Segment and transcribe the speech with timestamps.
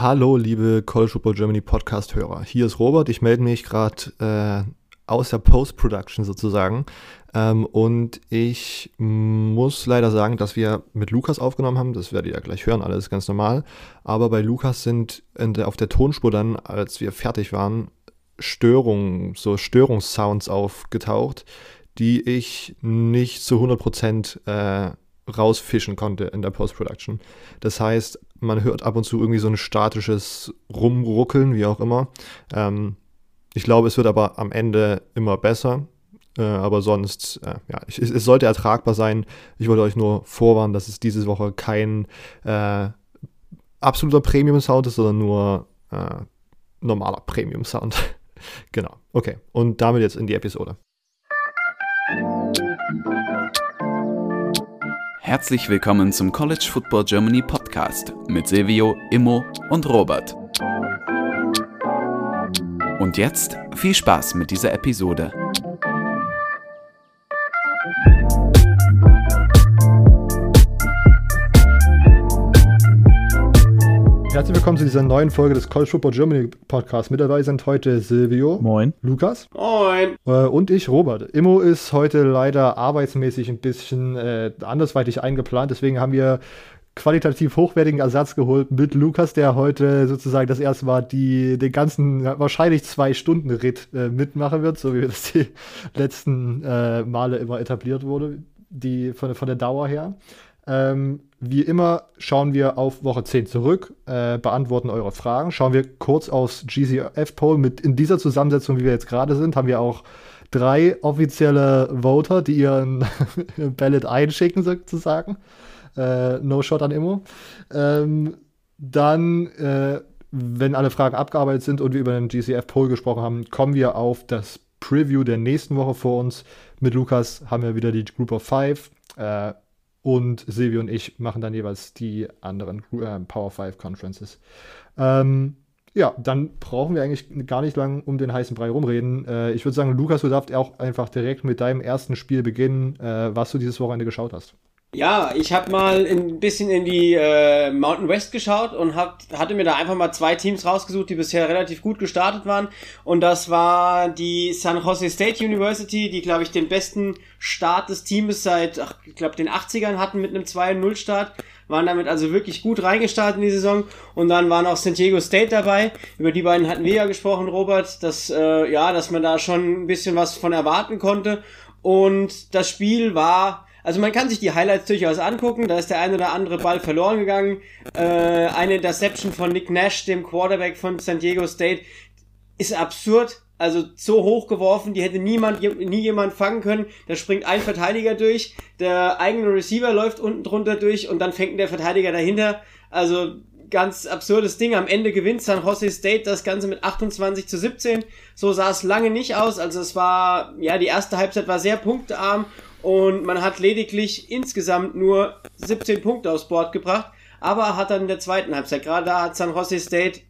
[0.00, 2.44] Hallo, liebe College Football Germany Podcast-Hörer.
[2.44, 3.08] Hier ist Robert.
[3.08, 4.70] Ich melde mich gerade äh,
[5.08, 6.86] aus der Post-Production sozusagen.
[7.34, 11.94] Ähm, und ich muss leider sagen, dass wir mit Lukas aufgenommen haben.
[11.94, 13.64] Das werdet ihr ja gleich hören, alles ganz normal.
[14.04, 17.90] Aber bei Lukas sind der, auf der Tonspur dann, als wir fertig waren,
[18.38, 21.44] Störungen, so Störungssounds aufgetaucht,
[21.98, 24.92] die ich nicht zu 100% äh,
[25.36, 27.20] rausfischen konnte in der Post-Production.
[27.60, 32.08] Das heißt, man hört ab und zu irgendwie so ein statisches Rumruckeln, wie auch immer.
[32.54, 32.96] Ähm,
[33.54, 35.86] ich glaube, es wird aber am Ende immer besser.
[36.38, 39.26] Äh, aber sonst, äh, ja, es, es, sollte ertragbar sein.
[39.58, 42.06] Ich wollte euch nur vorwarnen, dass es diese Woche kein
[42.44, 42.88] äh,
[43.80, 46.22] absoluter Premium-Sound ist, sondern nur äh,
[46.80, 47.96] normaler Premium-Sound.
[48.72, 48.96] genau.
[49.12, 49.38] Okay.
[49.52, 50.76] Und damit jetzt in die Episode.
[55.28, 60.34] Herzlich willkommen zum College Football Germany Podcast mit Silvio, Immo und Robert.
[62.98, 65.30] Und jetzt viel Spaß mit dieser Episode.
[74.38, 77.10] Herzlich willkommen zu dieser neuen Folge des College Football Germany Podcast.
[77.10, 78.60] Mit dabei sind heute Silvio.
[78.62, 78.94] Moin.
[79.02, 79.48] Lukas.
[79.52, 80.14] Moin.
[80.26, 81.22] Äh, und ich, Robert.
[81.32, 85.72] Immo ist heute leider arbeitsmäßig ein bisschen äh, andersweitig eingeplant.
[85.72, 86.38] Deswegen haben wir
[86.94, 92.22] qualitativ hochwertigen Ersatz geholt mit Lukas, der heute sozusagen das erste Mal die, den ganzen,
[92.22, 95.48] wahrscheinlich zwei Stunden Ritt äh, mitmachen wird, so wie das die
[95.96, 98.38] letzten äh, Male immer etabliert wurde,
[98.70, 100.14] die von, von der Dauer her.
[100.68, 105.84] Ähm, wie immer schauen wir auf Woche 10 zurück, äh, beantworten eure Fragen, schauen wir
[105.98, 107.72] kurz aufs GCF-Poll.
[107.82, 110.04] In dieser Zusammensetzung, wie wir jetzt gerade sind, haben wir auch
[110.50, 113.04] drei offizielle Voter, die ihren
[113.56, 115.38] Ballot einschicken, sozusagen.
[115.96, 117.22] Äh, no Shot an Immo.
[117.72, 118.36] Ähm,
[118.76, 123.74] dann, äh, wenn alle Fragen abgearbeitet sind und wir über den GCF-Poll gesprochen haben, kommen
[123.74, 126.44] wir auf das Preview der nächsten Woche vor uns.
[126.80, 128.90] Mit Lukas haben wir wieder die Group of Five.
[129.16, 129.52] Äh,
[130.02, 134.40] und Silvio und ich machen dann jeweils die anderen äh, Power 5 Conferences.
[134.96, 135.56] Ähm,
[135.94, 139.26] ja, dann brauchen wir eigentlich gar nicht lang um den heißen Brei rumreden.
[139.26, 142.98] Äh, ich würde sagen, Lukas, du darfst auch einfach direkt mit deinem ersten Spiel beginnen,
[143.00, 144.54] äh, was du dieses Wochenende geschaut hast.
[144.94, 149.54] Ja, ich habe mal ein bisschen in die äh, Mountain West geschaut und hab, hatte
[149.54, 152.68] mir da einfach mal zwei Teams rausgesucht, die bisher relativ gut gestartet waren.
[153.04, 158.04] Und das war die San Jose State University, die, glaube ich, den besten Start des
[158.04, 161.32] Teams seit, ach, ich glaube, den 80ern hatten mit einem 2-0-Start.
[161.68, 163.84] Waren damit also wirklich gut reingestartet in die Saison.
[164.14, 165.92] Und dann waren auch San Diego State dabei.
[166.16, 169.82] Über die beiden hatten wir ja gesprochen, Robert, dass, äh, ja, dass man da schon
[169.82, 171.44] ein bisschen was von erwarten konnte.
[171.82, 175.66] Und das Spiel war also man kann sich die Highlights durchaus angucken.
[175.66, 177.62] Da ist der eine oder andere Ball verloren gegangen.
[177.94, 181.80] Äh, eine Interception von Nick Nash, dem Quarterback von San Diego State,
[182.58, 183.40] ist absurd.
[183.56, 186.84] Also so hoch geworfen, die hätte niemand, nie jemand fangen können.
[187.06, 191.58] Da springt ein Verteidiger durch, der eigene Receiver läuft unten drunter durch und dann fängt
[191.58, 192.60] der Verteidiger dahinter.
[192.90, 193.36] Also
[193.70, 194.74] ganz absurdes Ding.
[194.74, 198.04] Am Ende gewinnt San Jose State das Ganze mit 28 zu 17.
[198.34, 199.58] So sah es lange nicht aus.
[199.58, 202.44] Also es war, ja, die erste Halbzeit war sehr punktearm
[202.82, 208.08] und man hat lediglich insgesamt nur 17 Punkte aufs Board gebracht, aber hat dann in
[208.08, 210.20] der zweiten Halbzeit, gerade da hat San Jose State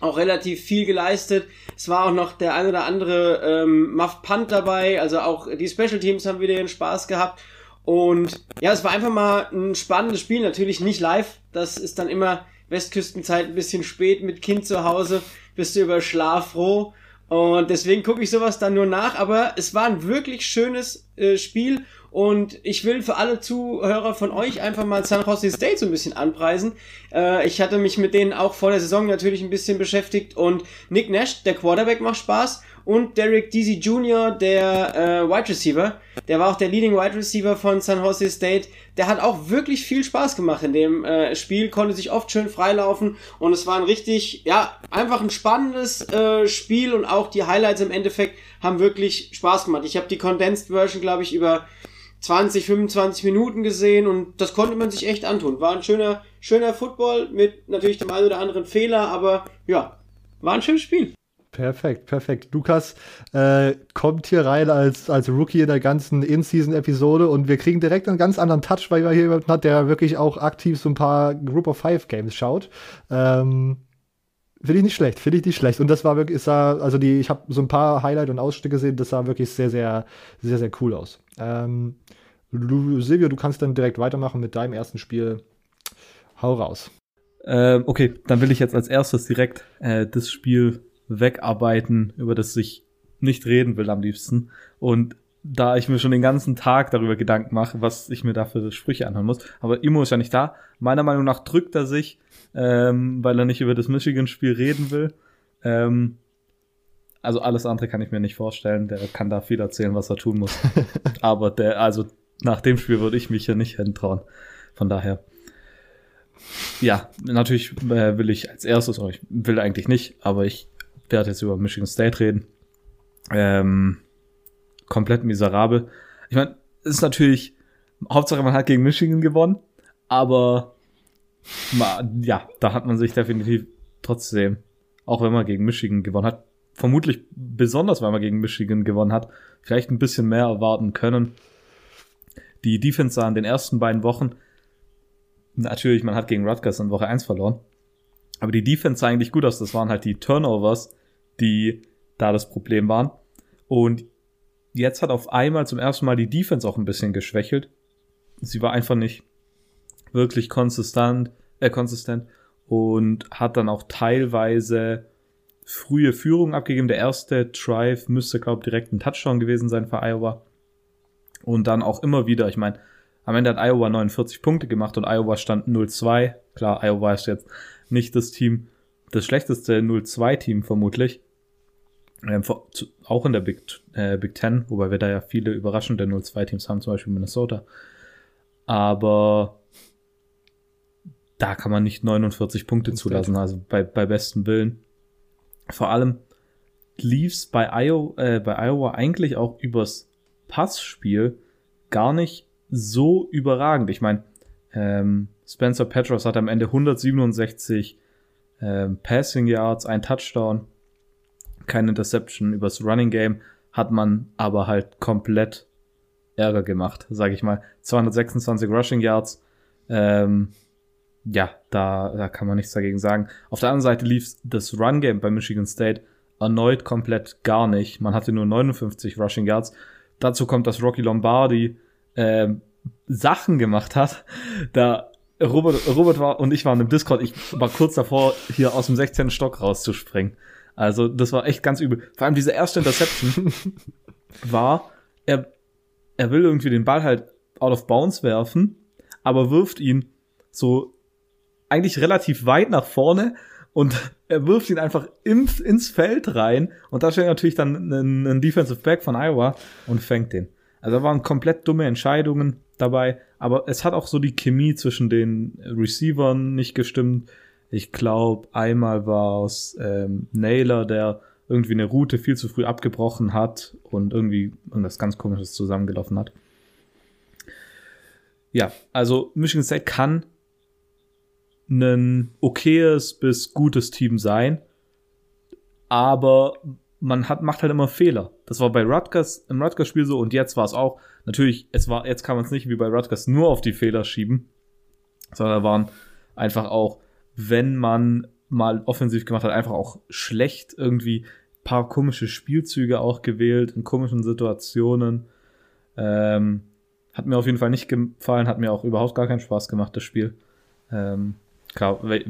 [0.00, 1.46] auch relativ viel geleistet.
[1.76, 5.68] Es war auch noch der ein oder andere ähm, Muff Punt dabei, also auch die
[5.68, 7.40] Special Teams haben wieder ihren Spaß gehabt.
[7.84, 11.38] Und ja, es war einfach mal ein spannendes Spiel, natürlich nicht live.
[11.52, 15.22] Das ist dann immer Westküstenzeit ein bisschen spät mit Kind zu Hause,
[15.56, 16.94] bist du über Schlaf froh.
[17.30, 19.14] Und deswegen gucke ich sowas dann nur nach.
[19.14, 21.84] Aber es war ein wirklich schönes äh, Spiel.
[22.10, 25.92] Und ich will für alle Zuhörer von euch einfach mal San Jose State so ein
[25.92, 26.72] bisschen anpreisen.
[27.14, 30.36] Äh, ich hatte mich mit denen auch vor der Saison natürlich ein bisschen beschäftigt.
[30.36, 36.00] Und Nick Nash, der Quarterback, macht Spaß und Derek Deasy Jr., der äh, Wide Receiver,
[36.28, 39.84] der war auch der Leading Wide Receiver von San Jose State, der hat auch wirklich
[39.84, 43.76] viel Spaß gemacht in dem äh, Spiel, konnte sich oft schön freilaufen und es war
[43.76, 48.78] ein richtig, ja, einfach ein spannendes äh, Spiel und auch die Highlights im Endeffekt haben
[48.78, 49.84] wirklich Spaß gemacht.
[49.84, 51.66] Ich habe die Condensed Version, glaube ich, über
[52.20, 55.60] 20, 25 Minuten gesehen und das konnte man sich echt antun.
[55.60, 59.96] War ein schöner, schöner Football mit natürlich dem einen oder anderen Fehler, aber ja,
[60.40, 61.14] war ein schönes Spiel.
[61.52, 62.54] Perfekt, perfekt.
[62.54, 62.94] Lukas
[63.32, 68.08] äh, kommt hier rein als, als Rookie in der ganzen In-Season-Episode und wir kriegen direkt
[68.08, 70.94] einen ganz anderen Touch, weil wir hier jemanden hat, der wirklich auch aktiv so ein
[70.94, 72.70] paar Group of Five Games schaut.
[73.10, 73.78] Ähm,
[74.62, 75.80] Finde ich nicht schlecht, finde ich nicht schlecht.
[75.80, 78.76] Und das war wirklich, da, also die, ich habe so ein paar Highlight und Ausstücke
[78.76, 80.04] gesehen, das sah wirklich sehr, sehr,
[80.42, 81.18] sehr, sehr cool aus.
[81.38, 81.96] Ähm,
[82.52, 85.42] Silvio, du kannst dann direkt weitermachen mit deinem ersten Spiel.
[86.42, 86.90] Hau raus.
[87.44, 92.56] Ähm, okay, dann will ich jetzt als erstes direkt äh, das Spiel wegarbeiten, über das
[92.56, 92.84] ich
[93.20, 94.50] nicht reden will am liebsten.
[94.78, 98.44] Und da ich mir schon den ganzen Tag darüber Gedanken mache, was ich mir da
[98.44, 99.38] für Sprüche anhören muss.
[99.60, 100.54] Aber Imo ist ja nicht da.
[100.78, 102.18] Meiner Meinung nach drückt er sich,
[102.54, 105.14] ähm, weil er nicht über das Michigan-Spiel reden will.
[105.64, 106.18] Ähm,
[107.22, 108.88] also alles andere kann ich mir nicht vorstellen.
[108.88, 110.58] Der kann da viel erzählen, was er tun muss.
[111.20, 112.06] Aber der, also
[112.42, 114.20] nach dem Spiel würde ich mich ja nicht hintrauen.
[114.74, 115.22] Von daher.
[116.80, 120.69] Ja, natürlich äh, will ich als erstes, oder ich will eigentlich nicht, aber ich
[121.10, 122.46] werde jetzt über Michigan State reden.
[123.30, 123.98] Ähm,
[124.86, 125.88] komplett miserabel.
[126.28, 127.54] Ich meine, ist natürlich,
[128.10, 129.58] Hauptsache man hat gegen Michigan gewonnen,
[130.08, 130.74] aber
[132.20, 133.66] ja, da hat man sich definitiv
[134.02, 134.58] trotzdem,
[135.06, 139.28] auch wenn man gegen Michigan gewonnen hat, vermutlich besonders, weil man gegen Michigan gewonnen hat,
[139.62, 141.32] vielleicht ein bisschen mehr erwarten können.
[142.64, 144.32] Die Defense sah in den ersten beiden Wochen,
[145.54, 147.60] natürlich, man hat gegen Rutgers in Woche 1 verloren,
[148.40, 149.58] aber die Defense sah eigentlich gut aus.
[149.58, 150.90] Das waren halt die Turnovers,
[151.40, 151.82] die
[152.18, 153.10] da das Problem waren.
[153.66, 154.04] Und
[154.72, 157.70] jetzt hat auf einmal zum ersten Mal die Defense auch ein bisschen geschwächelt.
[158.40, 159.22] Sie war einfach nicht
[160.12, 162.26] wirklich konsistent, äh, konsistent
[162.66, 165.06] und hat dann auch teilweise
[165.64, 166.88] frühe Führung abgegeben.
[166.88, 170.42] Der erste Drive müsste, glaube ich, direkt ein Touchdown gewesen sein für Iowa.
[171.42, 172.78] Und dann auch immer wieder, ich meine,
[173.24, 176.34] am Ende hat Iowa 49 Punkte gemacht und Iowa stand 0-2.
[176.54, 177.46] Klar, Iowa ist jetzt
[177.88, 178.68] nicht das Team,
[179.10, 181.20] das schlechteste 0-2-Team vermutlich.
[182.28, 182.42] Ähm,
[183.04, 183.62] auch in der Big,
[183.94, 187.64] äh, Big Ten, wobei wir da ja viele überraschende 0-2-Teams haben, zum Beispiel Minnesota.
[188.66, 189.60] Aber
[191.38, 194.80] da kann man nicht 49 Punkte zulassen, also bei, bei bestem Willen.
[195.70, 196.18] Vor allem
[196.98, 200.08] lief's bei, Iowa, äh, bei Iowa eigentlich auch übers
[200.48, 201.38] Passspiel
[201.88, 203.90] gar nicht so überragend.
[203.90, 204.24] Ich meine,
[204.72, 207.98] ähm, Spencer Petros hat am Ende 167
[208.60, 210.66] ähm, Passing Yards, ein Touchdown
[211.70, 212.52] keine Interception.
[212.52, 213.40] Übers Running Game
[213.72, 215.66] hat man aber halt komplett
[216.36, 217.62] Ärger gemacht, sage ich mal.
[217.82, 219.42] 226 Rushing Yards.
[219.88, 220.52] Ähm,
[221.24, 223.28] ja, da, da kann man nichts dagegen sagen.
[223.50, 226.02] Auf der anderen Seite lief das Run Game bei Michigan State
[226.40, 228.00] erneut komplett gar nicht.
[228.00, 229.72] Man hatte nur 59 Rushing Yards.
[230.18, 231.78] Dazu kommt, dass Rocky Lombardi
[232.16, 232.62] ähm,
[233.06, 234.24] Sachen gemacht hat.
[234.72, 235.10] Da
[235.42, 237.22] Robert, Robert war und ich waren im Discord.
[237.22, 239.30] Ich war kurz davor, hier aus dem 16.
[239.30, 240.36] Stock rauszuspringen.
[240.80, 242.00] Also, das war echt ganz übel.
[242.16, 243.52] Vor allem diese erste Interception
[244.44, 244.90] war,
[245.26, 245.52] er,
[246.16, 247.24] er will irgendwie den Ball halt
[247.58, 248.76] out of bounds werfen,
[249.22, 250.06] aber wirft ihn
[250.50, 250.94] so
[251.68, 253.34] eigentlich relativ weit nach vorne
[253.74, 253.94] und
[254.28, 258.40] er wirft ihn einfach ins, ins Feld rein und da steht natürlich dann ein, ein
[258.40, 259.56] Defensive Back von Iowa
[259.86, 260.48] und fängt den.
[260.80, 265.10] Also da waren komplett dumme Entscheidungen dabei, aber es hat auch so die Chemie zwischen
[265.10, 267.30] den Receivern nicht gestimmt.
[267.70, 273.32] Ich glaube, einmal war es ähm, Naylor, der irgendwie eine Route viel zu früh abgebrochen
[273.32, 276.32] hat und irgendwie irgendwas ganz komisches zusammengelaufen hat.
[278.52, 280.26] Ja, also Michigan State kann
[281.68, 284.60] ein okayes bis gutes Team sein,
[285.88, 286.54] aber
[286.98, 288.32] man hat, macht halt immer Fehler.
[288.46, 291.00] Das war bei Rutgers im Rutgers-Spiel so und jetzt war es auch.
[291.24, 294.04] Natürlich, es war, jetzt kann man es nicht wie bei Rutgers nur auf die Fehler
[294.04, 294.50] schieben,
[295.32, 295.88] sondern da waren
[296.34, 297.00] einfach auch
[297.36, 301.24] wenn man mal offensiv gemacht hat, einfach auch schlecht irgendwie
[301.64, 305.26] paar komische Spielzüge auch gewählt in komischen Situationen.
[305.96, 306.62] Ähm,
[307.12, 309.94] hat mir auf jeden Fall nicht gefallen, hat mir auch überhaupt gar keinen Spaß gemacht,
[309.94, 310.34] das Spiel.
[310.90, 311.34] Ähm,
[311.74, 312.24] klar, we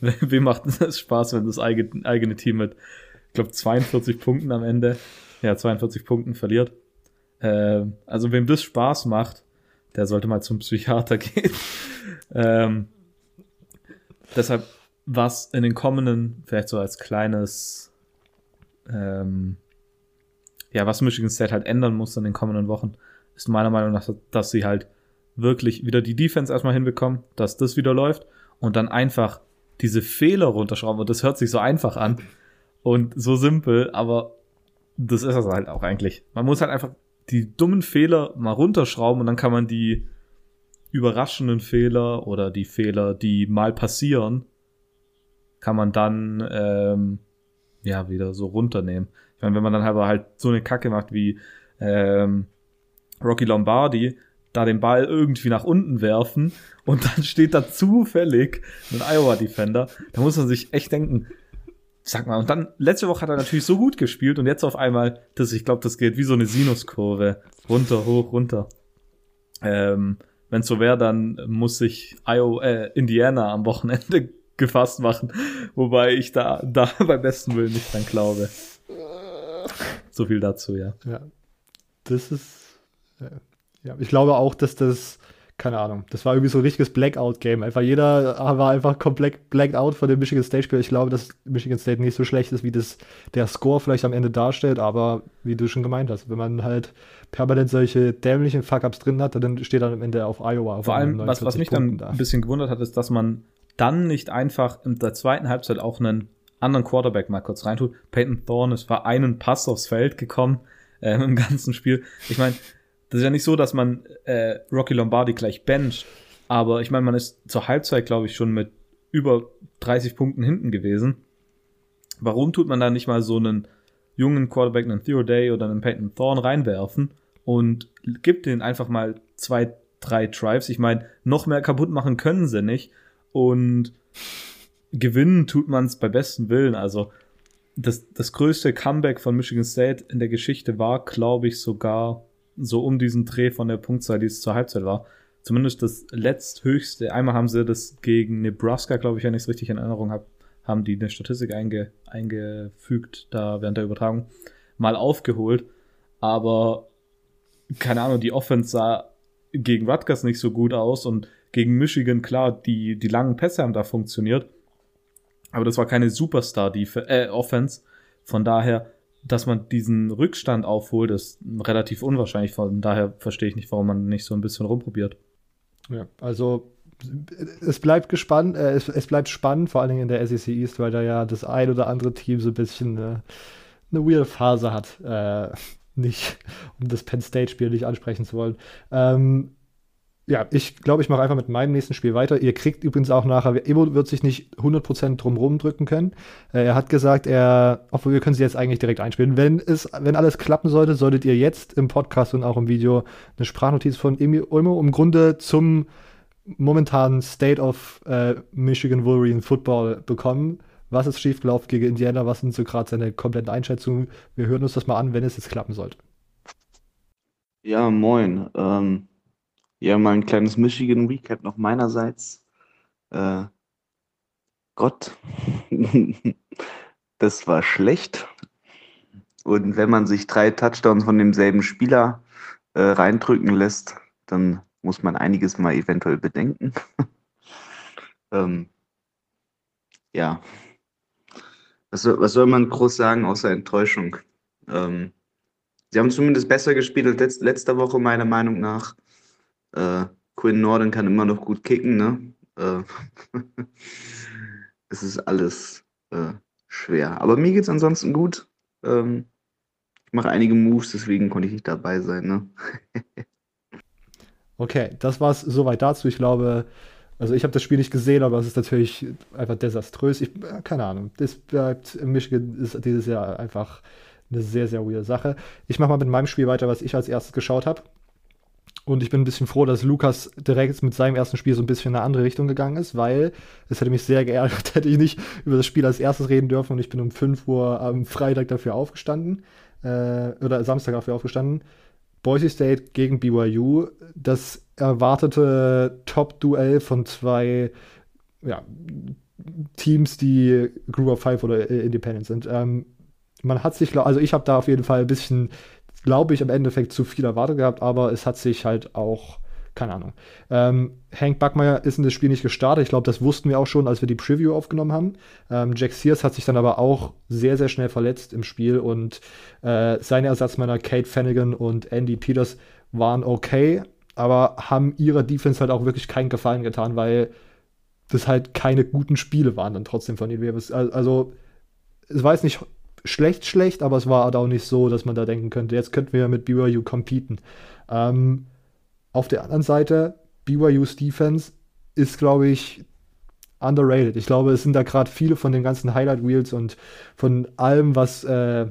[0.00, 2.76] wem macht es Spaß, wenn das eigene, eigene Team mit,
[3.28, 4.96] ich glaube, 42 Punkten am Ende,
[5.42, 6.72] ja, 42 Punkten verliert.
[7.40, 9.42] Ähm, also wem das Spaß macht,
[9.94, 11.52] der sollte mal zum Psychiater gehen.
[12.34, 12.88] ähm,
[14.34, 14.64] Deshalb,
[15.06, 17.92] was in den kommenden, vielleicht so als kleines,
[18.90, 19.56] ähm,
[20.72, 22.94] ja, was Michigan State halt ändern muss in den kommenden Wochen,
[23.34, 24.88] ist meiner Meinung nach, dass sie halt
[25.36, 28.26] wirklich wieder die Defense erstmal hinbekommen, dass das wieder läuft
[28.58, 29.40] und dann einfach
[29.80, 31.00] diese Fehler runterschrauben.
[31.00, 32.16] Und das hört sich so einfach an
[32.82, 34.32] und so simpel, aber
[34.96, 36.24] das ist es halt auch eigentlich.
[36.34, 36.90] Man muss halt einfach
[37.30, 40.06] die dummen Fehler mal runterschrauben und dann kann man die
[40.96, 44.44] überraschenden Fehler oder die Fehler, die mal passieren,
[45.60, 47.18] kann man dann ähm,
[47.82, 49.08] ja wieder so runternehmen.
[49.36, 51.38] Ich meine, wenn man dann aber halt so eine Kacke macht wie
[51.80, 52.46] ähm,
[53.22, 54.18] Rocky Lombardi,
[54.52, 56.52] da den Ball irgendwie nach unten werfen
[56.84, 61.26] und dann steht da zufällig ein Iowa Defender, da muss man sich echt denken,
[62.02, 64.76] sag mal, und dann letzte Woche hat er natürlich so gut gespielt und jetzt auf
[64.76, 68.68] einmal, das, ich glaube, das geht wie so eine Sinuskurve, runter, hoch, runter.
[69.60, 70.18] Ähm,
[70.50, 75.32] wenn es so wäre, dann muss sich Iowa, äh, Indiana am Wochenende gefasst machen.
[75.74, 78.48] Wobei ich da, da beim besten Willen nicht dran glaube.
[80.10, 80.94] So viel dazu, ja.
[81.04, 81.20] Ja.
[82.04, 82.78] Das ist.
[83.82, 85.18] Ja, ich glaube auch, dass das
[85.58, 87.62] keine Ahnung, das war irgendwie so ein richtiges Blackout-Game.
[87.62, 90.80] Einfach jeder war einfach komplett blacked out von dem Michigan State-Spiel.
[90.80, 92.98] Ich glaube, dass Michigan State nicht so schlecht ist, wie das
[93.32, 96.92] der Score vielleicht am Ende darstellt, aber wie du schon gemeint hast, wenn man halt
[97.30, 100.82] permanent solche dämlichen Fuck-Ups drin hat, dann steht dann am Ende auf Iowa.
[100.82, 102.10] Vor allem, was, was mich Punkten dann da.
[102.10, 103.44] ein bisschen gewundert hat, ist, dass man
[103.76, 106.28] dann nicht einfach in der zweiten Halbzeit auch einen
[106.60, 107.94] anderen Quarterback mal kurz reintut.
[108.10, 110.60] Peyton Thorne, es war einen Pass aufs Feld gekommen
[111.00, 112.04] äh, im ganzen Spiel.
[112.28, 112.54] Ich meine,
[113.10, 116.06] das ist ja nicht so, dass man äh, Rocky Lombardi gleich bencht,
[116.48, 118.70] aber ich meine, man ist zur Halbzeit, glaube ich, schon mit
[119.10, 121.16] über 30 Punkten hinten gewesen.
[122.20, 123.68] Warum tut man da nicht mal so einen
[124.16, 127.10] jungen Quarterback, einen Theo Day oder einen Peyton Thorne reinwerfen
[127.44, 127.88] und
[128.22, 130.68] gibt den einfach mal zwei, drei Drives?
[130.68, 132.90] Ich meine, noch mehr kaputt machen können sie nicht
[133.32, 133.92] und
[134.92, 136.74] gewinnen tut man es bei bestem Willen.
[136.74, 137.12] Also
[137.76, 142.22] das, das größte Comeback von Michigan State in der Geschichte war, glaube ich, sogar
[142.56, 145.04] so um diesen Dreh von der Punktzahl, die es zur Halbzeit war.
[145.42, 147.12] Zumindest das letzthöchste.
[147.12, 150.26] Einmal haben sie das gegen Nebraska, glaube ich, wenn ich es richtig in Erinnerung habe,
[150.66, 154.26] haben die eine Statistik einge, eingefügt, da während der Übertragung,
[154.78, 155.64] mal aufgeholt.
[156.20, 156.88] Aber
[157.78, 159.10] keine Ahnung, die Offense sah
[159.52, 163.72] gegen Rutgers nicht so gut aus und gegen Michigan, klar, die, die langen Pässe haben
[163.72, 164.46] da funktioniert.
[165.52, 167.82] Aber das war keine Superstar die äh, Offense.
[168.24, 168.90] Von daher
[169.26, 172.52] dass man diesen Rückstand aufholt, ist relativ unwahrscheinlich.
[172.52, 175.16] Von daher verstehe ich nicht, warum man nicht so ein bisschen rumprobiert.
[175.88, 176.70] Ja, also
[177.60, 180.78] es bleibt gespannt, äh, es, es, bleibt spannend, vor allen Dingen in der SEC East,
[180.78, 183.16] weil da ja das ein oder andere Team so ein bisschen äh,
[183.92, 185.00] eine weirde Phase hat.
[185.02, 185.54] Äh,
[185.94, 186.38] nicht,
[186.80, 188.56] um das Penn State-Spiel nicht ansprechen zu wollen.
[188.90, 189.52] Ähm,
[190.28, 192.42] ja, ich glaube, ich mache einfach mit meinem nächsten Spiel weiter.
[192.42, 196.12] Ihr kriegt übrigens auch nachher, Emo wird sich nicht 100% drum rumdrücken können.
[196.52, 199.36] Äh, er hat gesagt, er, obwohl wir können sie jetzt eigentlich direkt einspielen.
[199.36, 203.04] Wenn es, wenn alles klappen sollte, solltet ihr jetzt im Podcast und auch im Video
[203.38, 205.86] eine Sprachnotiz von Emo im Grunde zum
[206.46, 210.60] momentanen State of äh, Michigan Wolverine Football bekommen.
[210.90, 212.26] Was ist schiefgelaufen gegen Indiana?
[212.26, 214.08] Was sind so gerade seine kompletten Einschätzungen?
[214.36, 215.98] Wir hören uns das mal an, wenn es jetzt klappen sollte.
[217.62, 218.48] Ja, moin.
[218.54, 219.08] Ähm
[219.78, 222.44] ja, mal ein kleines Michigan-Recap noch meinerseits.
[223.10, 223.44] Äh,
[224.74, 225.16] Gott,
[227.18, 228.26] das war schlecht.
[229.44, 232.22] Und wenn man sich drei Touchdowns von demselben Spieler
[232.74, 236.72] äh, reindrücken lässt, dann muss man einiges mal eventuell bedenken.
[238.32, 238.70] ähm,
[240.14, 240.40] ja.
[241.90, 244.16] Was soll, was soll, man groß sagen außer Enttäuschung?
[244.68, 245.12] Ähm,
[245.90, 248.96] sie haben zumindest besser gespielt als letz letzte Woche, meiner Meinung nach.
[249.72, 252.32] Äh, Quinn Norden kann immer noch gut kicken, ne?
[252.56, 252.82] Äh,
[254.88, 256.32] es ist alles äh,
[256.68, 257.20] schwer.
[257.20, 258.48] Aber mir geht es ansonsten gut.
[258.84, 259.26] Ähm,
[260.06, 262.48] ich mache einige Moves, deswegen konnte ich nicht dabei sein, ne?
[264.58, 266.08] okay, das war es soweit dazu.
[266.08, 266.66] Ich glaube,
[267.18, 270.20] also ich habe das Spiel nicht gesehen, aber es ist natürlich einfach desaströs.
[270.20, 271.10] Ich, äh, keine Ahnung.
[271.16, 273.82] Das bleibt in Michigan ist dieses Jahr einfach
[274.30, 275.36] eine sehr, sehr weirde Sache.
[275.68, 277.82] Ich mache mal mit meinem Spiel weiter, was ich als erstes geschaut habe.
[278.84, 281.66] Und ich bin ein bisschen froh, dass Lukas direkt mit seinem ersten Spiel so ein
[281.66, 283.32] bisschen in eine andere Richtung gegangen ist, weil
[283.68, 286.74] es hätte mich sehr geärgert, hätte ich nicht über das Spiel als erstes reden dürfen
[286.74, 289.42] und ich bin um 5 Uhr am Freitag dafür aufgestanden,
[289.82, 291.62] äh, oder Samstag dafür aufgestanden.
[292.26, 297.70] Boise State gegen BYU, das erwartete Top-Duell von zwei
[298.42, 298.62] ja,
[299.76, 302.48] Teams, die Group of Five oder Independent sind.
[302.50, 302.86] Ähm,
[303.42, 305.50] man hat sich, also ich habe da auf jeden Fall ein bisschen
[306.06, 309.40] glaube ich, im Endeffekt zu viel erwartet gehabt, aber es hat sich halt auch,
[309.76, 310.12] keine Ahnung.
[310.50, 312.82] Ähm, Hank Backmeyer ist in das Spiel nicht gestartet.
[312.82, 315.12] Ich glaube, das wussten wir auch schon, als wir die Preview aufgenommen haben.
[315.50, 319.20] Ähm, Jack Sears hat sich dann aber auch sehr, sehr schnell verletzt im Spiel und
[319.62, 322.56] äh, seine Ersatzmänner Kate Flanagan und Andy Peters
[322.90, 323.82] waren okay,
[324.16, 327.30] aber haben ihrer Defense halt auch wirklich keinen Gefallen getan, weil
[328.08, 330.54] das halt keine guten Spiele waren dann trotzdem von ihnen.
[330.72, 331.32] Also,
[332.08, 332.60] es war jetzt nicht
[333.04, 335.92] schlecht, schlecht, aber es war halt auch nicht so, dass man da denken könnte, jetzt
[335.92, 337.38] könnten wir mit BYU competen.
[337.90, 338.46] Ähm,
[339.16, 341.52] auf der anderen Seite, BYU's Defense
[341.94, 342.84] ist, glaube ich,
[343.58, 344.16] underrated.
[344.16, 346.76] Ich glaube, es sind da gerade viele von den ganzen Highlight Wheels und
[347.16, 348.66] von allem, was äh,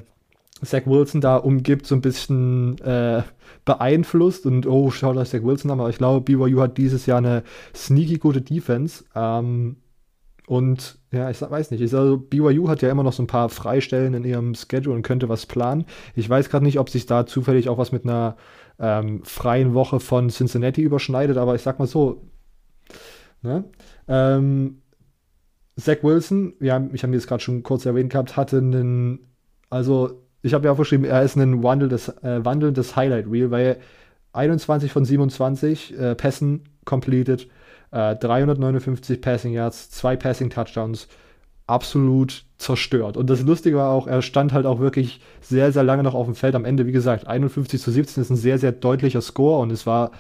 [0.64, 3.24] Zach Wilson da umgibt, so ein bisschen äh,
[3.66, 7.18] beeinflusst und oh, schau da Zach Wilson an, aber ich glaube, BYU hat dieses Jahr
[7.18, 7.44] eine
[7.76, 9.04] sneaky gute Defense.
[9.16, 9.78] Ähm,
[10.48, 11.82] und ja, ich weiß nicht.
[11.82, 15.02] Ich, also BYU hat ja immer noch so ein paar Freistellen in ihrem Schedule und
[15.02, 15.86] könnte was planen.
[16.14, 18.38] Ich weiß gerade nicht, ob sich da zufällig auch was mit einer
[18.80, 22.22] ähm, freien Woche von Cincinnati überschneidet, aber ich sag mal so.
[23.42, 23.64] Ne?
[24.08, 24.82] Ähm,
[25.78, 29.20] Zach Wilson, ja, ich habe jetzt gerade schon kurz erwähnt gehabt, hatte einen,
[29.70, 33.78] also ich habe ja aufgeschrieben, er ist ein wandelndes, äh, wandelndes Highlight Reel, weil
[34.34, 37.50] 21 von 27 äh, Pässen completed,
[37.92, 41.08] äh, 359 Passing Yards, zwei Passing Touchdowns,
[41.68, 43.18] absolut zerstört.
[43.18, 46.26] Und das Lustige war auch, er stand halt auch wirklich sehr, sehr lange noch auf
[46.26, 46.56] dem Feld.
[46.56, 49.86] Am Ende, wie gesagt, 51 zu 17 ist ein sehr, sehr deutlicher Score und es
[49.86, 50.12] war,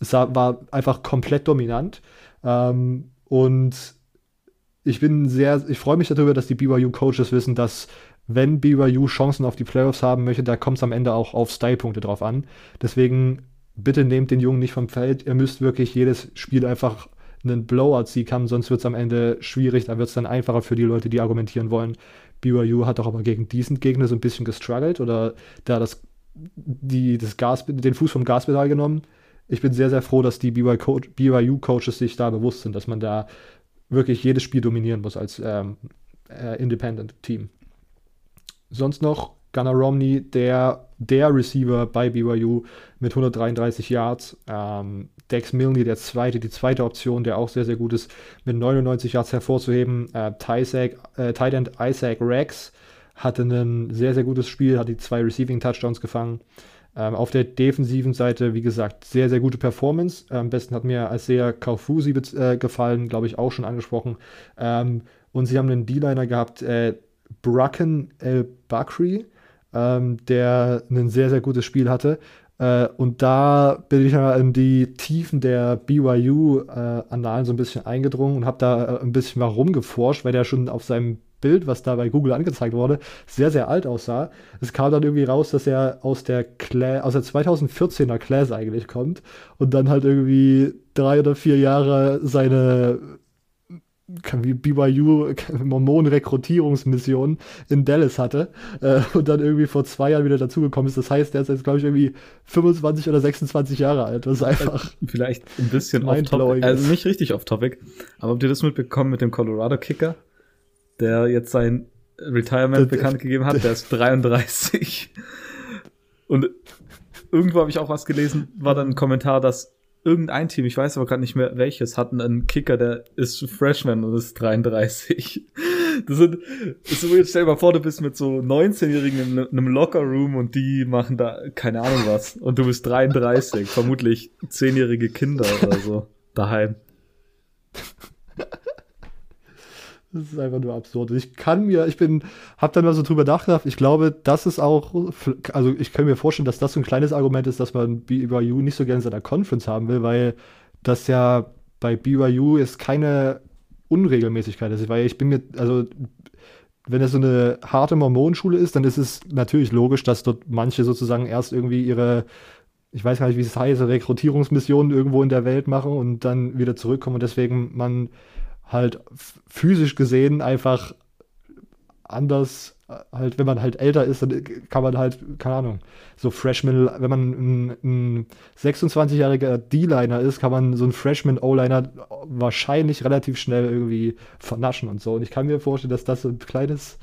[0.00, 2.00] es war einfach komplett dominant.
[2.42, 3.94] Ähm, und
[4.84, 7.88] ich bin sehr, ich freue mich darüber, dass die BYU-Coaches wissen, dass
[8.28, 11.50] wenn BYU Chancen auf die Playoffs haben möchte, da kommt es am Ende auch auf
[11.50, 12.44] Style-Punkte drauf an.
[12.82, 13.42] Deswegen
[13.76, 15.26] bitte nehmt den Jungen nicht vom Feld.
[15.26, 17.08] Ihr müsst wirklich jedes Spiel einfach
[17.48, 19.86] einen Blowout-Sieg haben, sonst wird es am Ende schwierig.
[19.86, 21.96] Da wird es dann einfacher für die Leute, die argumentieren wollen.
[22.40, 25.34] BYU hat doch aber gegen diesen Gegner so ein bisschen gestruggelt oder
[25.64, 26.02] da das,
[26.34, 29.02] die, das Gas, den Fuß vom Gaspedal genommen.
[29.48, 33.26] Ich bin sehr, sehr froh, dass die BYU-Coaches sich da bewusst sind, dass man da
[33.88, 35.76] wirklich jedes Spiel dominieren muss als ähm,
[36.28, 37.48] äh, Independent-Team.
[38.70, 42.64] Sonst noch Gunnar Romney, der, der Receiver bei BYU
[42.98, 44.36] mit 133 Yards.
[44.48, 48.10] Ähm, Dex Milne, der zweite, die zweite Option, der auch sehr, sehr gut ist,
[48.44, 50.12] mit 99 Yards hervorzuheben.
[50.14, 52.72] Äh, Tysack, äh, Tight End Isaac Rex
[53.14, 56.40] hatte ein sehr, sehr gutes Spiel, hat die zwei Receiving Touchdowns gefangen.
[56.94, 60.24] Ähm, auf der defensiven Seite, wie gesagt, sehr, sehr gute Performance.
[60.30, 64.16] am besten hat mir als sehr Kaufusi äh, gefallen, glaube ich, auch schon angesprochen.
[64.56, 65.02] Ähm,
[65.32, 66.94] und sie haben einen D-Liner gehabt, äh,
[67.42, 69.26] Bracken El Bakri,
[69.74, 72.18] ähm, der ein sehr, sehr gutes Spiel hatte.
[72.58, 77.86] Äh, und da bin ich ja in die Tiefen der BYU-Annalen äh, so ein bisschen
[77.86, 81.66] eingedrungen und habe da äh, ein bisschen mal rumgeforscht, weil der schon auf seinem Bild,
[81.66, 84.30] was da bei Google angezeigt wurde, sehr, sehr alt aussah.
[84.60, 88.88] Es kam dann irgendwie raus, dass er aus der, Cla aus der 2014er Class eigentlich
[88.88, 89.22] kommt
[89.58, 92.98] und dann halt irgendwie drei oder vier Jahre seine
[94.42, 95.34] wie BYU
[95.64, 100.96] Mormonen-Rekrutierungsmission in Dallas hatte äh, und dann irgendwie vor zwei Jahren wieder dazugekommen ist.
[100.96, 102.14] Das heißt, der ist jetzt, glaube ich, irgendwie
[102.44, 104.26] 25 oder 26 Jahre alt.
[104.26, 104.92] Das ist einfach.
[105.06, 106.64] Vielleicht ein bisschen off-topic.
[106.64, 107.78] Also nicht richtig off-topic.
[108.18, 110.14] Aber habt ihr das mitbekommen mit dem Colorado-Kicker,
[111.00, 111.86] der jetzt sein
[112.18, 113.62] Retirement bekannt gegeben hat?
[113.64, 115.12] Der ist 33.
[116.28, 116.50] Und
[117.32, 119.75] irgendwo habe ich auch was gelesen, war dann ein Kommentar, dass
[120.06, 124.04] irgendein Team, ich weiß aber gerade nicht mehr welches, hatten einen Kicker, der ist Freshman
[124.04, 125.44] und ist 33.
[126.06, 126.36] Das sind,
[126.82, 130.36] das ist, jetzt stell dir mal vor, du bist mit so 19-Jährigen in einem Locker-Room
[130.36, 132.36] und die machen da keine Ahnung was.
[132.36, 136.74] Und du bist 33, vermutlich 10-jährige Kinder oder so, daheim.
[140.16, 141.10] Das ist einfach nur absurd.
[141.10, 142.22] Ich kann mir, ich bin,
[142.58, 144.94] hab dann mal so drüber nachgedacht, ich glaube, das ist auch,
[145.52, 148.62] also ich kann mir vorstellen, dass das so ein kleines Argument ist, dass man BYU
[148.62, 150.34] nicht so gerne in seiner Conference haben will, weil
[150.82, 151.46] das ja
[151.80, 153.40] bei BYU ist keine
[153.88, 155.84] Unregelmäßigkeit ist, weil ich bin mir, also
[156.88, 160.84] wenn es so eine harte Mormonenschule ist, dann ist es natürlich logisch, dass dort manche
[160.84, 162.24] sozusagen erst irgendwie ihre
[162.92, 166.58] ich weiß gar nicht, wie es heißt, Rekrutierungsmissionen irgendwo in der Welt machen und dann
[166.58, 167.16] wieder zurückkommen.
[167.16, 168.08] Und deswegen man
[168.66, 169.00] halt
[169.46, 170.94] physisch gesehen einfach
[172.08, 172.76] anders,
[173.12, 175.78] halt, wenn man halt älter ist, dann kann man halt, keine Ahnung,
[176.16, 178.26] so Freshman, wenn man ein, ein
[178.58, 181.92] 26-jähriger D-Liner ist, kann man so einen Freshman-O-Liner
[182.24, 185.14] wahrscheinlich relativ schnell irgendwie vernaschen und so.
[185.14, 186.98] Und ich kann mir vorstellen, dass das so ein kleines,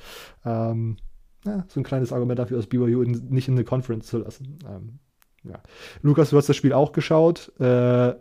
[0.46, 0.98] ähm,
[1.46, 4.60] ja, so ein kleines Argument dafür ist, BYU in, nicht in eine Conference zu lassen.
[4.66, 5.00] Ähm,
[5.44, 5.62] ja.
[6.02, 7.52] Lukas, du hast das Spiel auch geschaut.
[7.60, 8.14] Äh,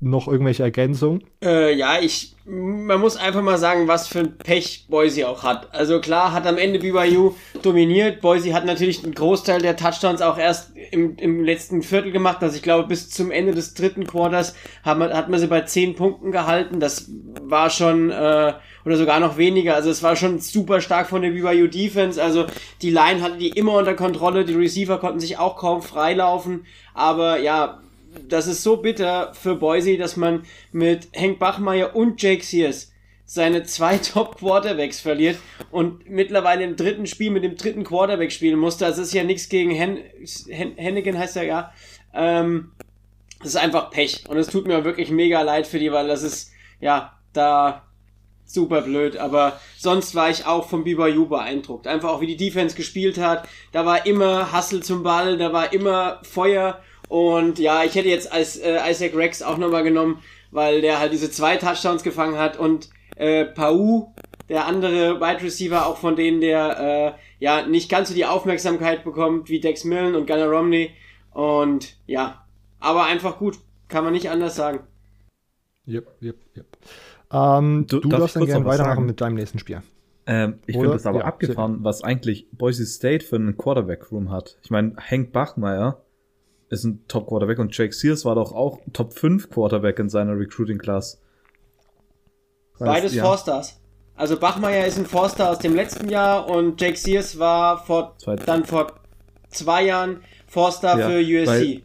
[0.00, 1.24] noch irgendwelche Ergänzungen?
[1.42, 5.74] Äh, ja, ich, man muss einfach mal sagen, was für ein Pech Boise auch hat.
[5.74, 8.20] Also klar, hat am Ende BYU dominiert.
[8.20, 12.38] Boise hat natürlich einen Großteil der Touchdowns auch erst im, im letzten Viertel gemacht.
[12.42, 15.62] Also ich glaube, bis zum Ende des dritten Quarters hat man, hat man sie bei
[15.62, 16.78] zehn Punkten gehalten.
[16.78, 17.10] Das
[17.42, 18.52] war schon, äh,
[18.84, 19.74] oder sogar noch weniger.
[19.74, 22.22] Also es war schon super stark von der BYU Defense.
[22.22, 22.46] Also
[22.82, 24.44] die Line hatte die immer unter Kontrolle.
[24.44, 26.66] Die Receiver konnten sich auch kaum freilaufen.
[26.94, 27.80] Aber ja,
[28.28, 32.92] das ist so bitter für Boise, dass man mit Hank Bachmeier und Jake Sears
[33.24, 35.38] seine zwei Top-Quarterbacks verliert
[35.70, 38.86] und mittlerweile im dritten Spiel mit dem dritten Quarterback spielen musste.
[38.86, 39.98] Das ist ja nichts gegen Hen
[40.48, 41.72] Hen Hennigan, heißt er ja.
[42.14, 42.72] Ähm,
[43.40, 44.24] das ist einfach Pech.
[44.28, 46.50] Und es tut mir wirklich mega leid für die, weil das ist,
[46.80, 47.84] ja, da
[48.44, 49.16] super blöd.
[49.16, 51.86] Aber sonst war ich auch vom BYU beeindruckt.
[51.86, 53.46] Einfach auch wie die Defense gespielt hat.
[53.72, 58.30] Da war immer Hustle zum Ball, da war immer Feuer und ja, ich hätte jetzt
[58.32, 62.58] als äh, Isaac Rex auch nochmal genommen, weil der halt diese zwei Touchdowns gefangen hat
[62.58, 64.14] und äh, Pau,
[64.48, 69.04] der andere Wide Receiver, auch von denen der äh, ja nicht ganz so die Aufmerksamkeit
[69.04, 70.90] bekommt wie Dex Millen und Gunnar Romney.
[71.32, 72.44] Und ja,
[72.80, 74.80] aber einfach gut, kann man nicht anders sagen.
[75.86, 76.66] Yep, yep, yep.
[77.32, 79.06] Ähm, Du- du, darf darfst ich dann gerne weitermachen sagen?
[79.06, 79.82] mit deinem nächsten Spiel.
[80.26, 84.58] Ähm, ich finde das aber Ja, abgefahren, was eigentlich Boise State für einen Quarterback-Room hat.
[84.62, 86.04] Ich meine, Hank Bachmeier
[86.70, 91.20] ist ein Top-Quarterback und Jake Sears war doch auch Top 5 Quarterback in seiner Recruiting-Class.
[92.78, 93.24] Beides ja.
[93.24, 93.80] Four-Stars.
[94.14, 98.64] Also Bachmeier ist ein Four-Star aus dem letzten Jahr und Jake Sears war vor, dann
[98.64, 99.00] vor
[99.50, 101.82] zwei Jahren Four-Star Ja, für USC.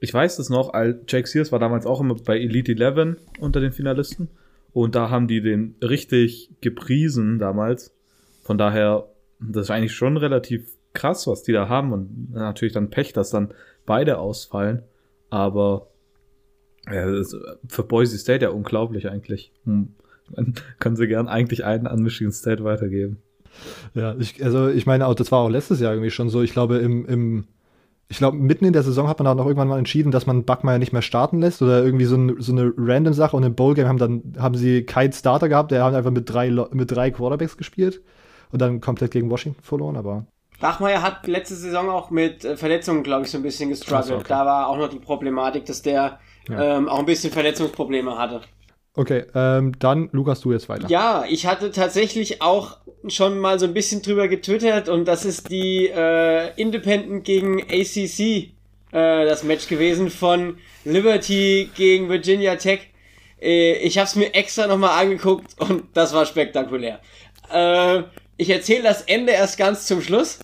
[0.00, 0.72] Ich weiß das noch,
[1.06, 4.30] Jake Sears war damals auch immer bei Elite 11 unter den Finalisten
[4.72, 7.94] und da haben die den richtig gepriesen damals.
[8.42, 12.90] Von daher, das ist eigentlich schon relativ krass, was die da haben und natürlich dann
[12.90, 13.52] Pech, dass dann
[13.90, 14.84] beide ausfallen.
[15.30, 15.88] Aber
[16.88, 19.52] ist für Boise State ja unglaublich eigentlich.
[19.64, 19.94] Hm.
[20.36, 23.16] Man kann sie gern eigentlich einen an Michigan State weitergeben.
[23.94, 26.40] Ja, ich, also ich meine, das war auch letztes Jahr irgendwie schon so.
[26.40, 27.44] Ich glaube, im, im
[28.06, 30.44] ich glaube, mitten in der Saison hat man dann auch irgendwann mal entschieden, dass man
[30.44, 33.36] Buckmeyer nicht mehr starten lässt oder irgendwie so, ein, so eine random Sache.
[33.36, 36.92] Und im Bowl-Game haben haben sie keinen Starter gehabt, der hat einfach mit drei, mit
[36.92, 38.00] drei Quarterbacks gespiert
[38.52, 40.26] und dann komplett gegen Washington verloren, aber
[40.60, 44.12] Bachmeier hat letzte Saison auch mit äh, Verletzungen, glaube ich, so ein bisschen gestruggelt.
[44.12, 44.24] Okay.
[44.28, 46.76] Da war auch noch die Problematik, dass der Ja.
[46.76, 48.42] ähm, auch ein bisschen Verletzungsprobleme hatte.
[48.94, 50.88] okay, ähm, dann Lukas, du jetzt weiter.
[50.88, 55.48] Ja, ich hatte tatsächlich auch schon mal so ein bisschen drüber getwittert und das ist
[55.50, 58.52] die äh, Independent gegen ACC äh,
[58.92, 62.80] das Match gewesen von Liberty gegen Virginia Tech.
[63.40, 67.00] Äh, ich habe es mir extra nochmal angeguckt und das war spektakulär.
[67.50, 68.02] Äh,
[68.40, 70.38] ich erzähle das Ende erst ganz zum Schluss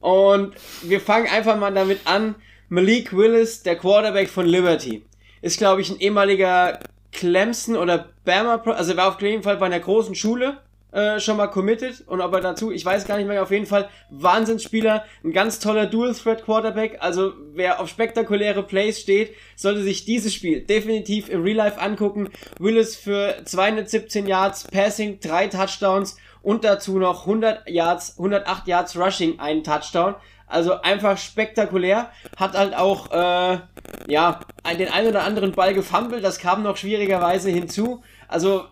[0.00, 2.34] und wir fangen einfach mal damit an.
[2.70, 5.04] Malik Willis, der Quarterback von Liberty,
[5.42, 6.80] ist glaube ich ein ehemaliger
[7.12, 10.58] Clemson oder Bama, also er war auf jeden Fall bei einer großen Schule
[10.92, 13.66] äh, schon mal committed und ob er dazu, ich weiß gar nicht mehr, auf jeden
[13.66, 20.32] Fall Wahnsinnsspieler, ein ganz toller Dual-Threat-Quarterback, also wer auf spektakuläre Plays steht, sollte sich dieses
[20.32, 22.30] Spiel definitiv im Real Life angucken.
[22.58, 29.40] Willis für 217 Yards Passing, drei Touchdowns und dazu noch 100 Yards, 108 Yards Rushing,
[29.40, 30.14] einen Touchdown.
[30.46, 32.12] Also einfach spektakulär.
[32.36, 33.58] Hat halt auch, äh,
[34.06, 34.38] ja,
[34.78, 36.22] den einen oder anderen Ball gefummelt.
[36.22, 38.04] Das kam noch schwierigerweise hinzu.
[38.28, 38.64] Also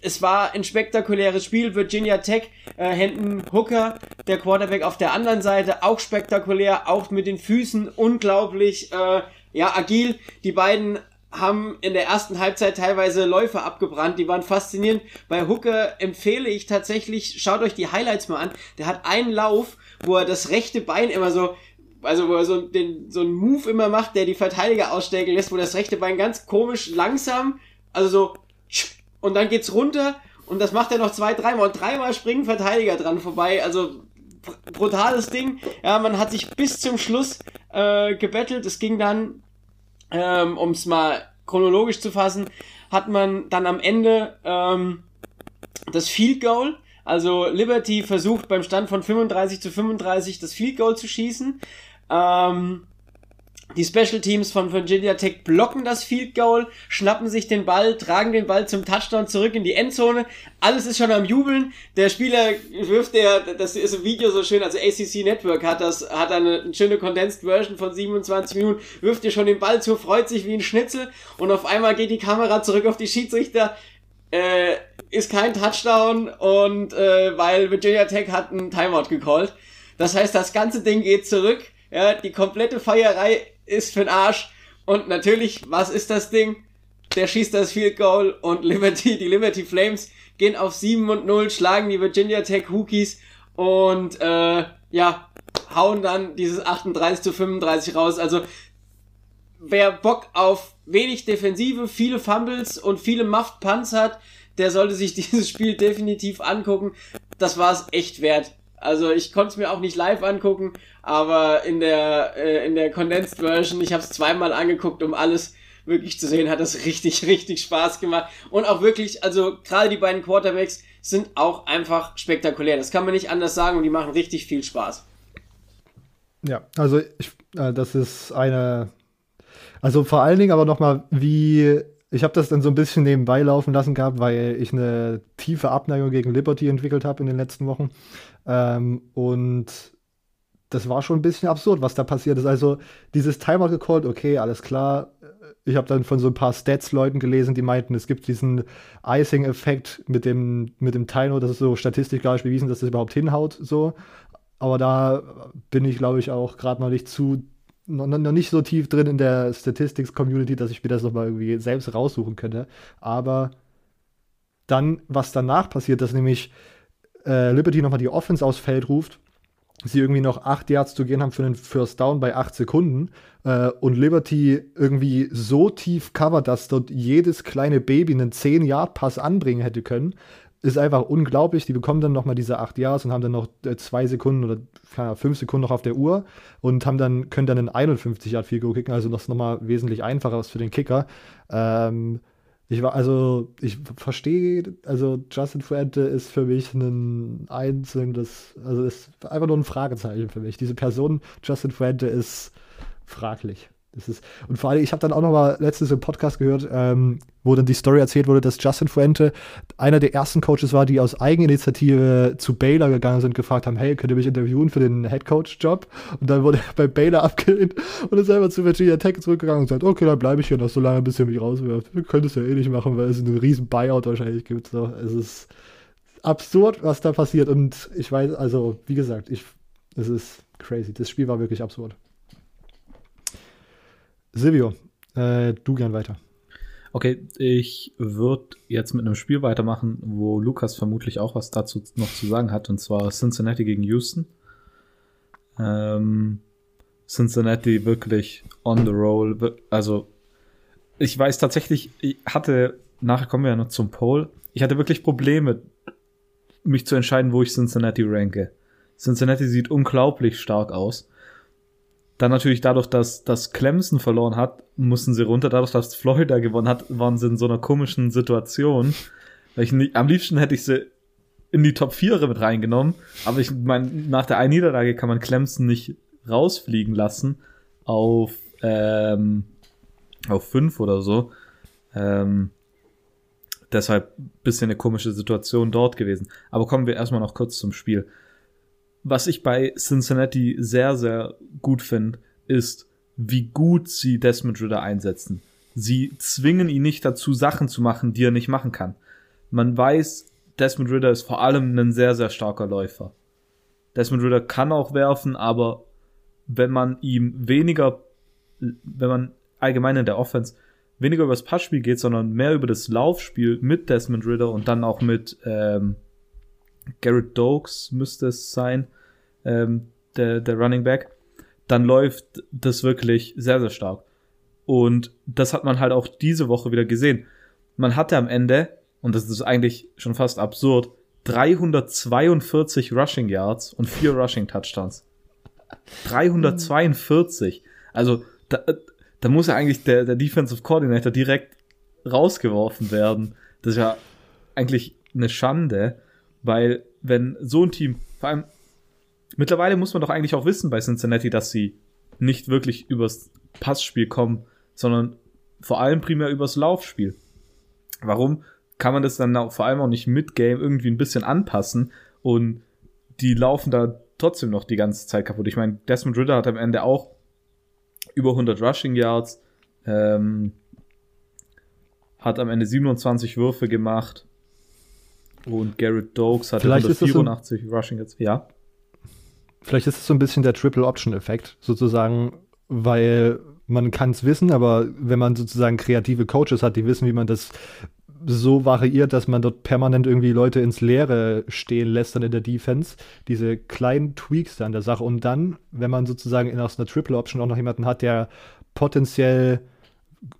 [0.00, 1.74] es war ein spektakuläres Spiel.
[1.74, 7.26] Virginia Tech, äh, Hendon Hooker, der Quarterback auf der anderen Seite, auch spektakulär, auch mit
[7.26, 9.20] den Füßen unglaublich, äh,
[9.52, 10.18] ja, agil.
[10.44, 10.98] Die beiden
[11.38, 15.02] haben in der ersten Halbzeit teilweise Läufe abgebrannt, die waren faszinierend.
[15.28, 18.50] Bei Hooker empfehle ich tatsächlich, schaut euch die Highlights mal an.
[18.78, 21.56] Der hat einen Lauf, wo er das rechte Bein immer so,
[22.02, 25.50] also wo er so, den, so einen Move immer macht, der die Verteidiger ausstecken lässt,
[25.50, 27.58] wo das rechte Bein ganz komisch langsam,
[27.92, 28.34] also so,
[29.20, 30.14] und dann geht's runter
[30.46, 34.02] und das macht er noch zwei, dreimal und dreimal springen Verteidiger dran vorbei, also
[34.42, 35.58] br- brutales Ding.
[35.82, 37.40] Ja, man hat sich bis zum Schluss
[37.72, 38.64] äh, gebettelt.
[38.64, 39.42] Es ging dann,
[40.10, 42.48] ähm, um es mal chronologisch zu fassen,
[42.90, 45.04] hat man dann am Ende ähm,
[45.92, 46.76] das Field Goal.
[47.04, 51.60] Also Liberty versucht beim Stand von 35 zu 35 das Field Goal zu schießen.
[52.10, 52.86] Ähm,
[53.76, 58.32] die Special Teams von Virginia Tech blocken das Field Goal, schnappen sich den Ball, tragen
[58.32, 60.24] den Ball zum Touchdown zurück in die Endzone.
[60.60, 61.72] Alles ist schon am Jubeln.
[61.96, 62.52] Der Spieler
[62.82, 66.62] wirft der, das ist im Video so schön, also ACC Network hat das, hat eine,
[66.62, 70.46] eine schöne Condensed Version von 27 Minuten, wirft dir schon den Ball zu, freut sich
[70.46, 73.76] wie ein Schnitzel und auf einmal geht die Kamera zurück auf die Schiedsrichter.
[74.30, 74.76] Äh,
[75.10, 79.54] ist kein Touchdown und äh, weil Virginia Tech hat einen Timeout gecallt.
[79.96, 81.62] Das heißt, das ganze Ding geht zurück.
[81.90, 84.50] Ja, die komplette Feierei ist für'n Arsch.
[84.84, 86.64] Und natürlich, was ist das Ding?
[87.14, 91.50] Der schießt das Field Goal und Liberty, die Liberty Flames gehen auf 7 und 0,
[91.50, 93.18] schlagen die Virginia Tech Hookies
[93.56, 95.28] und äh, ja,
[95.74, 98.18] hauen dann dieses 38 zu 35 raus.
[98.18, 98.42] Also
[99.58, 104.20] wer Bock auf wenig Defensive, viele Fumbles und viele Muffed Punts hat,
[104.56, 106.92] der sollte sich dieses Spiel definitiv angucken.
[107.38, 108.54] Das war es echt wert.
[108.80, 112.90] Also ich konnte es mir auch nicht live angucken, aber in der äh, in der
[112.90, 117.26] Condensed Version, ich habe es zweimal angeguckt, um alles wirklich zu sehen, hat das richtig
[117.26, 122.76] richtig Spaß gemacht und auch wirklich, also gerade die beiden Quarterbacks sind auch einfach spektakulär.
[122.76, 125.04] Das kann man nicht anders sagen und die machen richtig viel Spaß.
[126.46, 128.90] Ja, also ich, äh, das ist eine,
[129.80, 133.42] also vor allen Dingen aber nochmal, wie, ich habe das dann so ein bisschen nebenbei
[133.42, 137.66] laufen lassen gehabt, weil ich eine tiefe Abneigung gegen Liberty entwickelt habe in den letzten
[137.66, 137.90] Wochen.
[138.48, 139.66] Ähm, und
[140.70, 142.46] das war schon ein bisschen absurd, was da passiert ist.
[142.46, 142.78] Also
[143.14, 145.12] dieses Timeout gecallt, okay, alles klar.
[145.64, 148.64] Ich habe dann von so ein paar Stats-Leuten gelesen, die meinten, es gibt diesen
[149.06, 152.88] Icing-Effekt mit dem, mit dem Timeout, das ist so statistisch gar nicht bewiesen, dass das
[152.88, 153.94] überhaupt hinhaut, so.
[154.58, 155.22] Aber da
[155.70, 157.44] bin ich, glaube ich, auch gerade mal nicht zu,
[157.86, 161.58] noch, noch nicht so tief drin in der Statistics-Community, dass ich mir das nochmal irgendwie
[161.58, 162.66] selbst raussuchen könnte.
[163.00, 163.52] Aber
[164.66, 166.52] Dann, was danach passiert, dass nämlich
[167.28, 169.20] äh, Liberty nochmal die Offense aufs Feld ruft,
[169.84, 173.10] sie irgendwie noch acht Yards zu gehen haben für den First Down bei acht Sekunden
[173.44, 179.60] äh, und Liberty irgendwie so tief covert, dass dort jedes kleine Baby einen 10-Yard-Pass anbringen
[179.60, 180.14] hätte können,
[180.60, 181.66] ist einfach unglaublich.
[181.66, 184.56] Die bekommen dann nochmal diese acht Yards und haben dann noch äh, zwei Sekunden oder
[184.94, 186.24] keine, fünf Sekunden noch auf der Uhr
[186.60, 190.02] und haben dann, können dann einen 51 Yard Field Goal kicken, also das nochmal wesentlich
[190.02, 191.06] einfacher für den Kicker.
[191.50, 192.20] Ähm,
[192.70, 199.10] ich war, also, ich verstehe, also Justin Fuente ist für mich ein einzelnes, also ist
[199.24, 200.58] einfach nur ein Fragezeichen für mich.
[200.58, 202.52] Diese Person, Justin Fuente, ist
[203.06, 203.70] fraglich.
[203.98, 206.68] Das ist, und vor allem, ich habe dann auch noch mal letztens im Podcast gehört,
[206.70, 209.32] ähm, wo dann die Story erzählt wurde, dass Justin Fuente
[209.76, 213.96] einer der ersten Coaches war, die aus Eigeninitiative zu Baylor gegangen sind, gefragt haben, hey,
[213.96, 215.88] könnt ihr mich interviewen für den Headcoach-Job?
[216.20, 217.74] Und dann wurde er bei Baylor abgelehnt
[218.08, 220.68] und ist einfach zu Virginia Tech zurückgegangen und sagt, okay, dann bleibe ich hier noch
[220.68, 221.94] so lange, bis ihr mich rauswirft.
[221.94, 224.68] Wir können es ja eh nicht machen, weil es einen riesen Buyout wahrscheinlich gibt.
[224.68, 225.48] So, es ist
[226.22, 227.48] absurd, was da passiert.
[227.48, 229.44] Und ich weiß, also, wie gesagt, ich,
[229.96, 230.92] es ist crazy.
[230.92, 231.96] Das Spiel war wirklich absurd.
[234.38, 234.74] Silvio,
[235.14, 236.16] äh, du gern weiter.
[236.92, 242.12] Okay, ich würde jetzt mit einem Spiel weitermachen, wo Lukas vermutlich auch was dazu noch
[242.12, 244.26] zu sagen hat, und zwar Cincinnati gegen Houston.
[245.58, 246.40] Ähm,
[247.06, 249.56] Cincinnati wirklich on the roll.
[249.70, 250.08] Also,
[250.98, 255.02] ich weiß tatsächlich, ich hatte, nachher kommen wir ja noch zum Poll, ich hatte wirklich
[255.02, 255.62] Probleme,
[256.64, 258.52] mich zu entscheiden, wo ich Cincinnati ranke.
[258.98, 261.08] Cincinnati sieht unglaublich stark aus.
[262.18, 265.48] Dann natürlich dadurch, dass, dass Clemson verloren hat, mussten sie runter.
[265.48, 268.92] Dadurch, dass Florida gewonnen hat, waren sie in so einer komischen Situation.
[269.54, 270.86] Ich nicht, am liebsten hätte ich sie
[271.52, 272.94] in die Top 4 mit reingenommen.
[273.24, 275.96] Aber ich meine, nach der einen Niederlage kann man Clemson nicht
[276.28, 277.38] rausfliegen lassen
[277.84, 279.44] auf, ähm,
[280.28, 281.30] auf 5 oder so.
[281.94, 282.50] Ähm,
[283.72, 286.28] deshalb bisschen eine komische Situation dort gewesen.
[286.50, 288.08] Aber kommen wir erstmal noch kurz zum Spiel
[289.04, 295.42] was ich bei Cincinnati sehr, sehr gut finde, ist, wie gut sie Desmond Ritter einsetzen.
[295.74, 298.94] Sie zwingen ihn nicht dazu, Sachen zu machen, die er nicht machen kann.
[299.50, 300.26] Man weiß,
[300.58, 303.12] Desmond Ritter ist vor allem ein sehr, sehr starker Läufer.
[303.96, 305.84] Desmond Ritter kann auch werfen, aber
[306.46, 308.00] wenn man ihm weniger,
[308.60, 310.54] wenn man allgemein in der Offense
[310.98, 314.84] weniger über das Passspiel geht, sondern mehr über das Laufspiel mit Desmond Ritter und dann
[314.84, 315.96] auch mit ähm,
[317.00, 318.86] Garrett Dokes müsste es sein,
[319.44, 321.10] ähm, der, der Running Back,
[321.66, 324.02] dann läuft das wirklich sehr, sehr stark.
[324.66, 327.26] Und das hat man halt auch diese Woche wieder gesehen.
[327.76, 328.68] Man hatte am Ende,
[329.00, 330.90] und das ist eigentlich schon fast absurd,
[331.24, 335.04] 342 Rushing Yards und vier Rushing Touchdowns.
[336.06, 337.62] 342.
[337.92, 338.62] Also da,
[339.20, 341.56] da muss ja eigentlich der, der Defensive Coordinator direkt
[342.06, 343.34] rausgeworfen werden.
[343.62, 343.96] Das ist ja
[344.54, 345.96] eigentlich eine Schande,
[346.48, 348.44] weil wenn so ein Team, vor allem
[349.36, 351.76] mittlerweile muss man doch eigentlich auch wissen bei Cincinnati, dass sie
[352.18, 353.30] nicht wirklich übers
[353.60, 355.16] Passspiel kommen, sondern
[355.60, 357.14] vor allem primär übers Laufspiel.
[358.00, 358.44] Warum
[358.78, 361.92] kann man das dann auch, vor allem auch nicht mit Game irgendwie ein bisschen anpassen
[362.22, 362.62] und
[363.20, 365.48] die laufen da trotzdem noch die ganze Zeit kaputt.
[365.48, 367.10] Ich meine, Desmond Ritter hat am Ende auch
[368.14, 369.42] über 100 Rushing Yards,
[369.84, 370.52] ähm,
[372.18, 374.27] hat am Ende 27 Würfe gemacht
[375.46, 378.16] und Garrett Dokes hatte Vielleicht 184 so Rushing Yards.
[378.18, 378.46] Ja.
[379.62, 382.32] Vielleicht ist es so ein bisschen der Triple Option Effekt, sozusagen,
[382.68, 387.12] weil man kann es wissen, aber wenn man sozusagen kreative Coaches hat, die wissen, wie
[387.12, 387.50] man das
[388.26, 392.40] so variiert, dass man dort permanent irgendwie Leute ins Leere stehen lässt dann in der
[392.40, 392.96] Defense,
[393.28, 396.86] diese kleinen Tweaks da an der Sache und dann, wenn man sozusagen in aus einer
[396.86, 398.28] Triple Option auch noch jemanden hat, der
[398.74, 399.60] potenziell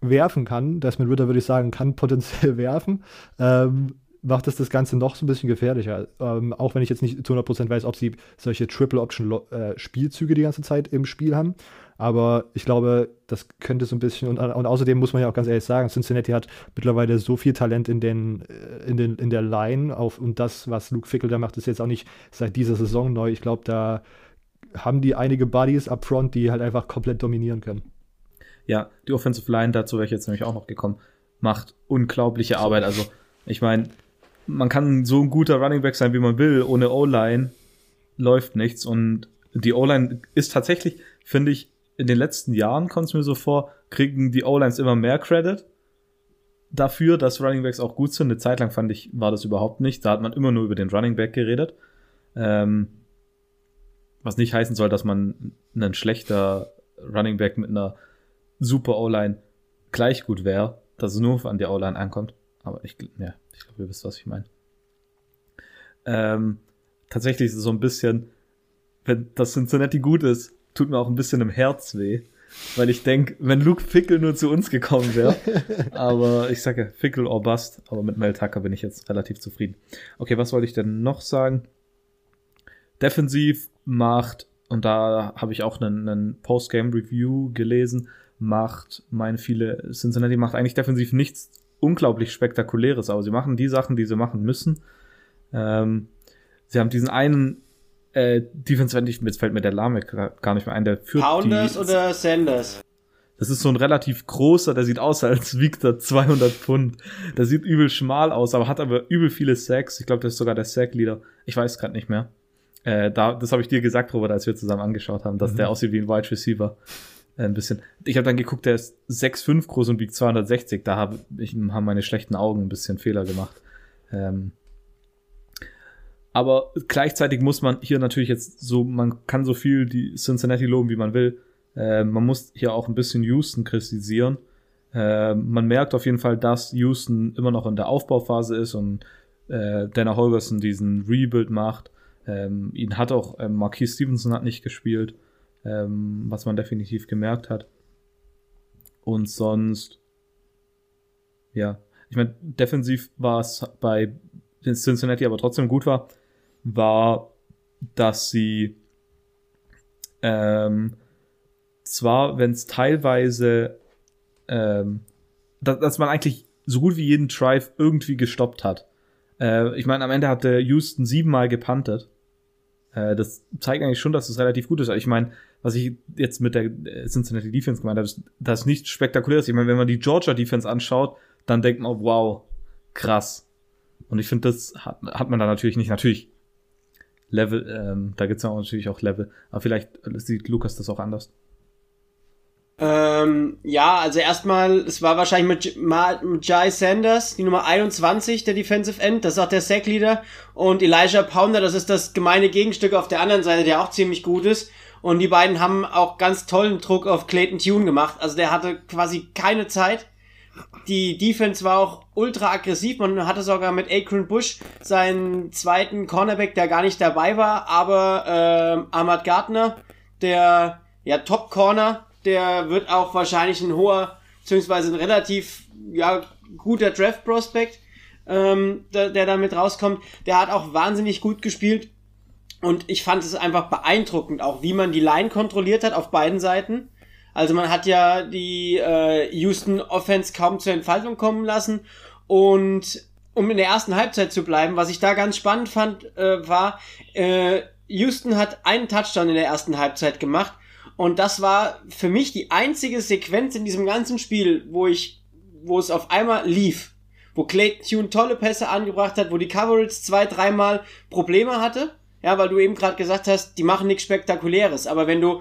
[0.00, 3.04] werfen kann, das mit Ritter würde ich sagen, kann potenziell werfen,
[3.38, 6.08] ähm, macht das das Ganze noch so ein bisschen gefährlicher.
[6.20, 10.42] Ähm, auch wenn ich jetzt nicht zu 100% weiß, ob sie solche Triple-Option-Spielzüge äh, die
[10.42, 11.54] ganze Zeit im Spiel haben.
[11.98, 15.34] Aber ich glaube, das könnte so ein bisschen, und, und, außerdem muss man ja auch
[15.34, 19.30] ganz ehrlich sagen, Cincinnati hat mittlerweile so viel Talent in, den, äh, in, den, in
[19.30, 22.54] der Line auf, und das, was Luke Fickel da macht, ist jetzt auch nicht seit
[22.54, 23.30] dieser Saison neu.
[23.30, 24.02] Ich glaube, da
[24.76, 27.82] haben die einige Buddies up front, die halt einfach komplett dominieren können.
[28.66, 30.98] Ja, die Offensive Line, dazu wäre ich jetzt nämlich auch noch gekommen,
[31.40, 32.84] macht unglaubliche Arbeit.
[32.84, 33.02] Also,
[33.46, 33.88] ich meine,
[34.48, 37.50] man kann so ein guter Running Back sein, wie man will, ohne O-Line
[38.16, 38.86] läuft nichts.
[38.86, 43.34] Und die O-Line ist tatsächlich, finde ich, in den letzten Jahren kommt es mir so
[43.34, 45.64] vor, kriegen die O-Lines immer mehr Credit
[46.70, 48.28] dafür, dass Running Backs auch gut sind.
[48.28, 50.04] Eine Zeit lang fand ich, war das überhaupt nicht.
[50.04, 51.74] Da hat man immer nur über den Running Back geredet.
[52.34, 52.88] Ähm,
[54.22, 57.96] was nicht heißen soll, dass man ein schlechter Running Back mit einer
[58.60, 59.38] super O-Line
[59.92, 62.34] gleich gut wäre, dass es nur an der O-Line ankommt.
[62.62, 64.44] aber ich, ja, ich glaube, ihr wisst, was ich meine.
[66.06, 66.58] Ähm,
[67.10, 68.30] tatsächlich ist es so ein bisschen,
[69.04, 72.22] wenn das Cincinnati gut ist, tut mir auch ein bisschen im Herz weh.
[72.76, 75.36] Weil ich denke, wenn Luke Fickel nur zu uns gekommen wäre,
[75.90, 79.74] aber ich sage Fickel or Bust, aber mit Mel Tucker bin ich jetzt relativ zufrieden.
[80.16, 81.64] Okay, was wollte ich denn noch sagen?
[83.02, 90.36] Defensiv macht, und da habe ich auch einen, einen Postgame-Review gelesen, macht meine viele, Cincinnati
[90.38, 94.80] macht eigentlich defensiv nichts unglaublich Spektakuläres, aber sie machen die Sachen, die sie machen müssen.
[95.52, 96.08] Ähm,
[96.66, 97.62] sie haben diesen einen
[98.12, 101.78] äh, Defense, jetzt fällt mir der Name gar nicht mehr ein, der führt Pounders die,
[101.78, 102.80] oder Sanders?
[103.38, 106.96] Das ist so ein relativ großer, der sieht aus, als wiegt er 200 Pfund.
[107.36, 110.00] Der sieht übel schmal aus, aber hat aber übel viele Sacks.
[110.00, 111.20] Ich glaube, das ist sogar der Sack-Leader.
[111.46, 112.30] Ich weiß gerade nicht mehr.
[112.82, 115.56] Äh, da, das habe ich dir gesagt, Robert, als wir zusammen angeschaut haben, dass mhm.
[115.58, 116.76] der aussieht wie ein Wide Receiver.
[117.38, 117.80] Äh, ein bisschen.
[118.04, 120.84] Ich habe dann geguckt, der ist 6'5 groß und wiegt 260.
[120.84, 123.62] Da hab ich, haben meine schlechten Augen ein bisschen Fehler gemacht.
[124.12, 124.52] Ähm,
[126.32, 130.90] aber gleichzeitig muss man hier natürlich jetzt so, man kann so viel die Cincinnati loben,
[130.90, 131.38] wie man will.
[131.74, 134.36] Äh, man muss hier auch ein bisschen Houston kritisieren.
[134.92, 139.04] Äh, man merkt auf jeden Fall, dass Houston immer noch in der Aufbauphase ist und
[139.48, 141.90] äh, Dana Holgerson diesen Rebuild macht.
[142.26, 145.14] Ähm, ihn hat auch ähm, Marquis Stevenson hat nicht gespielt,
[145.64, 147.66] ähm, was man definitiv gemerkt hat.
[149.02, 150.00] Und sonst,
[151.52, 151.78] ja,
[152.10, 154.12] ich meine, defensiv war es bei
[154.62, 156.08] Cincinnati aber trotzdem gut war
[156.64, 157.32] war,
[157.94, 158.76] dass sie
[160.22, 160.94] ähm,
[161.84, 163.78] zwar, wenn es teilweise,
[164.48, 165.00] ähm,
[165.60, 168.86] dass, dass man eigentlich so gut wie jeden Drive irgendwie gestoppt hat.
[169.40, 172.08] Äh, ich meine, am Ende hat der Houston siebenmal gepantet.
[172.98, 174.88] Äh, das zeigt eigentlich schon, dass es relativ gut ist.
[174.88, 175.32] Ich meine,
[175.62, 178.08] was ich jetzt mit der äh, Cincinnati Defense gemeint habe,
[178.40, 179.48] das ist nichts Spektakuläres.
[179.48, 182.42] Ich meine, wenn man die Georgia Defense anschaut, dann denkt man, wow,
[182.94, 183.48] krass.
[184.08, 185.90] Und ich finde, das hat, hat man da natürlich nicht.
[185.90, 186.30] Natürlich
[187.30, 189.30] Level, ähm, da gibt es natürlich auch Level.
[189.50, 191.32] Aber vielleicht sieht Lukas das auch anders.
[192.80, 198.54] Ähm, ja, also erstmal, es war wahrscheinlich mit, mit Jai Sanders, die Nummer 21, der
[198.54, 200.22] Defensive End, das ist auch der Sack-Leader.
[200.54, 204.22] Und Elijah Pounder, das ist das gemeine Gegenstück auf der anderen Seite, der auch ziemlich
[204.22, 204.70] gut ist.
[205.02, 208.16] Und die beiden haben auch ganz tollen Druck auf Clayton Tune gemacht.
[208.20, 210.06] Also der hatte quasi keine Zeit
[210.86, 212.98] die Defense war auch ultra aggressiv.
[212.98, 218.86] Man hatte sogar mit Akron Bush seinen zweiten Cornerback, der gar nicht dabei war, aber
[218.92, 219.76] äh, Ahmad Gardner,
[220.22, 226.22] der ja Top Corner, der wird auch wahrscheinlich ein hoher, beziehungsweise ein relativ ja,
[226.56, 227.78] guter Draft Prospect,
[228.26, 230.02] ähm, der, der damit rauskommt.
[230.26, 231.90] Der hat auch wahnsinnig gut gespielt.
[232.60, 236.40] Und ich fand es einfach beeindruckend, auch wie man die Line kontrolliert hat auf beiden
[236.40, 236.88] Seiten.
[237.32, 241.86] Also man hat ja die äh, Houston Offense kaum zur Entfaltung kommen lassen
[242.26, 243.04] und
[243.34, 246.80] um in der ersten Halbzeit zu bleiben, was ich da ganz spannend fand, äh, war,
[247.14, 250.52] äh, Houston hat einen Touchdown in der ersten Halbzeit gemacht
[250.98, 255.22] und das war für mich die einzige Sequenz in diesem ganzen Spiel, wo ich,
[255.62, 256.92] wo es auf einmal lief,
[257.36, 261.94] wo Clay Tune tolle Pässe angebracht hat, wo die Coverage zwei, dreimal Probleme hatte.
[262.20, 264.88] Ja, weil du eben gerade gesagt hast, die machen nichts Spektakuläres.
[264.88, 265.40] Aber wenn du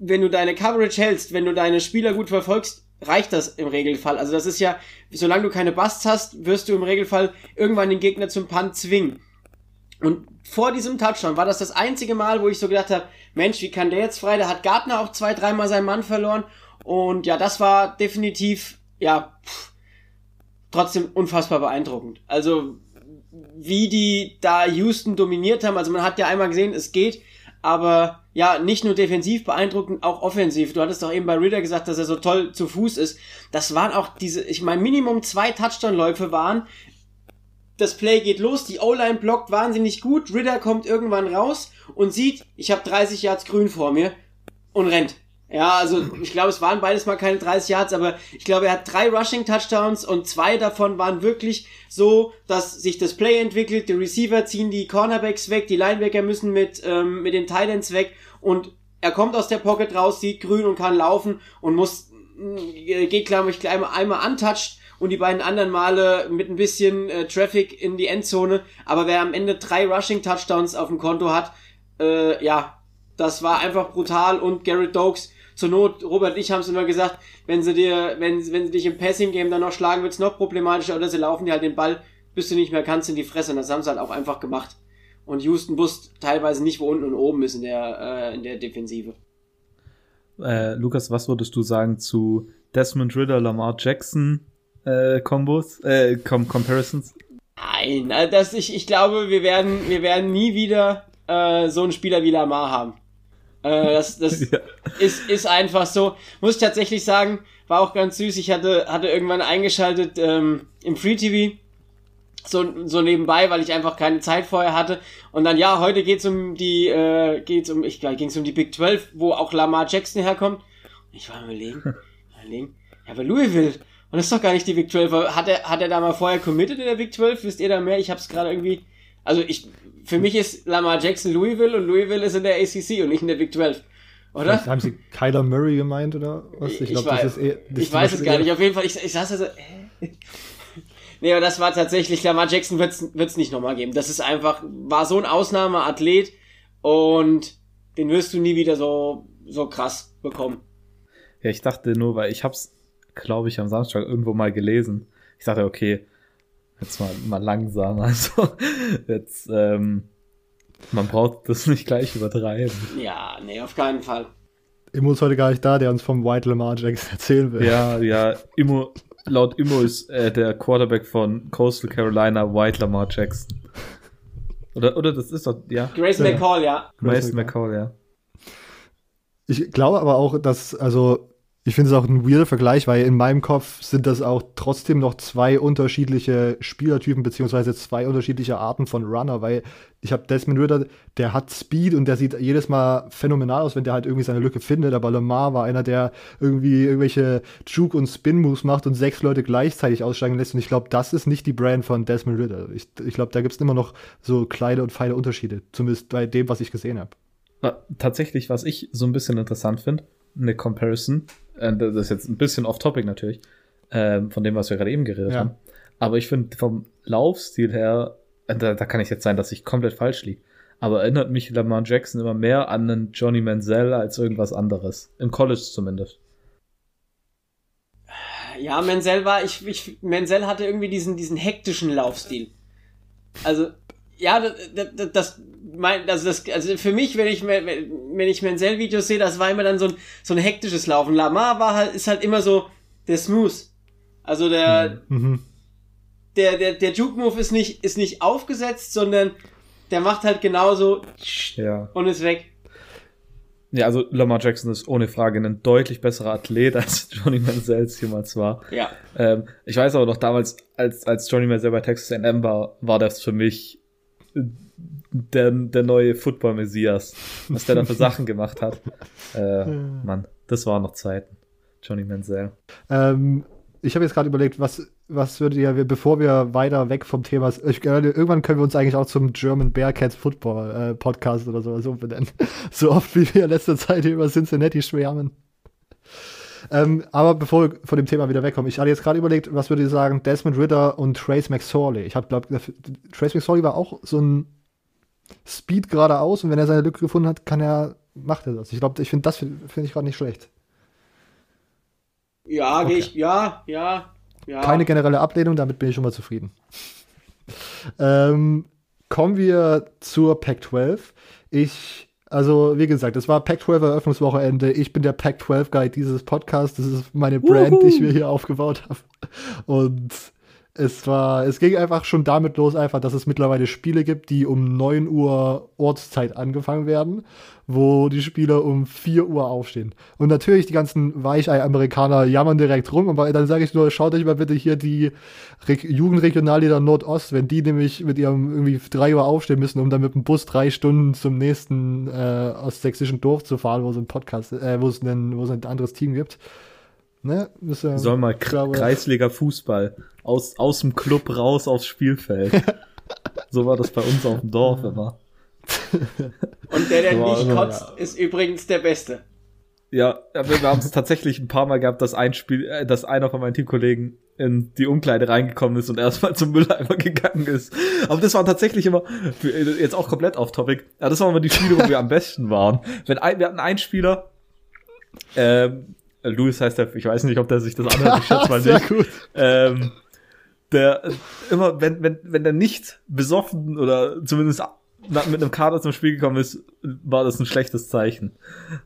[0.00, 4.18] wenn du deine Coverage hältst, wenn du deine Spieler gut verfolgst, reicht das im Regelfall.
[4.18, 4.78] Also das ist ja,
[5.10, 9.20] solange du keine Busts hast, wirst du im Regelfall irgendwann den Gegner zum Punt zwingen.
[10.00, 13.60] Und vor diesem Touchdown war das das einzige Mal, wo ich so gedacht habe, Mensch,
[13.62, 14.36] wie kann der jetzt frei?
[14.38, 16.44] Da hat Gartner auch zwei, dreimal seinen Mann verloren.
[16.84, 19.72] Und ja, das war definitiv, ja, pff,
[20.70, 22.20] trotzdem unfassbar beeindruckend.
[22.26, 22.78] Also,
[23.56, 25.76] wie die da Houston dominiert haben.
[25.76, 27.22] Also man hat ja einmal gesehen, es geht,
[27.62, 30.72] aber ja, nicht nur defensiv beeindruckend, auch offensiv.
[30.72, 33.18] Du hattest doch eben bei Ritter gesagt, dass er so toll zu Fuß ist.
[33.52, 36.66] Das waren auch diese, ich meine, Minimum zwei Touchdown-Läufe waren.
[37.80, 42.44] Das Play geht los, die O-Line blockt wahnsinnig gut, Ritter kommt irgendwann raus und sieht,
[42.54, 44.12] ich habe 30 Yards grün vor mir
[44.74, 45.14] und rennt.
[45.48, 48.72] Ja, also ich glaube, es waren beides mal keine 30 Yards, aber ich glaube, er
[48.72, 53.88] hat drei Rushing Touchdowns und zwei davon waren wirklich so, dass sich das Play entwickelt,
[53.88, 58.12] die Receiver ziehen die Cornerbacks weg, die Linebacker müssen mit, ähm, mit den Titans weg
[58.42, 63.06] und er kommt aus der Pocket raus, sieht grün und kann laufen und muss, äh,
[63.06, 67.26] geht glaube ich einmal, einmal untouched und die beiden anderen Male mit ein bisschen äh,
[67.26, 71.52] Traffic in die Endzone, aber wer am Ende drei Rushing Touchdowns auf dem Konto hat,
[71.98, 72.78] äh, ja,
[73.16, 77.18] das war einfach brutal und Garrett Dokes zur Not, Robert ich haben es immer gesagt,
[77.46, 80.38] wenn sie dir, wenn, wenn sie dich im Passing-Game dann noch schlagen, wird es noch
[80.38, 82.02] problematischer oder sie laufen dir halt den Ball,
[82.34, 83.52] bis du nicht mehr kannst in die Fresse.
[83.52, 84.76] Und das haben sie halt auch einfach gemacht.
[85.26, 88.56] Und Houston wusste teilweise nicht, wo unten und oben ist in der, äh, in der
[88.56, 89.14] Defensive.
[90.40, 94.46] Äh, Lukas, was würdest du sagen zu Desmond Ritter, Lamar Jackson
[94.84, 97.14] äh, Kombos, äh, Com Comparisons?
[97.56, 101.92] Nein, also das, ich, ich glaube, wir werden, wir werden nie wieder äh, so einen
[101.92, 102.94] Spieler wie Lamar haben.
[103.62, 104.58] Äh, das das ja.
[104.98, 106.16] ist, ist einfach so.
[106.40, 108.36] Muss ich tatsächlich sagen, war auch ganz süß.
[108.36, 111.56] Ich hatte, hatte irgendwann eingeschaltet ähm, im Free TV.
[112.46, 114.98] So, so nebenbei, weil ich einfach keine Zeit vorher hatte.
[115.30, 118.52] Und dann, ja, heute geht's um die, äh, geht's um, ich glaube, ging's um die
[118.52, 120.62] Big 12, wo auch Lamar Jackson herkommt.
[121.12, 121.82] Ich war überlegen,
[122.40, 122.76] überlegen.
[123.06, 123.74] Ja, aber Louisville.
[124.10, 125.12] Und das ist doch gar nicht die Big 12.
[125.34, 127.44] Hat er, hat er da mal vorher committed in der Big 12?
[127.44, 127.98] Wisst ihr da mehr?
[127.98, 128.84] Ich hab's gerade irgendwie,
[129.24, 129.68] also ich,
[130.04, 133.28] für mich ist Lamar Jackson Louisville und Louisville ist in der ACC und nicht in
[133.28, 133.82] der Big 12.
[134.32, 134.44] Oder?
[134.44, 136.72] Vielleicht haben sie Kyler Murray gemeint oder was?
[136.72, 138.50] Ich, ich, glaub, weiß, eh, ich weiß es gar nicht.
[138.50, 139.44] Auf jeden Fall, ich, ich saß also.
[139.44, 140.08] Äh.
[141.20, 143.92] nee, aber das war tatsächlich, Lamar Jackson wird's, wird's nicht nochmal geben.
[143.92, 146.32] Das ist einfach, war so ein Ausnahmeathlet
[146.80, 147.58] und
[147.96, 150.60] den wirst du nie wieder so, so krass bekommen.
[151.42, 152.72] Ja, ich dachte nur, weil ich hab's,
[153.20, 155.06] glaube ich, am Samstag irgendwo mal gelesen.
[155.38, 156.06] Ich dachte, okay,
[156.80, 158.00] jetzt mal, mal langsam.
[158.00, 158.48] Also,
[159.06, 160.04] jetzt, ähm,
[160.92, 162.72] man braucht das nicht gleich übertreiben.
[162.98, 164.26] Ja, nee, auf keinen Fall.
[164.92, 167.64] Immo ist heute gar nicht da, der uns vom White Lamar Jackson erzählen will.
[167.64, 168.92] Ja, ja, Immo,
[169.26, 173.60] laut Immo ist äh, der Quarterback von Coastal Carolina White Lamar Jackson.
[174.74, 175.90] Oder, oder das ist doch, ja.
[175.94, 176.24] Grace ja.
[176.24, 176.90] McCall, ja.
[176.98, 177.90] Grace McCall, ja.
[179.46, 181.29] Ich glaube aber auch, dass, also
[181.62, 184.98] ich finde es auch ein weirder Vergleich, weil in meinem Kopf sind das auch trotzdem
[184.98, 189.62] noch zwei unterschiedliche Spielertypen, beziehungsweise zwei unterschiedliche Arten von Runner, weil
[190.00, 190.86] ich habe Desmond Ritter,
[191.18, 194.38] der hat Speed und der sieht jedes Mal phänomenal aus, wenn der halt irgendwie seine
[194.38, 199.22] Lücke findet, aber Lamar war einer, der irgendwie irgendwelche Juke- und Spin-Moves macht und sechs
[199.22, 202.70] Leute gleichzeitig aussteigen lässt und ich glaube, das ist nicht die Brand von Desmond Ritter.
[202.74, 203.92] Ich, ich glaube, da gibt es immer noch
[204.22, 207.10] so kleine und feine Unterschiede, zumindest bei dem, was ich gesehen habe.
[207.98, 210.04] Tatsächlich, was ich so ein bisschen interessant finde,
[210.38, 213.40] eine Comparison, äh, das ist jetzt ein bisschen off-topic natürlich,
[213.90, 215.40] äh, von dem, was wir gerade eben geredet ja.
[215.40, 215.54] haben.
[215.98, 219.64] Aber ich finde vom Laufstil her, äh, da, da, kann ich jetzt sein, dass ich
[219.64, 220.40] komplett falsch liege.
[220.80, 225.12] Aber erinnert mich Lamar Jackson immer mehr an einen Johnny Manziel als irgendwas anderes.
[225.18, 226.18] Im College zumindest.
[228.58, 232.48] Ja, Menzel war, ich, ich, Menzel hatte irgendwie diesen, diesen hektischen Laufstil.
[233.44, 233.70] Also,
[234.16, 235.42] ja, das, das, das
[235.76, 239.62] mein, also das, also für mich, wenn ich, wenn ich Menzel-Videos sehe, das war immer
[239.62, 241.14] dann so ein, so ein hektisches Laufen.
[241.14, 242.66] Lamar war halt, ist halt immer so
[243.08, 243.52] der Smooth.
[244.22, 245.40] Also der, mhm.
[246.36, 249.32] der, der, der Juke-Move ist nicht, ist nicht aufgesetzt, sondern
[249.90, 251.02] der macht halt genauso
[251.56, 251.90] ja.
[251.94, 252.46] und ist weg.
[253.72, 258.36] Ja, also Lamar Jackson ist ohne Frage ein deutlich besserer Athlet, als Johnny Manziel jemals
[258.36, 258.62] war.
[258.70, 258.90] Ja.
[259.16, 262.98] Ähm, ich weiß aber noch damals, als, als Johnny Manziel bei Texas A&M war, war
[262.98, 263.78] das für mich
[265.12, 267.14] der, der neue Football-Messias,
[267.48, 268.80] was der da für Sachen gemacht hat.
[269.32, 271.36] Äh, Mann, das waren noch Zeiten.
[271.84, 272.50] Johnny Manziel.
[272.88, 273.44] Ähm,
[273.80, 277.48] ich habe jetzt gerade überlegt, was, was würde ja, bevor wir weiter weg vom Thema,
[277.48, 281.80] ich, irgendwann können wir uns eigentlich auch zum German Bearcats Football äh, Podcast oder so,
[281.80, 282.28] so benennen.
[282.72, 285.30] So oft wie wir in letzter Zeit über Cincinnati schwärmen.
[286.70, 289.70] Ähm, aber bevor wir von dem Thema wieder wegkommen, ich hatte jetzt gerade überlegt, was
[289.70, 292.02] würde ich sagen, Desmond Ritter und Trace McSorley.
[292.02, 292.60] Ich habe glaube,
[293.12, 294.46] Trace McSorley war auch so ein
[295.46, 298.72] Speed geradeaus und wenn er seine Lücke gefunden hat, kann er, macht er das.
[298.72, 300.48] Ich glaube, ich finde das finde find ich gerade nicht schlecht.
[302.44, 302.98] Ja, okay.
[302.98, 304.10] ich, ja, ja,
[304.46, 304.60] ja.
[304.60, 306.50] Keine generelle Ablehnung, damit bin ich schon mal zufrieden.
[307.98, 308.64] ähm,
[309.08, 311.14] kommen wir zur Pac 12.
[311.50, 314.72] Ich, also wie gesagt, es war Pac 12 Eröffnungswochenende.
[314.72, 316.76] Ich bin der Pac 12 Guy dieses Podcasts.
[316.76, 317.80] Das ist meine Brand, Uhu.
[317.80, 319.00] die ich mir hier aufgebaut habe.
[319.66, 320.12] Und
[320.74, 324.46] es war, es ging einfach schon damit los, einfach, dass es mittlerweile Spiele gibt, die
[324.46, 327.24] um 9 Uhr Ortszeit angefangen werden,
[327.66, 329.94] wo die Spieler um 4 Uhr aufstehen.
[330.16, 334.24] Und natürlich die ganzen Weichei-Amerikaner jammern direkt rum, aber dann sage ich nur, schaut euch
[334.24, 335.10] mal bitte hier die
[335.66, 340.00] Re Jugendregionalliga Nordost, wenn die nämlich mit ihrem irgendwie 3 Uhr aufstehen müssen, um dann
[340.00, 344.06] mit dem Bus drei Stunden zum nächsten äh, ostsächsischen Dorf zu fahren, wo es ein
[344.06, 346.38] Podcast, äh, wo es ein, wo es ein anderes Team gibt.
[347.22, 347.50] Ne?
[347.60, 352.52] Ist, äh, Soll mal Kreisliga Fußball aus, aus dem Club raus aufs Spielfeld.
[353.50, 355.18] so war das bei uns auf dem Dorf immer.
[356.70, 357.94] Und der, der nicht kotzt, ja.
[357.96, 359.20] ist übrigens der Beste.
[359.90, 363.04] Ja, wir, wir haben es tatsächlich ein paar Mal gehabt, dass ein Spiel, äh, dass
[363.04, 367.74] einer von meinen Teamkollegen in die Umkleide reingekommen ist und erstmal zum Mülleimer gegangen ist.
[368.08, 369.02] Aber das war tatsächlich immer,
[369.42, 372.48] jetzt auch komplett off topic, ja, das waren immer die Spiele, wo wir am besten
[372.48, 372.80] waren.
[373.06, 374.30] Wenn ein, wir hatten einen Spieler,
[375.36, 378.60] ähm, Louis heißt er, ich weiß nicht, ob der sich das anhört, ich schätze mal
[378.60, 378.88] nicht.
[378.88, 379.08] Gut.
[379.34, 379.92] Ähm,
[380.72, 381.02] der
[381.50, 384.62] immer, wenn, wenn, wenn der nicht besoffen oder zumindest
[385.08, 388.32] mit einem Kader zum Spiel gekommen ist, war das ein schlechtes Zeichen.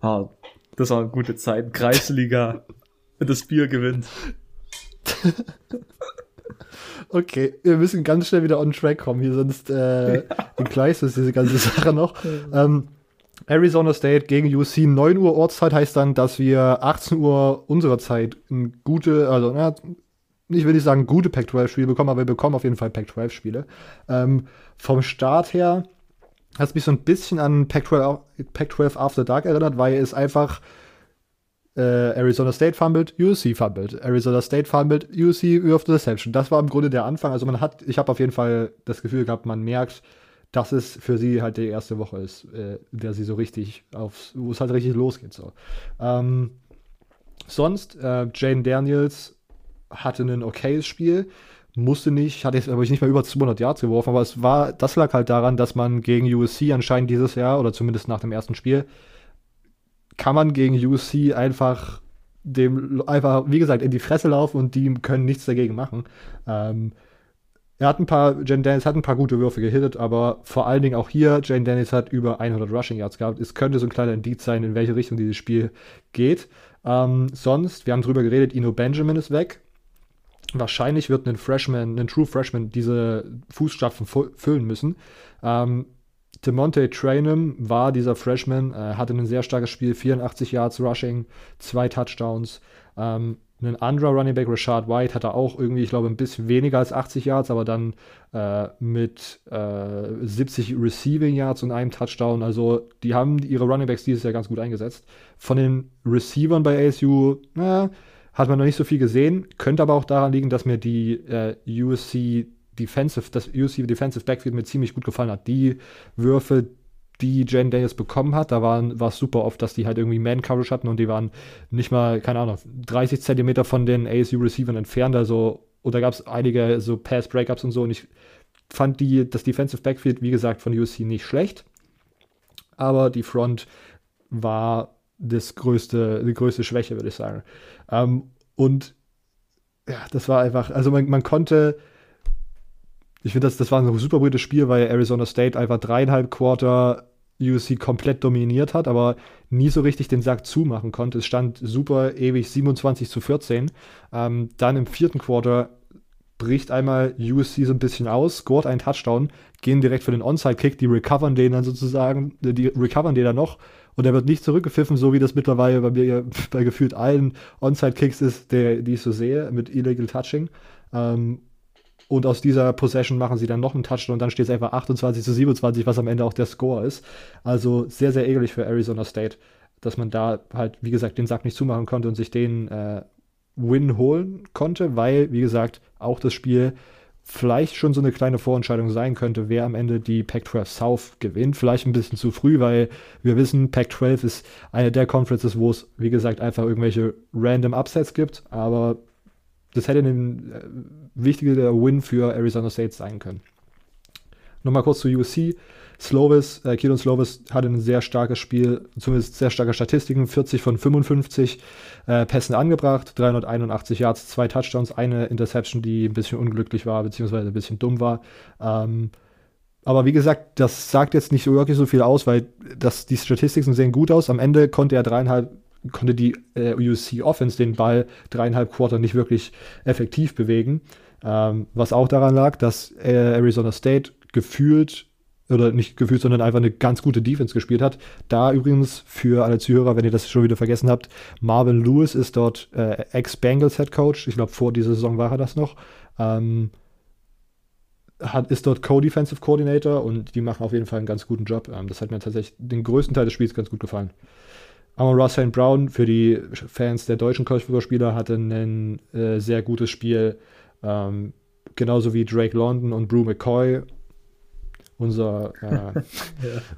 [0.00, 0.28] Ah,
[0.76, 1.72] das war eine gute Zeit.
[1.74, 2.64] Kreisliga,
[3.18, 4.06] das Bier gewinnt.
[7.14, 10.24] Okay, wir müssen ganz schnell wieder on track kommen hier, sonst äh,
[10.56, 12.14] entgleist es diese ganze Sache noch.
[12.52, 12.88] Ähm,
[13.46, 18.36] Arizona State gegen UC, 9 Uhr Ortszeit heißt dann, dass wir 18 Uhr unserer Zeit
[18.50, 19.74] ein gute, also na,
[20.48, 23.66] ich will nicht sagen gute Pac-12-Spiele bekommen, aber wir bekommen auf jeden Fall Pac-12-Spiele.
[24.08, 25.84] Ähm, vom Start her
[26.58, 28.20] hat es mich so ein bisschen an Pac-12,
[28.52, 30.60] Pac-12 After Dark erinnert, weil es einfach
[31.76, 34.00] äh, Arizona State fumbled, USC fumbled.
[34.02, 36.32] Arizona State fumbled, USC wirft Deception.
[36.32, 37.32] Das war im Grunde der Anfang.
[37.32, 40.02] Also man hat, ich habe auf jeden Fall das Gefühl gehabt, man merkt,
[40.54, 44.32] dass es für sie halt die erste Woche ist, äh, der sie so richtig aufs,
[44.36, 45.32] wo es halt richtig losgeht.
[45.32, 45.52] So.
[45.98, 46.52] Ähm,
[47.48, 49.36] sonst, äh, Jane Daniels
[49.90, 51.28] hatte ein okayes Spiel,
[51.74, 54.94] musste nicht, hatte jetzt aber nicht mal über 200 Yards geworfen, aber es war, das
[54.94, 58.54] lag halt daran, dass man gegen USC anscheinend dieses Jahr oder zumindest nach dem ersten
[58.54, 58.86] Spiel
[60.16, 62.00] kann man gegen USC einfach
[62.44, 66.04] dem einfach, wie gesagt, in die Fresse laufen und die können nichts dagegen machen.
[66.46, 66.92] Ähm,
[67.84, 70.80] er hat ein paar, Jane Dennis hat ein paar gute Würfe gehittet, aber vor allen
[70.80, 73.38] Dingen auch hier, Jane Dennis hat über 100 Rushing Yards gehabt.
[73.38, 75.70] Es könnte so ein kleiner Indiz sein, in welche Richtung dieses Spiel
[76.14, 76.48] geht.
[76.82, 79.60] Ähm, sonst, wir haben drüber geredet, Ino Benjamin ist weg.
[80.54, 84.96] Wahrscheinlich wird ein Freshman, ein True Freshman diese Fußstapfen füllen müssen.
[85.42, 85.84] Ähm,
[86.46, 91.26] DeMonte Trainum war dieser Freshman, äh, hatte ein sehr starkes Spiel, 84 Yards Rushing,
[91.58, 92.62] zwei Touchdowns.
[92.96, 96.78] Ähm, ein anderer Running Back, Rashad White, hatte auch irgendwie, ich glaube, ein bisschen weniger
[96.78, 97.94] als 80 Yards, aber dann
[98.32, 102.42] äh, mit äh, 70 Receiving Yards und einem Touchdown.
[102.42, 105.04] Also, die haben ihre Running Backs dieses Jahr ganz gut eingesetzt.
[105.38, 107.90] Von den Receivern bei ASU, na,
[108.34, 109.46] hat man noch nicht so viel gesehen.
[109.58, 112.46] Könnte aber auch daran liegen, dass mir die äh, USC
[112.78, 115.46] Defensive, das USC Defensive Backfield mir ziemlich gut gefallen hat.
[115.46, 115.78] Die
[116.16, 116.66] Würfe,
[117.20, 120.18] die Jane Daniels bekommen hat, da waren, war es super oft, dass die halt irgendwie
[120.18, 121.30] Man-Coverage hatten und die waren
[121.70, 126.80] nicht mal, keine Ahnung, 30 Zentimeter von den ASU-Receivern entfernt, also, oder gab es einige
[126.80, 127.82] so Pass-Breakups und so.
[127.82, 128.08] Und ich
[128.68, 131.64] fand die, das Defensive Backfield, wie gesagt, von USC nicht schlecht,
[132.76, 133.68] aber die Front
[134.30, 137.42] war das größte, die größte Schwäche, würde ich sagen.
[137.90, 138.94] Ähm, und
[139.88, 141.78] ja, das war einfach, also man, man konnte
[143.24, 147.08] ich finde, das, das war ein super gutes Spiel, weil Arizona State einfach dreieinhalb Quarter
[147.40, 149.16] USC komplett dominiert hat, aber
[149.48, 151.18] nie so richtig den Sack zumachen konnte.
[151.18, 153.72] Es stand super ewig 27 zu 14.
[154.12, 155.70] Ähm, dann im vierten Quarter
[156.36, 159.30] bricht einmal USC so ein bisschen aus, scoret einen Touchdown,
[159.62, 163.56] gehen direkt für den Onside-Kick, die recovern den dann sozusagen, die recovern den dann noch
[163.94, 168.20] und er wird nicht zurückgepfiffen, so wie das mittlerweile bei mir bei gefühlt allen Onside-Kicks
[168.20, 170.50] ist, der, die ich so sehe, mit Illegal Touching.
[170.92, 171.40] Ähm,
[172.08, 174.72] und aus dieser Possession machen sie dann noch einen Touchdown und dann steht es einfach
[174.72, 177.04] 28 zu 27, was am Ende auch der Score ist.
[177.42, 179.36] Also sehr, sehr ärgerlich für Arizona State,
[179.80, 183.02] dass man da halt, wie gesagt, den Sack nicht zumachen konnte und sich den äh,
[183.56, 186.74] Win holen konnte, weil, wie gesagt, auch das Spiel
[187.26, 191.56] vielleicht schon so eine kleine Vorentscheidung sein könnte, wer am Ende die Pac-12 South gewinnt.
[191.56, 192.90] Vielleicht ein bisschen zu früh, weil
[193.22, 198.12] wir wissen, Pac-12 ist eine der Conferences, wo es, wie gesagt, einfach irgendwelche random Upsets
[198.12, 198.44] gibt.
[198.50, 198.98] Aber
[199.74, 200.60] das hätte ein äh,
[201.14, 203.40] wichtiger Win für Arizona State sein können.
[204.62, 205.56] Nochmal kurz zu USC.
[206.00, 210.76] Slovis, äh, Keelan Slovis hatte ein sehr starkes Spiel, zumindest sehr starke Statistiken, 40 von
[210.76, 211.60] 55
[212.06, 217.48] äh, Pässen angebracht, 381 Yards, zwei Touchdowns, eine Interception, die ein bisschen unglücklich war, beziehungsweise
[217.48, 218.22] ein bisschen dumm war.
[218.60, 219.10] Ähm,
[219.84, 222.46] aber wie gesagt, das sagt jetzt nicht wirklich so viel aus, weil
[222.76, 224.30] das, die Statistiken sehen gut aus.
[224.30, 225.50] Am Ende konnte er dreieinhalb
[225.92, 229.52] konnte die äh, USC Offense den Ball dreieinhalb Quarter nicht wirklich
[229.84, 230.80] effektiv bewegen.
[231.22, 235.06] Ähm, was auch daran lag, dass äh, Arizona State gefühlt
[235.50, 237.98] oder nicht gefühlt, sondern einfach eine ganz gute Defense gespielt hat.
[238.28, 241.08] Da übrigens für alle Zuhörer, wenn ihr das schon wieder vergessen habt,
[241.40, 244.26] Marvin Lewis ist dort äh, Ex-Bengals Head Coach.
[244.26, 245.76] Ich glaube, vor dieser Saison war er das noch.
[246.18, 246.70] Ähm,
[248.22, 251.68] hat, ist dort Co-Defensive Coordinator und die machen auf jeden Fall einen ganz guten Job.
[251.68, 254.10] Ähm, das hat mir tatsächlich den größten Teil des Spiels ganz gut gefallen.
[254.96, 255.50] Amon Ross St.
[255.50, 260.38] Brown für die Fans der deutschen College-Football-Spieler hatte ein äh, sehr gutes Spiel.
[260.82, 261.32] Ähm,
[261.74, 263.82] genauso wie Drake London und Brew McCoy.
[264.96, 265.92] Unser äh, ja.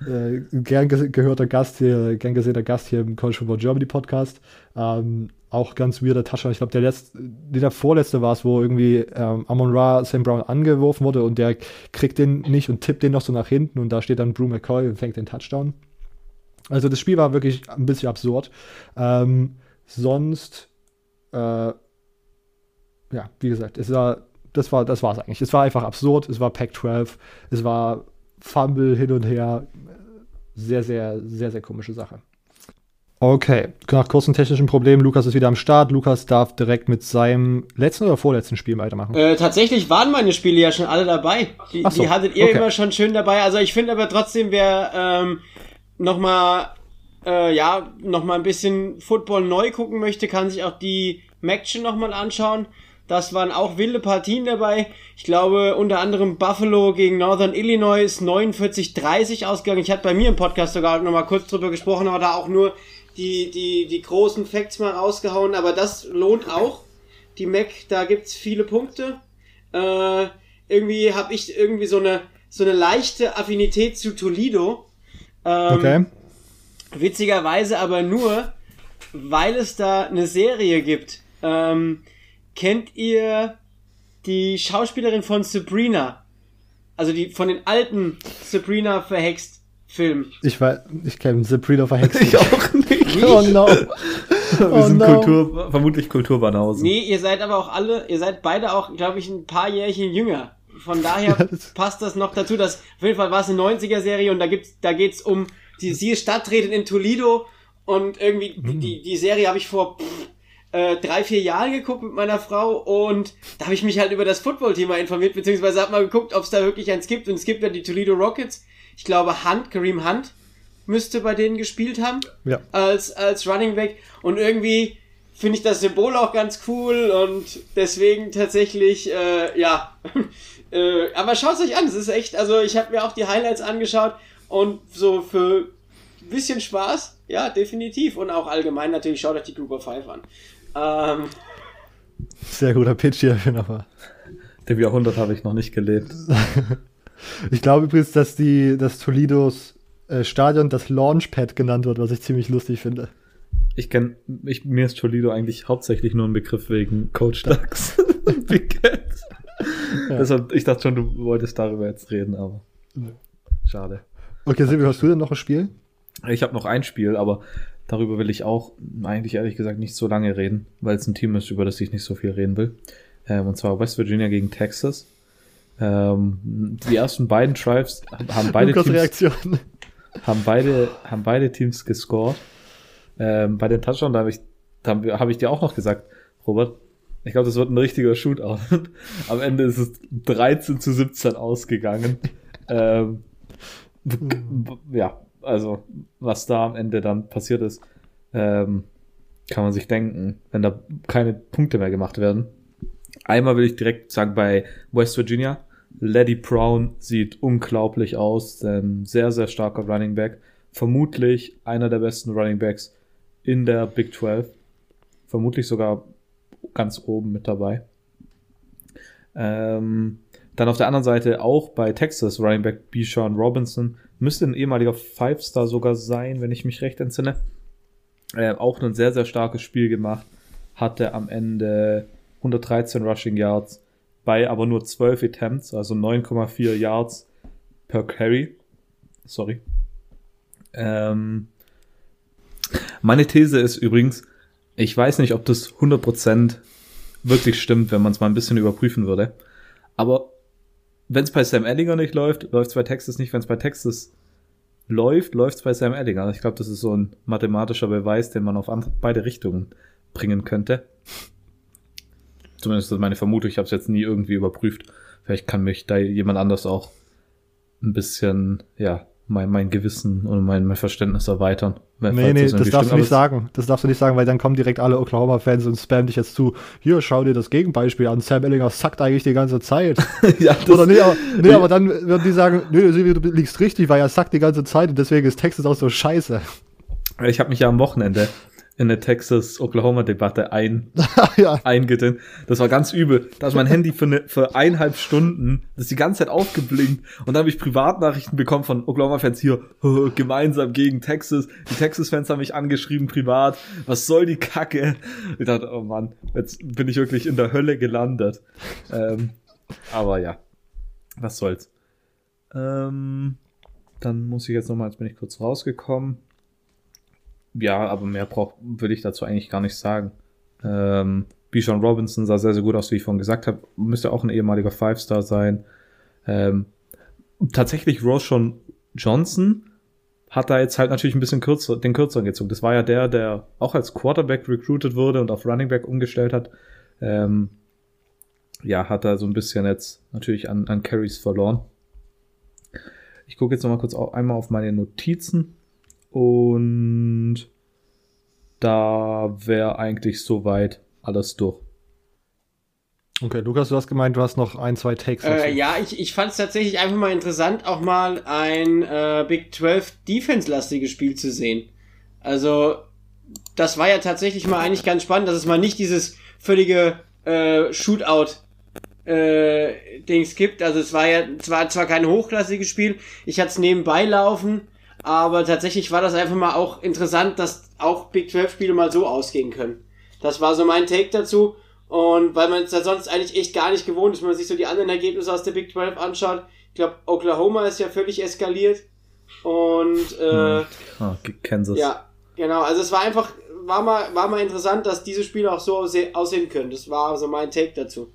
[0.28, 4.40] äh, gern gehörter Gast hier, gern gesehener Gast hier im College Football Germany Podcast.
[4.74, 6.52] Ähm, auch ganz weirder Touchdown.
[6.52, 10.22] Ich glaube, der letzte, der vorletzte war es, wo irgendwie ähm, Amon Ra St.
[10.22, 11.56] Brown angeworfen wurde und der
[11.92, 14.48] kriegt den nicht und tippt den noch so nach hinten und da steht dann Brew
[14.48, 15.74] McCoy und fängt den Touchdown.
[16.68, 18.50] Also das Spiel war wirklich ein bisschen absurd.
[18.96, 19.56] Ähm,
[19.86, 20.68] sonst,
[21.32, 21.74] äh, ja,
[23.40, 25.42] wie gesagt, es war, das war, das war es eigentlich.
[25.42, 26.28] Es war einfach absurd.
[26.28, 27.10] Es war Pac-12.
[27.50, 28.04] Es war
[28.40, 29.66] Fumble hin und her.
[30.54, 32.20] Sehr, sehr, sehr, sehr komische Sache.
[33.18, 35.90] Okay, nach kurzen technischen Problemen, Lukas ist wieder am Start.
[35.90, 39.14] Lukas darf direkt mit seinem letzten oder vorletzten Spiel weitermachen.
[39.14, 41.48] Äh, tatsächlich waren meine Spiele ja schon alle dabei.
[41.72, 42.58] Die, so, die hattet ihr okay.
[42.58, 43.40] immer schon schön dabei.
[43.40, 45.40] Also ich finde aber trotzdem, wer ähm,
[45.98, 46.70] nochmal
[47.26, 51.82] äh, ja, noch mal ein bisschen Football neu gucken möchte, kann sich auch die Maction
[51.82, 52.66] nochmal anschauen.
[53.08, 54.88] Das waren auch wilde Partien dabei.
[55.16, 59.82] Ich glaube, unter anderem Buffalo gegen Northern Illinois ist 49-30 ausgegangen.
[59.82, 62.48] Ich hatte bei mir im Podcast sogar noch mal kurz drüber gesprochen, aber da auch
[62.48, 62.74] nur
[63.16, 65.54] die, die, die großen Facts mal rausgehauen.
[65.54, 66.80] Aber das lohnt auch.
[67.38, 69.20] Die Mac, da gibt's viele Punkte.
[69.72, 70.26] Äh,
[70.68, 74.85] irgendwie habe ich irgendwie so eine, so eine leichte Affinität zu Toledo.
[75.46, 76.04] Ähm, Okay.
[76.94, 78.52] Witzigerweise aber nur,
[79.12, 81.20] weil es da eine Serie gibt.
[81.42, 82.02] Ähm,
[82.54, 83.58] kennt ihr
[84.24, 86.24] die Schauspielerin von Sabrina?
[86.96, 90.32] Also die von den alten Sabrina verhext Filmen.
[90.42, 92.20] Ich war, ich kenne Sabrina verhext.
[92.22, 93.22] Ich auch nicht.
[93.24, 93.66] Oh no.
[94.58, 95.06] Wir Oh sind no.
[95.06, 96.82] Kultur, vermutlich Kulturbanausen.
[96.82, 100.12] Nee, ihr seid aber auch alle, ihr seid beide auch, glaube ich, ein paar Jährchen
[100.12, 100.55] jünger.
[100.84, 102.56] Von daher Ja, das- passt das noch dazu.
[102.56, 105.46] Dass, auf jeden Fall war es eine 90er-Serie und da gibt's, da geht's um,
[105.80, 107.46] die, sie Stadträtin in Toledo
[107.84, 108.80] und irgendwie, Mhm.
[108.80, 110.04] die, die Serie habe ich vor pff,
[110.72, 114.24] äh, drei, vier Jahren geguckt mit meiner Frau und da habe ich mich halt über
[114.24, 117.44] das Football-Thema informiert, beziehungsweise hab mal geguckt, ob es da wirklich eins gibt und es
[117.44, 118.64] gibt ja die Toledo Rockets.
[118.96, 120.32] Ich glaube, Hunt, Kareem Hunt
[120.86, 122.60] müsste bei denen gespielt haben Ja.
[122.72, 123.96] als, als Running Back.
[124.22, 124.98] Und irgendwie
[125.34, 127.44] finde ich das Symbol auch ganz cool und
[127.76, 129.96] deswegen tatsächlich, äh, ja.
[130.70, 133.60] äh, aber schaut euch an, es ist echt, also ich habe mir auch die Highlights
[133.60, 134.14] angeschaut
[134.48, 135.68] und so für
[136.22, 138.16] ein bisschen Spaß, ja, definitiv.
[138.16, 140.22] Und auch allgemein natürlich, schaut euch die Group of Five an.
[140.74, 141.28] Ähm,
[142.42, 143.86] Sehr guter Pitch hier nochmal.
[144.68, 146.12] Dem Jahrhundert habe ich noch nicht gelebt.
[147.50, 149.74] Ich glaube übrigens, dass die, dass Toledos
[150.08, 153.08] äh, Stadion das Launchpad genannt wird, was ich ziemlich lustig finde.
[153.74, 157.96] Ich kenne, mir ist Toledo eigentlich hauptsächlich nur ein Begriff wegen Coach Ducks.
[158.46, 158.80] Big
[160.06, 160.20] Cat.
[160.20, 162.60] Deshalb, ich dachte schon, du wolltest darüber jetzt reden, aber
[163.64, 164.00] schade.
[164.44, 165.68] Okay, Silvio, hast du denn noch ein Spiel?
[166.28, 167.40] Ich habe noch ein Spiel, aber
[167.86, 171.34] darüber will ich auch eigentlich ehrlich gesagt nicht so lange reden, weil es ein Team
[171.36, 172.76] ist, über das ich nicht so viel reden will.
[173.28, 175.06] Ähm, und zwar West Virginia gegen Texas.
[175.78, 179.60] Ähm, die ersten beiden Drives haben beide Lukas Teams Reaktion.
[180.22, 182.36] haben beide, haben beide Teams gescored.
[183.18, 184.40] Ähm, bei den Touchdown, da habe ich,
[184.82, 186.04] da habe hab ich dir auch noch gesagt,
[186.46, 186.76] Robert,
[187.26, 188.60] ich glaube, das wird ein richtiger Shootout.
[189.28, 192.18] Am Ende ist es 13 zu 17 ausgegangen.
[192.68, 193.24] ähm,
[194.92, 195.82] ja, also
[196.20, 197.82] was da am Ende dann passiert ist,
[198.32, 198.84] ähm,
[199.50, 202.46] kann man sich denken, wenn da keine Punkte mehr gemacht werden.
[203.24, 205.58] Einmal will ich direkt sagen, bei West Virginia,
[205.98, 210.38] Lady Brown sieht unglaublich aus, ähm, sehr, sehr starker Running Back.
[210.70, 212.94] Vermutlich einer der besten Running Backs
[213.42, 214.48] in der Big 12.
[215.26, 216.04] Vermutlich sogar
[216.74, 217.82] ganz oben mit dabei.
[219.34, 220.20] Ähm,
[220.54, 223.96] dann auf der anderen Seite auch bei Texas Running Back Bijan Robinson.
[224.18, 227.36] Müsste ein ehemaliger Five-Star sogar sein, wenn ich mich recht entsinne.
[228.34, 230.26] Äh, auch ein sehr, sehr starkes Spiel gemacht.
[230.74, 232.06] Hatte am Ende
[232.38, 233.82] 113 Rushing Yards
[234.26, 237.26] bei aber nur 12 Attempts, also 9,4 Yards
[237.88, 238.56] per Carry.
[239.24, 239.60] Sorry.
[240.74, 241.48] Ähm,
[243.00, 244.24] meine These ist übrigens,
[244.76, 246.56] ich weiß nicht, ob das 100%
[247.22, 249.32] wirklich stimmt, wenn man es mal ein bisschen überprüfen würde.
[249.96, 250.32] Aber
[251.08, 253.32] wenn es bei Sam Ellinger nicht läuft, läuft es bei Texas nicht.
[253.32, 254.12] Wenn es bei Texas
[254.86, 256.28] läuft, läuft es bei Sam Ellinger.
[256.30, 258.68] Ich glaube, das ist so ein mathematischer Beweis, den man auf
[259.00, 259.68] beide Richtungen
[260.12, 260.86] bringen könnte.
[262.58, 263.50] Zumindest ist das meine Vermutung.
[263.50, 264.84] Ich habe es jetzt nie irgendwie überprüft.
[265.24, 266.90] Vielleicht kann mich da jemand anders auch
[267.82, 271.80] ein bisschen, ja, mein, mein Gewissen und mein, mein Verständnis erweitern.
[271.98, 272.92] Nee, nee, das darfst stimmt.
[272.92, 273.48] du nicht sagen.
[273.54, 276.34] Das darfst du nicht sagen, weil dann kommen direkt alle Oklahoma-Fans und spammen dich jetzt
[276.34, 276.54] zu.
[276.80, 278.20] Hier, schau dir das Gegenbeispiel an.
[278.20, 279.98] Sam Ellinger sackt eigentlich die ganze Zeit.
[280.38, 284.00] ja, Oder nee, aber, nee, aber dann würden die sagen, nee, du liegst richtig, weil
[284.00, 286.42] er sackt die ganze Zeit und deswegen ist Texas auch so scheiße.
[287.24, 288.28] Ich habe mich ja am Wochenende
[288.78, 290.92] in eine Texas-Oklahoma-Debatte ein,
[291.36, 291.58] ja.
[291.64, 292.20] eingeteilt.
[292.46, 293.30] Das war ganz übel.
[293.38, 297.02] Da ist mein Handy für, eine, für eineinhalb Stunden, das ist die ganze Zeit aufgeblinkt.
[297.20, 301.48] Und dann habe ich Privatnachrichten bekommen von Oklahoma-Fans hier, "Oh, gemeinsam gegen Texas.
[301.70, 303.56] Die Texas-Fans haben mich angeschrieben privat.
[303.86, 304.96] Was soll die Kacke?
[305.38, 308.42] Ich dachte, oh Mann, jetzt bin ich wirklich in der Hölle gelandet.
[308.92, 309.30] Ähm,
[309.92, 310.38] aber ja,
[311.18, 311.70] was soll's.
[312.54, 313.36] Ähm,
[314.00, 316.18] dann muss ich jetzt nochmal, jetzt bin ich kurz rausgekommen.
[317.58, 320.10] Ja, aber mehr brauch, will ich dazu eigentlich gar nicht sagen.
[320.62, 323.60] Ähm, Bijan Robinson sah sehr, sehr gut aus, wie ich vorhin gesagt habe.
[323.76, 325.64] Müsste auch ein ehemaliger Five-Star sein.
[326.26, 326.66] Ähm,
[327.52, 328.54] tatsächlich Roshan
[328.94, 329.70] Johnson
[330.30, 332.48] hat da jetzt halt natürlich ein bisschen kürzer, den kürzeren gezogen.
[332.48, 336.32] Das war ja der, der auch als Quarterback recruited wurde und auf Running Back umgestellt
[336.32, 336.50] hat.
[337.00, 337.50] Ähm,
[338.62, 341.60] ja, hat da so ein bisschen jetzt natürlich an, an Carries verloren.
[343.26, 345.56] Ich gucke jetzt noch mal kurz auch einmal auf meine Notizen
[346.16, 347.50] und
[348.58, 351.60] da wäre eigentlich soweit alles durch.
[353.20, 355.24] Okay, Lukas, du hast gemeint, du hast noch ein, zwei Takes.
[355.24, 359.54] Äh, ja, ich, ich fand es tatsächlich einfach mal interessant, auch mal ein äh, Big
[359.54, 361.68] 12 Defense-lastiges Spiel zu sehen.
[362.20, 362.76] Also,
[363.54, 367.74] das war ja tatsächlich mal eigentlich ganz spannend, dass es mal nicht dieses völlige äh,
[367.74, 368.36] Shootout
[369.04, 370.62] äh, Dings gibt.
[370.62, 372.96] Also es war ja zwar zwar kein hochklassiges Spiel,
[373.26, 374.62] ich hatte es nebenbei laufen,
[375.06, 379.06] aber tatsächlich war das einfach mal auch interessant, dass auch Big 12 Spiele mal so
[379.06, 379.84] ausgehen können.
[380.20, 381.54] Das war so mein Take dazu.
[381.86, 384.48] Und weil man es ja sonst eigentlich echt gar nicht gewohnt ist, wenn man sich
[384.48, 386.42] so die anderen Ergebnisse aus der Big 12 anschaut.
[386.70, 388.80] Ich glaube, Oklahoma ist ja völlig eskaliert.
[389.44, 390.64] Und äh,
[390.98, 391.78] oh, Kansas.
[391.78, 392.62] Ja, genau.
[392.62, 393.30] Also es war einfach,
[393.64, 395.76] war mal, war mal interessant, dass diese Spiele auch so
[396.14, 396.70] aussehen können.
[396.70, 398.12] Das war so mein Take dazu.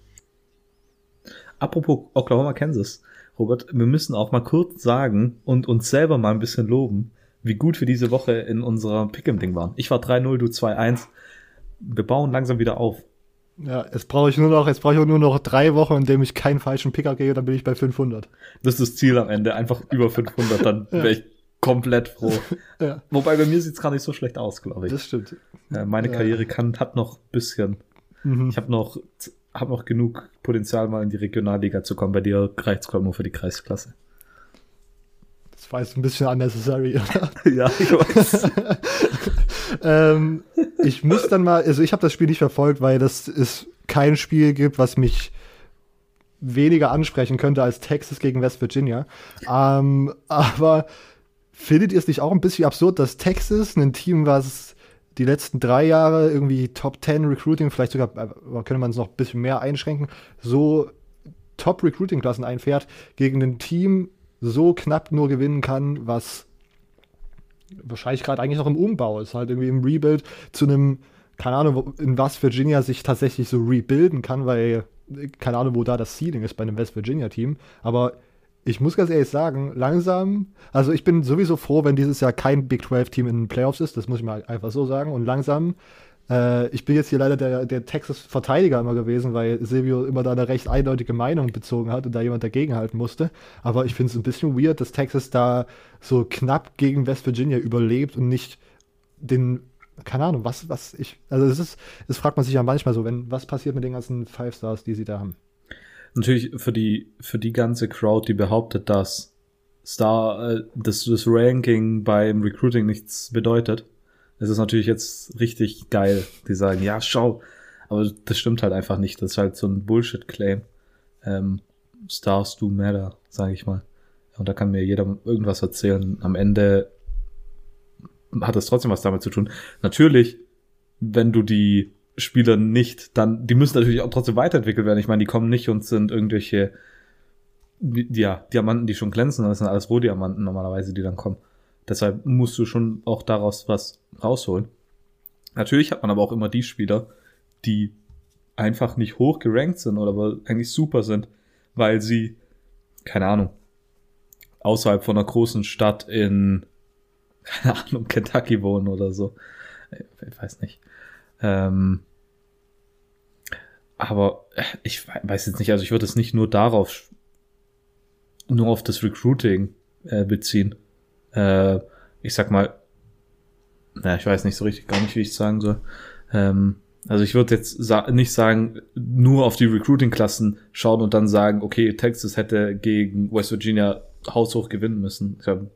[1.58, 3.02] Apropos Oklahoma, Kansas.
[3.42, 7.10] Robert, wir müssen auch mal kurz sagen und uns selber mal ein bisschen loben,
[7.42, 9.74] wie gut wir diese Woche in unserem Pick'em-Ding waren.
[9.78, 11.08] Ich war 3-0, du 2-1.
[11.80, 13.04] Wir bauen langsam wieder auf.
[13.58, 16.22] Ja, jetzt brauche ich nur noch, jetzt brauche ich nur noch drei Wochen, in dem
[16.22, 18.30] ich keinen falschen Picker gehe, dann bin ich bei 500.
[18.62, 20.98] Das ist das Ziel am Ende, einfach über 500, dann ja.
[21.00, 21.24] wäre ich
[21.62, 22.34] komplett froh.
[22.80, 23.02] ja.
[23.10, 24.94] Wobei bei mir sieht es gar nicht so schlecht aus, glaube ich.
[24.94, 25.36] Das stimmt.
[25.72, 27.78] Ja, meine Karriere kann, hat noch ein bisschen.
[28.24, 28.50] Mhm.
[28.50, 28.98] Ich habe noch,
[29.54, 32.14] hab noch genug Potenzial, mal in die Regionalliga zu kommen.
[32.14, 33.94] Bei dir reicht es nur für die Kreisklasse.
[35.52, 37.52] Das war jetzt ein bisschen unnecessary, oder?
[37.52, 38.50] ja, ich weiß.
[39.84, 40.44] ähm,
[40.84, 44.18] ich muss dann mal, also ich habe das Spiel nicht verfolgt, weil das ist kein
[44.18, 45.32] Spiel gibt, was mich
[46.40, 49.06] weniger ansprechen könnte als Texas gegen West Virginia.
[49.48, 50.88] Ähm, aber
[51.52, 54.71] findet ihr es nicht auch ein bisschen absurd, dass Texas, ein Team, was
[55.18, 58.28] die letzten drei Jahre irgendwie Top 10 Recruiting, vielleicht sogar, äh,
[58.64, 60.08] könnte man es noch ein bisschen mehr einschränken,
[60.40, 60.90] so
[61.58, 64.10] Top Recruiting-Klassen einfährt, gegen ein Team
[64.40, 66.48] so knapp nur gewinnen kann, was
[67.84, 71.00] wahrscheinlich gerade eigentlich noch im Umbau ist, halt irgendwie im Rebuild zu einem,
[71.38, 74.86] keine Ahnung, in was Virginia sich tatsächlich so rebuilden kann, weil
[75.40, 78.14] keine Ahnung, wo da das Ceiling ist bei einem West Virginia Team, aber
[78.64, 82.68] ich muss ganz ehrlich sagen, langsam, also ich bin sowieso froh, wenn dieses Jahr kein
[82.68, 85.26] Big 12 Team in den Playoffs ist, das muss ich mal einfach so sagen und
[85.26, 85.76] langsam
[86.30, 90.32] äh, ich bin jetzt hier leider der, der Texas-Verteidiger immer gewesen, weil Silvio immer da
[90.32, 93.32] eine recht eindeutige Meinung bezogen hat und da jemand dagegenhalten musste.
[93.64, 95.66] Aber ich finde es ein bisschen weird, dass Texas da
[96.00, 98.58] so knapp gegen West Virginia überlebt und nicht
[99.20, 99.62] den
[100.04, 103.04] keine Ahnung, was, was ich, also es ist, das fragt man sich ja manchmal so,
[103.04, 105.36] wenn, was passiert mit den ganzen Five Stars, die sie da haben?
[106.14, 109.34] Natürlich für die, für die ganze Crowd, die behauptet, dass
[109.86, 113.86] Star, äh, dass das Ranking beim Recruiting nichts bedeutet,
[114.42, 116.26] es ist natürlich jetzt richtig geil.
[116.48, 117.42] Die sagen, ja, schau.
[117.90, 119.22] Aber das stimmt halt einfach nicht.
[119.22, 120.62] Das ist halt so ein Bullshit-Claim.
[121.24, 121.62] Ähm,
[122.10, 123.84] Stars do matter, sage ich mal.
[124.38, 126.18] Und da kann mir jeder irgendwas erzählen.
[126.22, 126.92] Am Ende
[128.42, 129.52] hat es trotzdem was damit zu tun.
[129.84, 130.38] Natürlich,
[131.00, 135.00] wenn du die Spieler nicht, dann, die müssen natürlich auch trotzdem weiterentwickelt werden.
[135.00, 136.74] Ich meine, die kommen nicht und sind irgendwelche,
[137.80, 139.46] ja, Diamanten, die schon glänzen.
[139.46, 141.38] Das sind alles Rohdiamanten normalerweise, die dann kommen.
[141.88, 144.68] Deshalb musst du schon auch daraus was rausholen.
[145.56, 147.08] Natürlich hat man aber auch immer die Spieler,
[147.66, 147.94] die
[148.56, 151.28] einfach nicht hoch gerankt sind oder aber eigentlich super sind,
[151.76, 152.38] weil sie,
[153.04, 153.50] keine Ahnung,
[154.60, 156.66] außerhalb von einer großen Stadt in,
[157.44, 159.36] keine Ahnung, Kentucky wohnen oder so.
[159.92, 160.80] Ich weiß nicht.
[161.42, 162.02] Ähm,
[164.02, 164.46] aber
[164.84, 167.10] ich weiß jetzt nicht, also ich würde es nicht nur darauf,
[168.48, 169.74] nur auf das Recruiting
[170.04, 170.76] äh, beziehen
[171.34, 171.80] äh,
[172.22, 172.74] ich sag mal,
[173.96, 175.82] na, ich weiß nicht so richtig gar nicht, wie ich sagen soll.
[176.32, 176.78] Ähm,
[177.08, 181.62] also ich würde jetzt sa nicht sagen, nur auf die Recruiting-Klassen schauen und dann sagen,
[181.62, 185.38] okay, Texas hätte gegen West Virginia haushoch gewinnen müssen.
[185.42, 185.72] Ich habe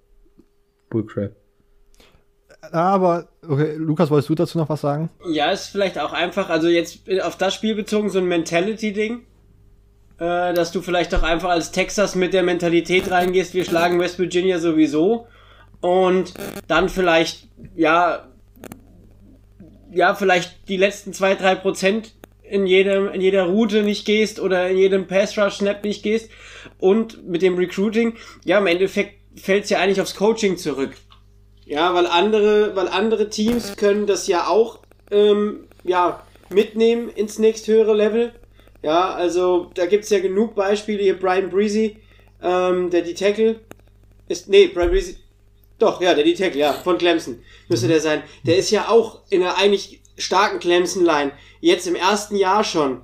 [0.90, 1.36] Bullcrap.
[2.72, 5.10] Aber, okay, Lukas, wolltest du dazu noch was sagen?
[5.28, 9.22] Ja, ist vielleicht auch einfach, also jetzt auf das Spiel bezogen, so ein Mentality-Ding.
[10.18, 14.18] Äh, dass du vielleicht auch einfach als Texas mit der Mentalität reingehst, wir schlagen West
[14.18, 15.28] Virginia sowieso
[15.82, 16.34] und
[16.70, 18.30] dann vielleicht, ja,
[19.92, 22.14] ja, vielleicht die letzten zwei, drei Prozent
[22.44, 26.30] in jedem, in jeder Route nicht gehst oder in jedem Pass Rush Snap nicht gehst
[26.80, 28.14] und mit dem Recruiting,
[28.46, 30.96] ja, im Endeffekt fällt es ja eigentlich aufs Coaching zurück.
[31.66, 34.80] Ja, weil andere, weil andere Teams können das ja auch,
[35.12, 38.32] ähm, ja, mitnehmen ins nächsthöhere Level.
[38.84, 41.02] Ja, also da gibt's ja genug Beispiele.
[41.02, 41.98] Hier Brian Breezy,
[42.42, 43.60] ähm, der die Tackle
[44.28, 45.18] ist, nee, Brian Breezy,
[45.78, 48.24] Doch, ja, der D-Tackle, ja, von Clemson müsste der sein.
[48.46, 51.32] Der ist ja auch in einer eigentlich starken Clemson-Line.
[51.60, 53.02] Jetzt im ersten Jahr schon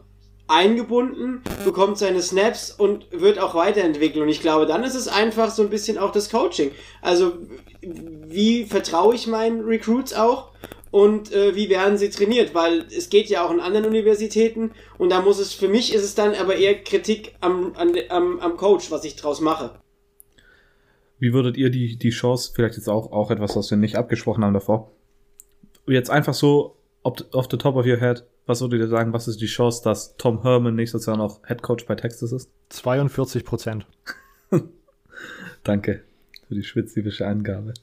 [0.48, 4.24] eingebunden, bekommt seine Snaps und wird auch weiterentwickelt.
[4.24, 6.72] Und ich glaube, dann ist es einfach so ein bisschen auch das Coaching.
[7.02, 7.34] Also,
[7.82, 10.52] wie vertraue ich meinen Recruits auch?
[10.92, 12.54] Und äh, wie werden sie trainiert?
[12.54, 16.04] Weil es geht ja auch in anderen Universitäten und da muss es, für mich ist
[16.04, 19.80] es dann aber eher Kritik am, an, am, am Coach, was ich draus mache.
[21.18, 24.44] Wie würdet ihr die, die Chance, vielleicht jetzt auch, auch etwas, was wir nicht abgesprochen
[24.44, 24.92] haben davor,
[25.88, 29.40] jetzt einfach so off the top of your head, was würdet ihr sagen, was ist
[29.40, 32.52] die Chance, dass Tom Herman nächstes Jahr noch Head Coach bei Texas ist?
[32.70, 33.86] 42 Prozent.
[35.64, 36.04] Danke
[36.52, 37.74] für die spezifische Angabe.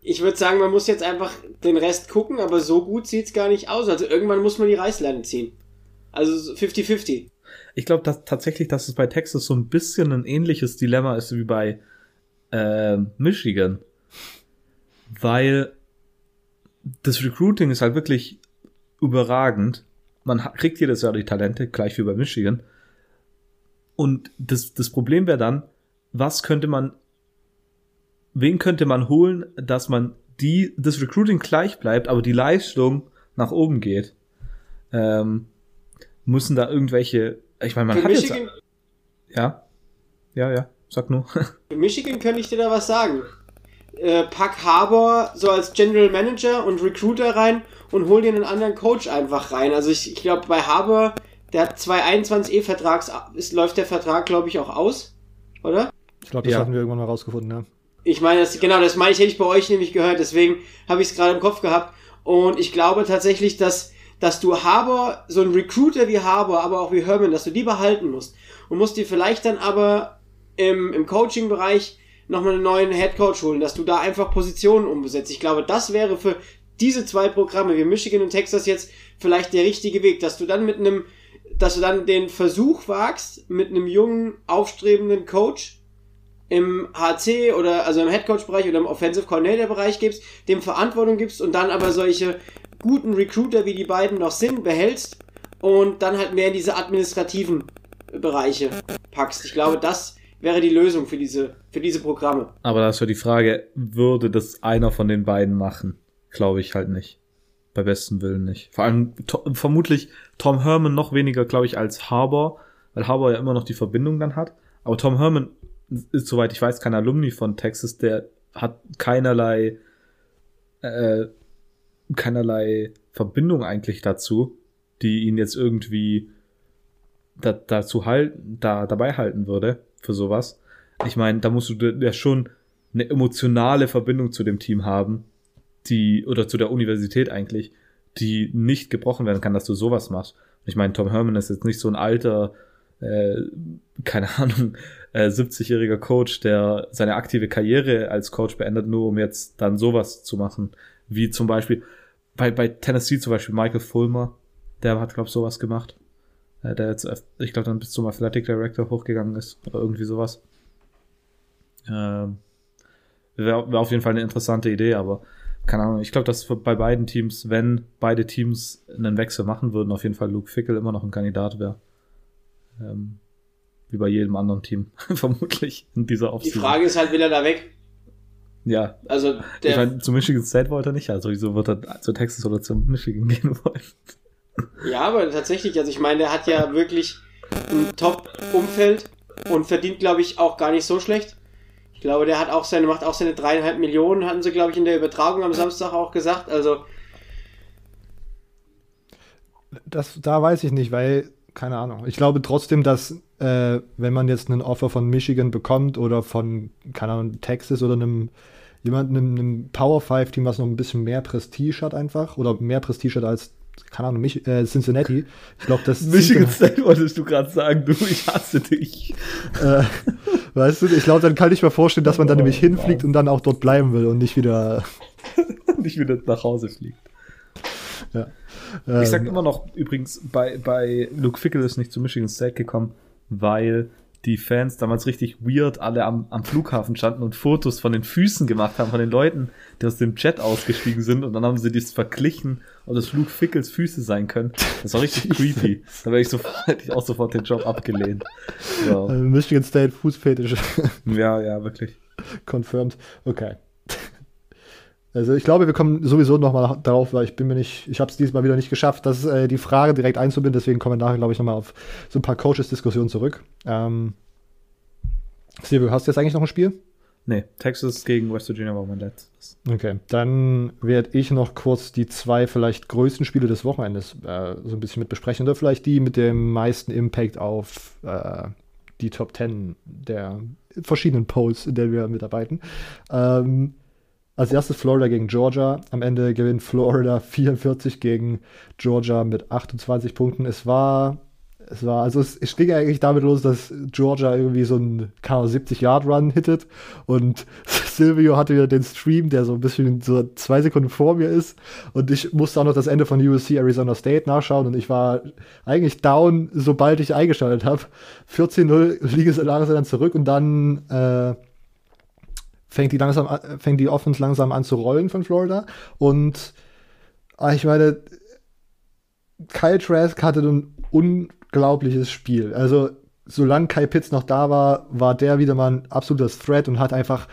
[0.00, 1.30] Ich würde sagen, man muss jetzt einfach
[1.62, 3.86] den Rest gucken, aber so gut sieht's gar nicht aus.
[3.90, 5.52] Also irgendwann muss man die Reißleine ziehen.
[6.10, 7.26] Also 50-50.
[7.74, 11.36] Ich glaube dass tatsächlich, dass es bei Texas so ein bisschen ein ähnliches Dilemma ist
[11.36, 11.80] wie bei
[12.50, 13.78] äh, Michigan.
[15.20, 15.74] Weil
[17.02, 18.38] das Recruiting ist halt wirklich
[19.02, 19.84] überragend.
[20.24, 22.62] Man kriegt jedes Jahr die Talente, gleich wie bei Michigan.
[23.96, 25.64] Und das, das Problem wäre dann,
[26.14, 26.94] was könnte man,
[28.34, 33.50] wen könnte man holen, dass man die, das Recruiting gleich bleibt, aber die Leistung nach
[33.52, 34.14] oben geht?
[34.92, 35.46] Ähm,
[36.24, 39.62] müssen da irgendwelche, ich meine, man Für hat Michigan, jetzt, ja,
[40.34, 41.24] ja, ja, sag nur.
[41.70, 43.22] für Michigan könnte ich dir da was sagen.
[43.96, 48.74] Äh, pack Harbour so als General Manager und Recruiter rein und hol dir einen anderen
[48.74, 49.72] Coach einfach rein.
[49.74, 51.14] Also ich, ich glaube, bei Harbour,
[51.52, 55.14] der hat 221 E-Vertrags, ist, läuft der Vertrag, glaube ich, auch aus,
[55.62, 55.90] oder?
[56.24, 56.60] Ich glaube, das Ja.
[56.60, 57.64] hatten wir irgendwann mal rausgefunden, ja.
[58.04, 60.56] Ich meine, das, genau, das meine ich, hätte ich bei euch nämlich gehört, deswegen
[60.88, 61.94] habe ich es gerade im Kopf gehabt.
[62.24, 66.92] Und ich glaube tatsächlich, dass, dass du Harbour, so ein Recruiter wie Harbour, aber auch
[66.92, 68.34] wie Herman, dass du die behalten musst.
[68.68, 70.20] Und musst dir vielleicht dann aber
[70.56, 71.98] im, im Coaching-Bereich
[72.28, 75.30] nochmal einen neuen Headcoach holen, dass du da einfach Positionen umbesetzt.
[75.30, 76.36] Ich glaube, das wäre für
[76.80, 80.66] diese zwei Programme wie Michigan und Texas jetzt vielleicht der richtige Weg, dass du dann
[80.66, 81.04] mit einem,
[81.56, 85.81] dass du dann den Versuch wagst, mit einem jungen, aufstrebenden Coach
[86.52, 91.54] im HC oder also im Headcoach-Bereich oder im Offensive Coordinator-Bereich gibst, dem Verantwortung gibst und
[91.54, 92.38] dann aber solche
[92.78, 95.16] guten Recruiter, wie die beiden noch sind, behältst
[95.62, 97.64] und dann halt mehr in diese administrativen
[98.12, 98.68] Bereiche
[99.12, 99.46] packst.
[99.46, 102.52] Ich glaube, das wäre die Lösung für diese, für diese Programme.
[102.62, 105.96] Aber da ist ja die Frage, würde das einer von den beiden machen?
[106.28, 107.18] Glaube ich halt nicht.
[107.72, 108.74] Bei bestem Willen nicht.
[108.74, 112.58] Vor allem to vermutlich Tom Herman noch weniger, glaube ich, als Harbour,
[112.92, 114.52] weil Harbour ja immer noch die Verbindung dann hat.
[114.84, 115.48] Aber Tom Herman
[116.12, 119.78] ist, soweit ich weiß, kein Alumni von Texas, der hat keinerlei,
[120.82, 121.26] äh,
[122.14, 124.56] keinerlei Verbindung eigentlich dazu,
[125.02, 126.30] die ihn jetzt irgendwie
[127.40, 130.60] da, dazu halten, da dabei halten würde für sowas.
[131.06, 132.48] Ich meine, da musst du ja schon
[132.94, 135.24] eine emotionale Verbindung zu dem Team haben,
[135.86, 137.72] die, oder zu der Universität eigentlich,
[138.18, 140.36] die nicht gebrochen werden kann, dass du sowas machst.
[140.64, 142.52] Ich meine, Tom Herman ist jetzt nicht so ein alter,
[143.02, 143.42] äh,
[144.04, 144.76] keine Ahnung,
[145.12, 150.24] äh, 70-jähriger Coach, der seine aktive Karriere als Coach beendet, nur um jetzt dann sowas
[150.24, 150.70] zu machen.
[151.08, 151.82] Wie zum Beispiel,
[152.36, 154.36] bei, bei Tennessee zum Beispiel Michael Fulmer,
[154.82, 155.96] der hat, glaube ich, sowas gemacht.
[156.62, 157.06] Äh, der jetzt,
[157.38, 159.58] ich glaube, dann bis zum Athletic Director hochgegangen ist.
[159.66, 160.42] Oder irgendwie sowas.
[161.88, 162.38] Ähm,
[163.36, 165.22] Wäre wär auf jeden Fall eine interessante Idee, aber
[165.66, 166.00] keine Ahnung.
[166.00, 170.14] Ich glaube, dass bei beiden Teams, wenn beide Teams einen Wechsel machen würden, auf jeden
[170.14, 171.76] Fall Luke Fickel immer noch ein Kandidat wäre.
[172.80, 173.18] Ähm,
[173.88, 176.62] wie bei jedem anderen Team, vermutlich in dieser Die Offseason.
[176.62, 177.70] Frage ist halt, will er da weg?
[178.64, 182.00] Ja, Also, ich der, meine, zu Michigan State wollte er nicht, also wieso wird er
[182.00, 183.82] zu Texas oder zu Michigan gehen wollen?
[184.88, 187.16] Ja, aber tatsächlich, also ich meine, der hat ja wirklich
[187.70, 189.10] ein Top-Umfeld
[189.50, 191.36] und verdient, glaube ich, auch gar nicht so schlecht.
[191.92, 194.76] Ich glaube, der hat auch seine, macht auch seine dreieinhalb Millionen, hatten sie, glaube ich,
[194.76, 196.48] in der Übertragung am Samstag auch gesagt.
[196.48, 196.84] Also,
[199.86, 202.04] Das, da weiß ich nicht, weil, keine Ahnung.
[202.06, 206.70] Ich glaube trotzdem, dass, äh, wenn man jetzt einen Offer von Michigan bekommt oder von,
[206.92, 208.30] keine Ahnung, Texas oder einem,
[208.82, 212.80] jemandem, einem, Power 5 Team, was noch ein bisschen mehr Prestige hat einfach, oder mehr
[212.80, 213.52] Prestige hat als,
[213.90, 215.24] keine Ahnung, Mich äh, Cincinnati.
[215.58, 219.14] Ich glaube, das dann- State wolltest du gerade sagen, du, ich hasse dich.
[219.62, 219.82] äh,
[220.54, 223.12] weißt du, ich glaube, dann kann ich mir vorstellen, dass man dann nämlich hinfliegt und
[223.12, 224.84] dann auch dort bleiben will und nicht wieder.
[225.78, 226.98] Nicht wieder nach Hause fliegt.
[228.14, 228.26] Ähm,
[229.02, 232.92] Ich sag immer noch, übrigens, bei, bei Luke Fickle ist nicht zu Michigan State gekommen,
[233.28, 233.90] weil
[234.24, 238.46] die Fans damals richtig weird alle am, am Flughafen standen und Fotos von den Füßen
[238.46, 239.50] gemacht haben, von den Leuten,
[239.80, 243.30] die aus dem Jet ausgestiegen sind und dann haben sie das verglichen, ob das Luke
[243.30, 244.52] Fickles Füße sein können.
[244.82, 245.82] Das war richtig creepy.
[246.04, 248.22] Da wäre ich sofort, hätte ich auch sofort den Job abgelehnt.
[248.88, 250.54] Äh, Michigan State Fußfetisch
[251.04, 251.96] ja, ja wirklich.
[252.46, 252.96] confirmed.
[253.24, 253.56] Okay.
[255.14, 258.10] Also ich glaube, wir kommen sowieso nochmal darauf, weil ich bin mir nicht, ich habe
[258.10, 261.18] es diesmal wieder nicht geschafft, das, äh, die Frage direkt einzubinden, deswegen kommen wir nachher,
[261.18, 261.74] glaube ich, nochmal auf
[262.08, 263.42] so ein paar Coaches-Diskussionen zurück.
[263.66, 264.14] Ähm,
[265.62, 266.72] Silvio, hast du jetzt eigentlich noch ein Spiel?
[267.24, 269.56] Nee, Texas gegen West Virginia war mein letztes.
[269.68, 274.76] Okay, dann werde ich noch kurz die zwei vielleicht größten Spiele des Wochenendes äh, so
[274.76, 278.48] ein bisschen mit besprechen oder vielleicht die mit dem meisten Impact auf äh,
[279.00, 280.40] die Top 10 der
[280.82, 282.60] verschiedenen Polls, in denen wir mitarbeiten.
[283.10, 283.74] Ähm,
[284.36, 285.80] als erstes Florida gegen Georgia.
[285.90, 288.40] Am Ende gewinnt Florida 44 gegen
[288.78, 290.46] Georgia mit 28 Punkten.
[290.46, 291.18] Es war
[291.72, 296.30] es war, also es, es ging eigentlich damit los, dass Georgia irgendwie so einen 70-Yard-Run
[296.30, 296.66] hittet
[297.06, 301.28] und Silvio hatte wieder den Stream, der so ein bisschen so zwei Sekunden vor mir
[301.28, 301.58] ist
[301.92, 305.22] und ich musste auch noch das Ende von USC Arizona State nachschauen und ich war
[305.64, 307.82] eigentlich down, sobald ich eingeschaltet habe.
[308.34, 311.34] 14-0 liegen sie dann zurück und dann äh,
[312.72, 315.66] fängt die langsam, fängt die Offense langsam an zu rollen von Florida
[315.98, 316.54] und
[317.36, 317.98] ah, ich meine,
[319.52, 322.54] Kyle Trask hatte un unglaubliches Spiel.
[322.54, 322.90] Also,
[323.26, 326.92] solange Kai Pitts noch da war, war der wieder mal ein absolutes Threat und hat
[326.92, 327.28] einfach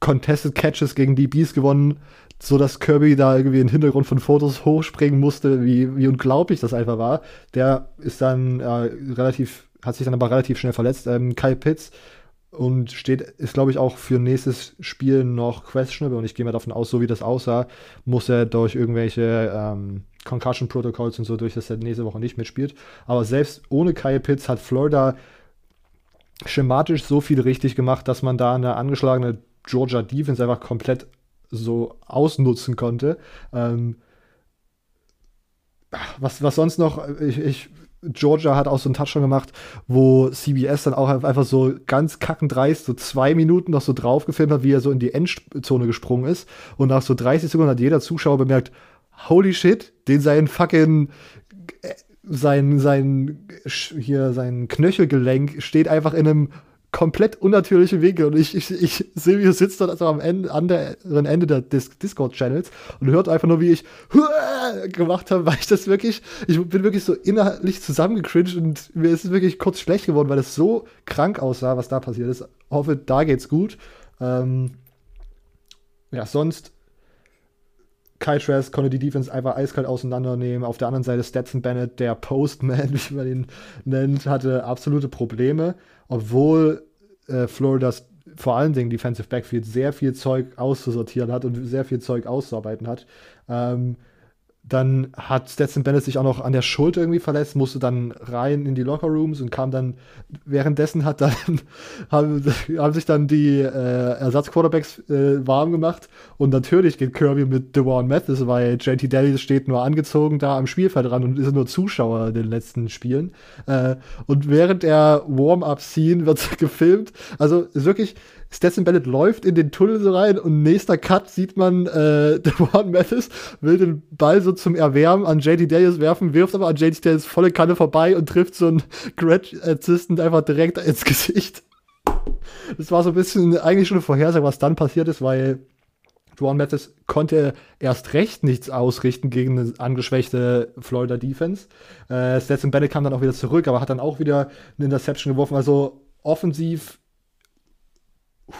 [0.00, 1.98] Contested Catches gegen DBs gewonnen,
[2.40, 6.74] so dass Kirby da irgendwie im Hintergrund von Fotos hochspringen musste, wie, wie unglaublich das
[6.74, 7.22] einfach war.
[7.54, 11.06] Der ist dann äh, relativ, hat sich dann aber relativ schnell verletzt.
[11.06, 11.90] Ähm, Kai Pitts
[12.54, 16.52] und steht, ist glaube ich auch für nächstes Spiel noch questionable und ich gehe mal
[16.52, 17.66] davon aus, so wie das aussah,
[18.04, 22.38] muss er durch irgendwelche ähm, Concussion Protocols und so durch, dass er nächste Woche nicht
[22.38, 22.74] mitspielt.
[23.06, 25.16] Aber selbst ohne Kyle Pitts hat Florida
[26.46, 31.06] schematisch so viel richtig gemacht, dass man da eine angeschlagene Georgia Defense einfach komplett
[31.50, 33.18] so ausnutzen konnte.
[33.52, 33.96] Ähm,
[36.18, 37.68] was, was sonst noch, ich, ich,
[38.12, 39.52] Georgia hat auch so einen Touchdown gemacht,
[39.86, 44.52] wo CBS dann auch einfach so ganz kackendreist so zwei Minuten noch so drauf gefilmt
[44.52, 46.48] hat, wie er so in die Endzone gesprungen ist.
[46.76, 48.72] Und nach so 30 Sekunden hat jeder Zuschauer bemerkt,
[49.28, 51.08] holy shit, den sein fucking
[52.26, 56.48] sein, sein, hier, sein Knöchelgelenk steht einfach in einem
[56.94, 61.44] komplett unnatürlichen Winkel und ich, ich, ich Silvio sitzt dort also am Ende, anderen Ende
[61.44, 62.70] der Dis Discord-Channels
[63.00, 63.84] und hört einfach nur, wie ich
[64.92, 69.24] gemacht habe, weil ich das wirklich, ich bin wirklich so innerlich zusammengecringed und mir ist
[69.24, 72.44] es wirklich kurz schlecht geworden, weil es so krank aussah, was da passiert ist.
[72.70, 73.76] Hoffe, da geht's gut.
[74.20, 74.70] Ähm,
[76.12, 76.70] ja, sonst
[78.20, 80.64] Kai Trask konnte die Defense einfach eiskalt auseinandernehmen.
[80.64, 83.46] Auf der anderen Seite Stetson Bennett, der Postman, wie man ihn
[83.84, 85.74] nennt, hatte absolute Probleme,
[86.08, 86.86] obwohl
[87.28, 92.00] äh, Floridas vor allen Dingen Defensive Backfield sehr viel Zeug auszusortieren hat und sehr viel
[92.00, 93.06] Zeug auszuarbeiten hat.
[93.48, 93.96] Ähm,
[94.66, 98.64] dann hat Stetson Bennett sich auch noch an der Schulter irgendwie verletzt, musste dann rein
[98.64, 99.94] in die Lockerrooms und kam dann,
[100.46, 101.34] währenddessen hat dann,
[102.10, 102.42] haben,
[102.78, 106.08] haben sich dann die äh, Ersatzquarterbacks äh, warm gemacht
[106.38, 110.66] und natürlich geht Kirby mit DeWan Mathis, weil JT Daly steht nur angezogen da am
[110.66, 113.32] Spielfeld dran und ist nur Zuschauer in den letzten Spielen.
[113.66, 113.96] Äh,
[114.26, 118.14] und während der Warm-Up-Scene wird gefilmt, also ist wirklich,
[118.54, 122.92] Stetson Bennett läuft in den Tunnel so rein und nächster Cut sieht man äh, Dewan
[122.92, 123.28] Mathis
[123.60, 127.24] will den Ball so zum Erwärmen an JD Darius werfen, wirft aber an JD Darius
[127.24, 128.82] volle Kanne vorbei und trifft so einen
[129.16, 131.64] Grad Assistant einfach direkt ins Gesicht.
[132.78, 135.58] Das war so ein bisschen eigentlich schon eine Vorhersage, was dann passiert ist, weil
[136.38, 141.66] Juan Mathis konnte erst recht nichts ausrichten gegen eine angeschwächte Florida Defense.
[142.08, 144.48] Äh, Stetson Bennett kam dann auch wieder zurück, aber hat dann auch wieder
[144.78, 145.56] eine Interception geworfen.
[145.56, 147.00] Also offensiv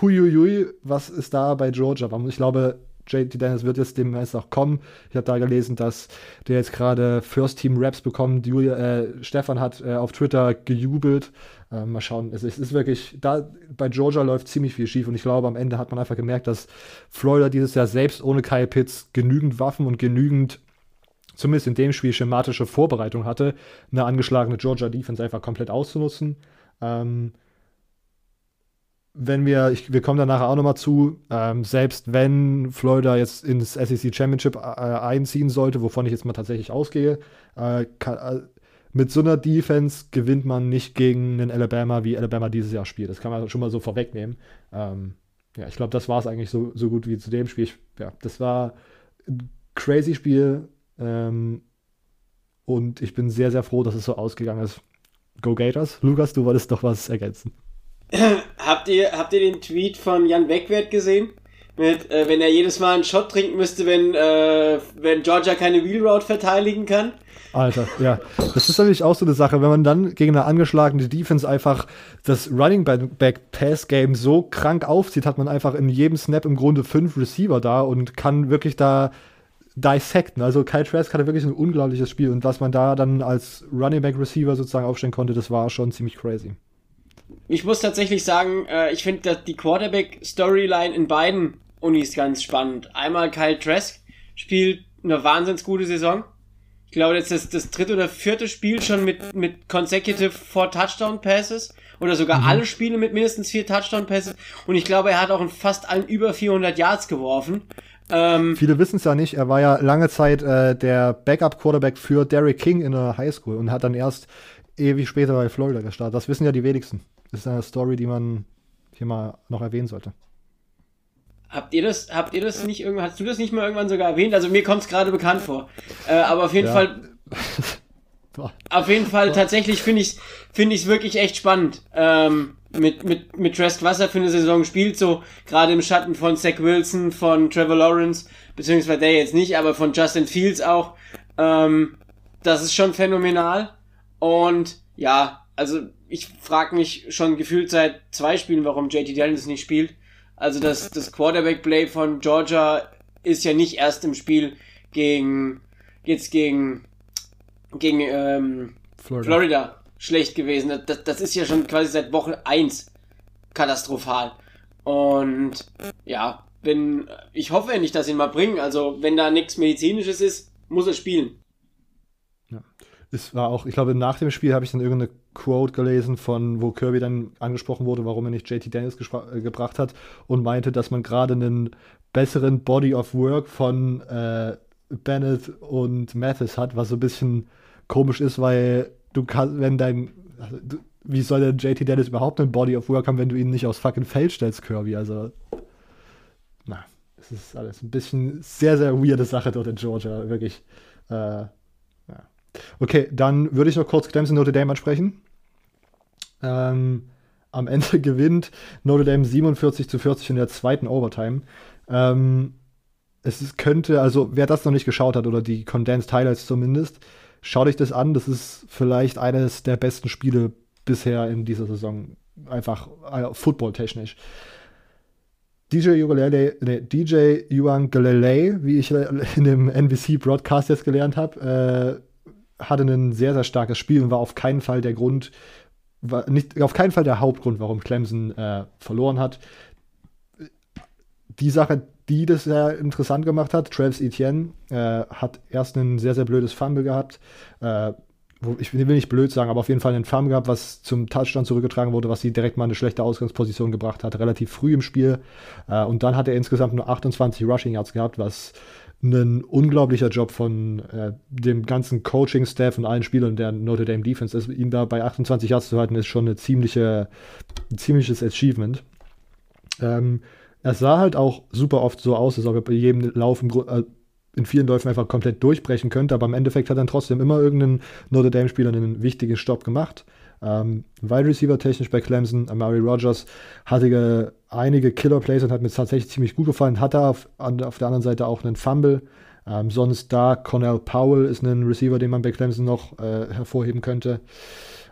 [0.01, 2.09] huiuiui, was ist da bei Georgia?
[2.29, 4.81] Ich glaube, JT Dennis wird jetzt demnächst auch kommen.
[5.11, 6.09] Ich habe da gelesen, dass
[6.49, 8.47] der jetzt gerade First Team Raps bekommt.
[8.47, 11.31] Julia, äh, Stefan hat äh, auf Twitter gejubelt.
[11.71, 12.33] Äh, mal schauen.
[12.33, 15.57] Es, es, ist wirklich, da bei Georgia läuft ziemlich viel schief und ich glaube, am
[15.57, 16.67] Ende hat man einfach gemerkt, dass
[17.11, 20.61] Florida dieses Jahr selbst ohne Kyle Pitts genügend Waffen und genügend
[21.35, 23.55] zumindest in dem Spiel schematische Vorbereitung hatte,
[23.91, 26.37] eine angeschlagene Georgia Defense einfach komplett auszunutzen.
[26.81, 27.33] Ähm,
[29.15, 33.45] wenn wir, ich, wir kommen da nachher auch nochmal zu, ähm, selbst wenn Florida jetzt
[33.45, 37.21] ins SEC Championship äh, einziehen sollte, wovon ich jetzt mal tatsächlich ausgehe,
[37.55, 38.43] äh, kann, äh,
[38.93, 43.09] mit so einer Defense gewinnt man nicht gegen einen Alabama, wie Alabama dieses Jahr spielt.
[43.09, 44.37] Das kann man schon mal so vorwegnehmen.
[44.73, 45.15] Ähm,
[45.57, 47.65] ja, ich glaube, das war es eigentlich so, so gut wie zu dem Spiel.
[47.65, 48.75] Ich, ja, das war
[49.29, 51.63] ein crazy Spiel ähm,
[52.65, 54.81] und ich bin sehr, sehr froh, dass es so ausgegangen ist.
[55.41, 55.99] Go Gators.
[56.03, 57.53] Lukas, du wolltest doch was ergänzen.
[58.59, 61.31] habt, ihr, habt ihr den Tweet von Jan Wegwert gesehen?
[61.77, 65.85] Mit, äh, wenn er jedes Mal einen Shot trinken müsste, wenn, äh, wenn Georgia keine
[65.85, 67.13] Wheel Route verteidigen kann.
[67.53, 68.19] Alter, ja.
[68.37, 71.87] Das ist natürlich auch so eine Sache, wenn man dann gegen eine angeschlagene Defense einfach
[72.25, 76.57] das Running Back Pass Game so krank aufzieht, hat man einfach in jedem Snap im
[76.57, 79.13] Grunde fünf Receiver da und kann wirklich da
[79.77, 80.43] dissecten.
[80.43, 84.03] Also Kyle Trask hatte wirklich ein unglaubliches Spiel und was man da dann als Running
[84.03, 86.53] Back Receiver sozusagen aufstellen konnte, das war schon ziemlich crazy.
[87.49, 92.95] Ich muss tatsächlich sagen, äh, ich finde die Quarterback Storyline in beiden Unis ganz spannend.
[92.95, 94.01] Einmal Kyle Trask
[94.35, 96.25] spielt eine wahnsinns gute Saison.
[96.87, 101.21] Ich glaube, jetzt ist das dritte oder vierte Spiel schon mit, mit consecutive four Touchdown
[101.21, 102.47] Passes oder sogar mhm.
[102.47, 104.37] alle Spiele mit mindestens vier Touchdown Passes.
[104.67, 107.63] Und ich glaube, er hat auch in fast allen über 400 Yards geworfen.
[108.11, 112.25] Ähm, Viele wissen es ja nicht, er war ja lange Zeit äh, der Backup-Quarterback für
[112.25, 114.27] Derrick King in der Highschool und hat dann erst
[114.77, 116.15] ewig später bei Florida gestartet.
[116.15, 117.01] Das wissen ja die wenigsten.
[117.35, 118.45] Das ist eine Story, die man
[118.93, 120.13] hier mal noch erwähnen sollte.
[121.49, 124.11] Habt ihr das, habt ihr das nicht irgendwann, hast du das nicht mal irgendwann sogar
[124.11, 124.35] erwähnt?
[124.35, 125.69] Also mir kommt es gerade bekannt vor.
[126.07, 126.73] Äh, aber auf jeden ja.
[126.73, 127.11] Fall.
[128.71, 130.21] auf jeden Fall tatsächlich finde ich es
[130.53, 131.83] find ich's wirklich echt spannend.
[131.93, 136.37] Ähm, mit, mit, mit Trask Wasser für eine Saison spielt, so gerade im Schatten von
[136.37, 140.95] Zach Wilson, von Trevor Lawrence, beziehungsweise der jetzt nicht, aber von Justin Fields auch.
[141.37, 141.97] Ähm,
[142.45, 143.71] das ist schon phänomenal.
[144.21, 149.63] Und ja, also ich frage mich schon gefühlt seit zwei Spielen, warum JT Daniels nicht
[149.63, 149.95] spielt.
[150.37, 152.89] Also das, das Quarterback-Play von Georgia
[153.25, 154.57] ist ja nicht erst im Spiel
[154.93, 155.61] gegen
[156.05, 156.85] jetzt gegen
[157.81, 159.25] gegen ähm, Florida.
[159.25, 160.83] Florida schlecht gewesen.
[160.87, 162.93] Das, das ist ja schon quasi seit Woche 1
[163.53, 164.33] katastrophal.
[164.85, 165.67] Und
[166.05, 168.61] ja, wenn ich hoffe nicht, dass sie ihn mal bringen.
[168.61, 171.41] Also wenn da nichts Medizinisches ist, muss er spielen.
[173.15, 176.61] Es war auch, ich glaube, nach dem Spiel habe ich dann irgendeine Quote gelesen, von
[176.61, 179.95] wo Kirby dann angesprochen wurde, warum er nicht JT Dennis äh, gebracht hat
[180.27, 181.71] und meinte, dass man gerade einen
[182.13, 184.57] besseren Body of Work von äh,
[184.89, 187.47] Bennett und Mathis hat, was so ein bisschen
[187.87, 190.11] komisch ist, weil du kannst, wenn dein,
[190.41, 193.37] also, du, wie soll denn JT Dennis überhaupt einen Body of Work haben, wenn du
[193.37, 194.97] ihn nicht aufs fucking Feld stellst, Kirby?
[194.97, 195.31] Also,
[196.67, 196.85] na,
[197.17, 200.65] es ist alles ein bisschen sehr, sehr weirde Sache dort in Georgia, wirklich.
[201.09, 201.45] Äh.
[202.79, 205.21] Okay, dann würde ich noch kurz Clemson Notre Dame ansprechen.
[206.43, 207.11] Ähm,
[207.53, 208.51] am Ende gewinnt
[208.83, 211.43] Notre Dame 47 zu 40 in der zweiten Overtime.
[211.89, 212.55] Ähm,
[213.23, 217.01] es könnte, also wer das noch nicht geschaut hat oder die Condensed Highlights zumindest,
[217.47, 220.53] Schaut euch das an, das ist vielleicht eines der besten Spiele
[220.87, 222.17] bisher in dieser Saison.
[222.49, 224.17] Einfach äh, footballtechnisch.
[225.71, 232.14] DJ Ugalele, nee, DJ Uangalele, wie ich in dem NBC Broadcast jetzt gelernt habe, äh,
[232.59, 235.33] hatte ein sehr, sehr starkes Spiel und war auf keinen Fall der Grund,
[236.01, 239.39] war nicht, auf keinen Fall der Hauptgrund, warum Clemson äh, verloren hat.
[241.41, 243.71] Die Sache, die das sehr interessant gemacht hat.
[243.71, 247.19] Travis Etienne äh, hat erst ein sehr, sehr blödes Fumble gehabt.
[247.61, 247.93] Äh,
[248.59, 251.47] ich will nicht blöd sagen, aber auf jeden Fall einen Fumble gehabt, was zum Touchdown
[251.47, 255.21] zurückgetragen wurde, was sie direkt mal eine schlechte Ausgangsposition gebracht hat, relativ früh im Spiel.
[255.67, 258.53] Äh, und dann hat er insgesamt nur 28 Rushing Yards gehabt, was
[259.05, 264.37] ein unglaublicher Job von äh, dem ganzen Coaching-Staff und allen Spielern der Notre Dame Defense
[264.37, 264.49] ist.
[264.49, 267.09] Ihn da bei 28 Yards zu halten, ist schon eine ziemliche,
[267.71, 268.83] ein ziemliches Achievement.
[269.81, 270.23] Ähm,
[270.63, 273.83] es sah halt auch super oft so aus, als ob er bei jedem Lauf äh,
[274.37, 277.81] in vielen Läufen einfach komplett durchbrechen könnte, aber im Endeffekt hat dann trotzdem immer irgendein
[278.11, 280.05] Notre Dame-Spieler einen wichtigen Stopp gemacht.
[280.43, 283.27] Ähm, Wide Receiver technisch bei Clemson, Amari Rogers
[283.65, 286.81] hatte einige Killer-Plays und hat mir tatsächlich ziemlich gut gefallen.
[286.81, 289.03] Hatte auf, auf der anderen Seite auch einen Fumble.
[289.47, 293.81] Ähm, sonst da Cornell Powell ist ein Receiver, den man bei Clemson noch äh, hervorheben
[293.81, 294.21] könnte.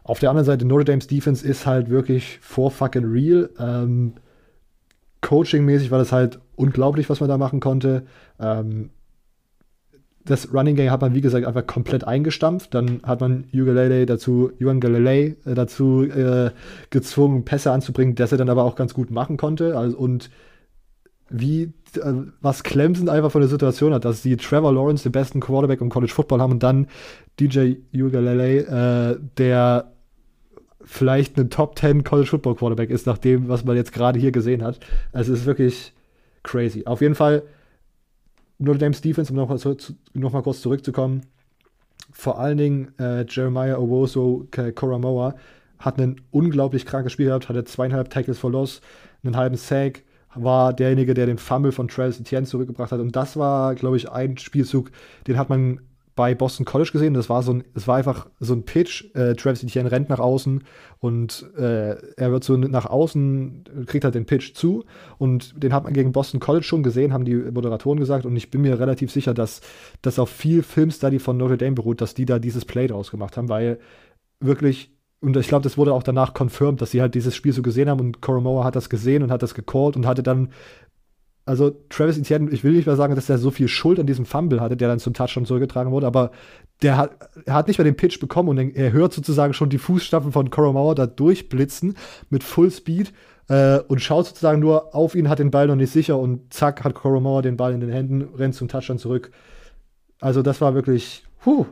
[0.05, 3.51] Auf der anderen Seite Notre Dame's Defense ist halt wirklich for fucking real.
[3.59, 4.15] Ähm,
[5.23, 8.05] Coaching-mäßig war das halt unglaublich, was man da machen konnte.
[8.41, 8.91] Ähm,
[10.25, 12.75] das Running Game hat man, wie gesagt, einfach komplett eingestampft.
[12.75, 16.51] Dann hat man Ugalele dazu, Juan Galilei äh, dazu äh,
[16.91, 19.77] gezwungen, Pässe anzubringen, das er dann aber auch ganz gut machen konnte.
[19.77, 20.31] Also, und
[21.29, 25.41] wie, äh, was Clemson einfach von der Situation hat, dass sie Trevor Lawrence, den besten
[25.41, 26.87] Quarterback im College Football haben und dann
[27.41, 29.93] DJ Ugalele, äh, der
[30.85, 34.33] vielleicht ein Top 10 College Football Quarterback ist, nach dem, was man jetzt gerade hier
[34.33, 34.81] gesehen hat.
[35.13, 35.93] Also es ist wirklich
[36.43, 36.85] crazy.
[36.87, 37.43] Auf jeden Fall
[38.63, 39.59] Notre Dame's Defense, um nochmal
[40.15, 41.23] noch kurz zurückzukommen.
[42.13, 45.35] Vor allen Dingen äh, Jeremiah Owoso Koramoa
[45.79, 48.81] hat ein unglaublich krankes Spiel gehabt, hatte zweieinhalb Tackles for Loss,
[49.25, 50.03] einen halben Sack,
[50.35, 53.01] war derjenige, der den Fumble von Travis Etienne zurückgebracht hat.
[53.01, 54.91] Und das war, glaube ich, ein Spielzug,
[55.27, 55.81] den hat man
[56.15, 57.15] bei Boston College gesehen.
[57.15, 59.15] Das war so ein, es war einfach so ein Pitch.
[59.15, 60.65] Äh, Travis Etienne rennt nach außen
[60.99, 64.85] und äh, er wird so nach außen, kriegt halt den Pitch zu.
[65.19, 68.27] Und den hat man gegen Boston College schon gesehen, haben die Moderatoren gesagt.
[68.27, 69.61] Und ich bin mir relativ sicher, dass
[70.03, 73.37] das auf viel Filmstudy von Notre Dame beruht, dass die da dieses Play draus gemacht
[73.37, 73.79] haben, weil
[74.41, 74.91] wirklich
[75.23, 77.89] und ich glaube, das wurde auch danach confirmed, dass sie halt dieses Spiel so gesehen
[77.89, 80.49] haben und Koromoa hat das gesehen und hat das gecallt und hatte dann
[81.45, 84.27] also Travis Etienne, ich will nicht mehr sagen, dass er so viel Schuld an diesem
[84.27, 86.31] Fumble hatte, der dann zum Touchdown zurückgetragen wurde, aber
[86.83, 89.79] der hat, er hat nicht mehr den Pitch bekommen und er hört sozusagen schon die
[89.79, 91.97] Fußstapfen von Coromauer da durchblitzen
[92.31, 93.13] mit Full Speed
[93.49, 96.85] äh, und schaut sozusagen nur auf ihn, hat den Ball noch nicht sicher und zack,
[96.85, 99.31] hat Coromauer den Ball in den Händen, rennt zum Touchdown zurück.
[100.21, 101.67] Also das war wirklich, huh,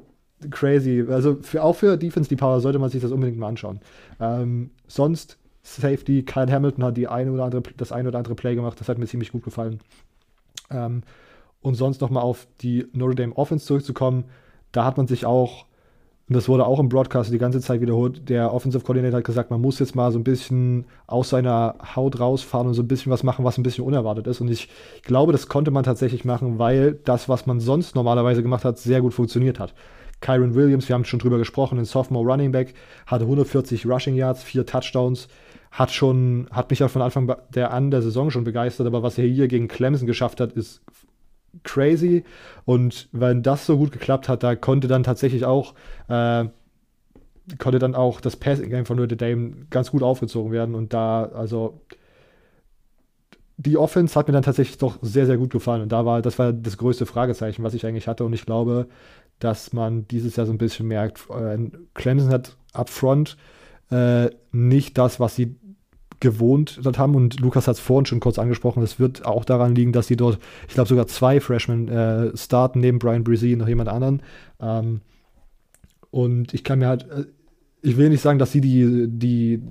[0.50, 1.04] crazy.
[1.08, 3.80] Also für, auch für Defense Power sollte man sich das unbedingt mal anschauen.
[4.20, 8.54] Ähm, sonst Safety, Kyle Hamilton hat die eine oder andere, das eine oder andere Play
[8.54, 9.80] gemacht, das hat mir ziemlich gut gefallen.
[10.70, 11.02] Ähm,
[11.62, 14.24] und sonst nochmal auf die Notre Dame Offense zurückzukommen,
[14.72, 15.66] da hat man sich auch,
[16.28, 19.50] und das wurde auch im Broadcast die ganze Zeit wiederholt, der Offensive Coordinator hat gesagt,
[19.50, 23.12] man muss jetzt mal so ein bisschen aus seiner Haut rausfahren und so ein bisschen
[23.12, 24.40] was machen, was ein bisschen unerwartet ist.
[24.40, 24.68] Und ich
[25.02, 29.00] glaube, das konnte man tatsächlich machen, weil das, was man sonst normalerweise gemacht hat, sehr
[29.02, 29.74] gut funktioniert hat.
[30.20, 32.74] Kyron Williams, wir haben schon drüber gesprochen, ein Sophomore Running Back,
[33.06, 35.28] hatte 140 Rushing Yards, vier Touchdowns,
[35.70, 39.18] hat schon, hat mich ja von Anfang der an der Saison schon begeistert, aber was
[39.18, 40.82] er hier gegen Clemson geschafft hat, ist
[41.62, 42.24] crazy.
[42.64, 45.74] Und wenn das so gut geklappt hat, da konnte dann tatsächlich auch,
[46.08, 46.46] äh,
[47.58, 50.74] konnte dann auch das Passing Game von Notre Dame ganz gut aufgezogen werden.
[50.74, 51.80] Und da, also
[53.56, 55.82] die Offense hat mir dann tatsächlich doch sehr, sehr gut gefallen.
[55.82, 58.24] Und da war, das war das größte Fragezeichen, was ich eigentlich hatte.
[58.24, 58.88] Und ich glaube,
[59.38, 61.58] dass man dieses Jahr so ein bisschen merkt, äh,
[61.94, 63.36] Clemson hat up front
[63.90, 65.56] äh, nicht das, was sie
[66.20, 67.14] gewohnt dort haben.
[67.14, 68.82] Und Lukas hat es vorhin schon kurz angesprochen.
[68.82, 70.38] Es wird auch daran liegen, dass sie dort,
[70.68, 74.22] ich glaube, sogar zwei Freshmen äh, starten, neben Brian Brzee noch jemand anderen.
[74.60, 75.00] Ähm,
[76.10, 77.24] und ich kann mir halt, äh,
[77.82, 79.62] ich will nicht sagen, dass sie die, die,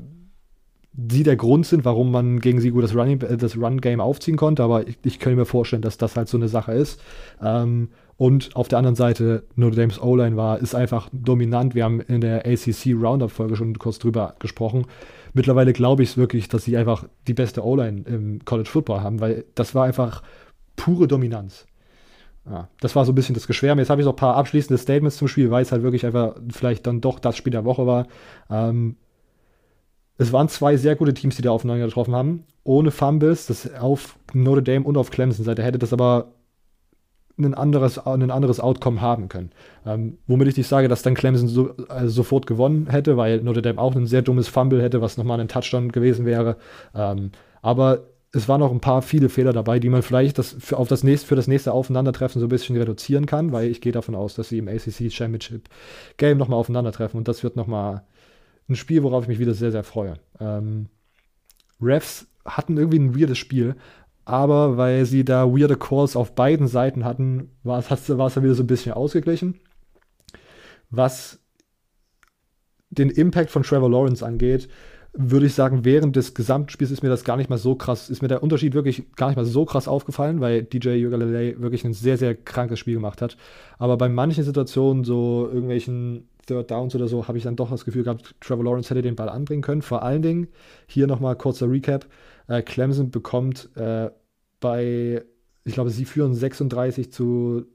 [1.11, 4.37] sie der Grund sind, warum man gegen sie gut das, Running, äh, das Run-Game aufziehen
[4.37, 6.99] konnte, aber ich, ich könnte mir vorstellen, dass das halt so eine Sache ist.
[7.41, 7.89] Ähm,
[8.19, 11.73] und auf der anderen Seite, Notre Dame's O-Line war, ist einfach dominant.
[11.73, 14.87] Wir haben in der ACC Roundup-Folge schon kurz drüber gesprochen.
[15.31, 19.21] Mittlerweile glaube ich es wirklich, dass sie einfach die beste O-Line im College Football haben,
[19.21, 20.21] weil das war einfach
[20.75, 21.65] pure Dominanz.
[22.45, 23.81] Ja, das war so ein bisschen das Geschwärme.
[23.81, 26.35] Jetzt habe ich noch ein paar abschließende Statements zum Spiel, weil es halt wirklich einfach
[26.51, 28.05] vielleicht dann doch das Spiel der Woche war.
[28.49, 28.97] Ähm,
[30.17, 32.43] es waren zwei sehr gute Teams, die da aufeinander getroffen haben.
[32.65, 36.33] Ohne Fumbles, das auf Notre Dame und auf Clemson-Seite hätte das aber
[37.39, 39.51] ein anderes, ein anderes Outcome haben können.
[39.85, 43.61] Ähm, womit ich nicht sage, dass dann Clemson so, also sofort gewonnen hätte, weil Notre
[43.61, 46.57] Dame auch ein sehr dummes Fumble hätte, was nochmal ein Touchdown gewesen wäre.
[46.93, 50.77] Ähm, aber es waren noch ein paar viele Fehler dabei, die man vielleicht das für,
[50.77, 53.91] auf das nächste, für das nächste Aufeinandertreffen so ein bisschen reduzieren kann, weil ich gehe
[53.91, 55.67] davon aus, dass sie im ACC Championship
[56.17, 58.03] Game nochmal aufeinandertreffen und das wird nochmal
[58.67, 60.15] ein Spiel, worauf ich mich wieder sehr, sehr freue.
[60.39, 60.89] Ähm,
[61.81, 63.75] Refs hatten irgendwie ein weirdes Spiel
[64.29, 68.63] aber weil sie da weirde Calls auf beiden Seiten hatten, war es, dann wieder so
[68.63, 69.59] ein bisschen ausgeglichen.
[70.91, 71.39] Was
[72.91, 74.69] den Impact von Trevor Lawrence angeht,
[75.13, 78.21] würde ich sagen, während des Gesamtspiels ist mir das gar nicht mal so krass, ist
[78.21, 81.93] mir der Unterschied wirklich gar nicht mal so krass aufgefallen, weil DJ Ugalele wirklich ein
[81.93, 83.35] sehr, sehr krankes Spiel gemacht hat.
[83.79, 87.85] Aber bei manchen Situationen, so irgendwelchen Third Downs oder so, habe ich dann doch das
[87.85, 89.81] Gefühl gehabt, Trevor Lawrence hätte den Ball anbringen können.
[89.81, 90.47] Vor allen Dingen,
[90.85, 92.05] hier nochmal kurzer Recap,
[92.47, 94.09] äh, Clemson bekommt äh,
[94.59, 95.23] bei,
[95.63, 97.65] ich glaube, sie führen 36 zu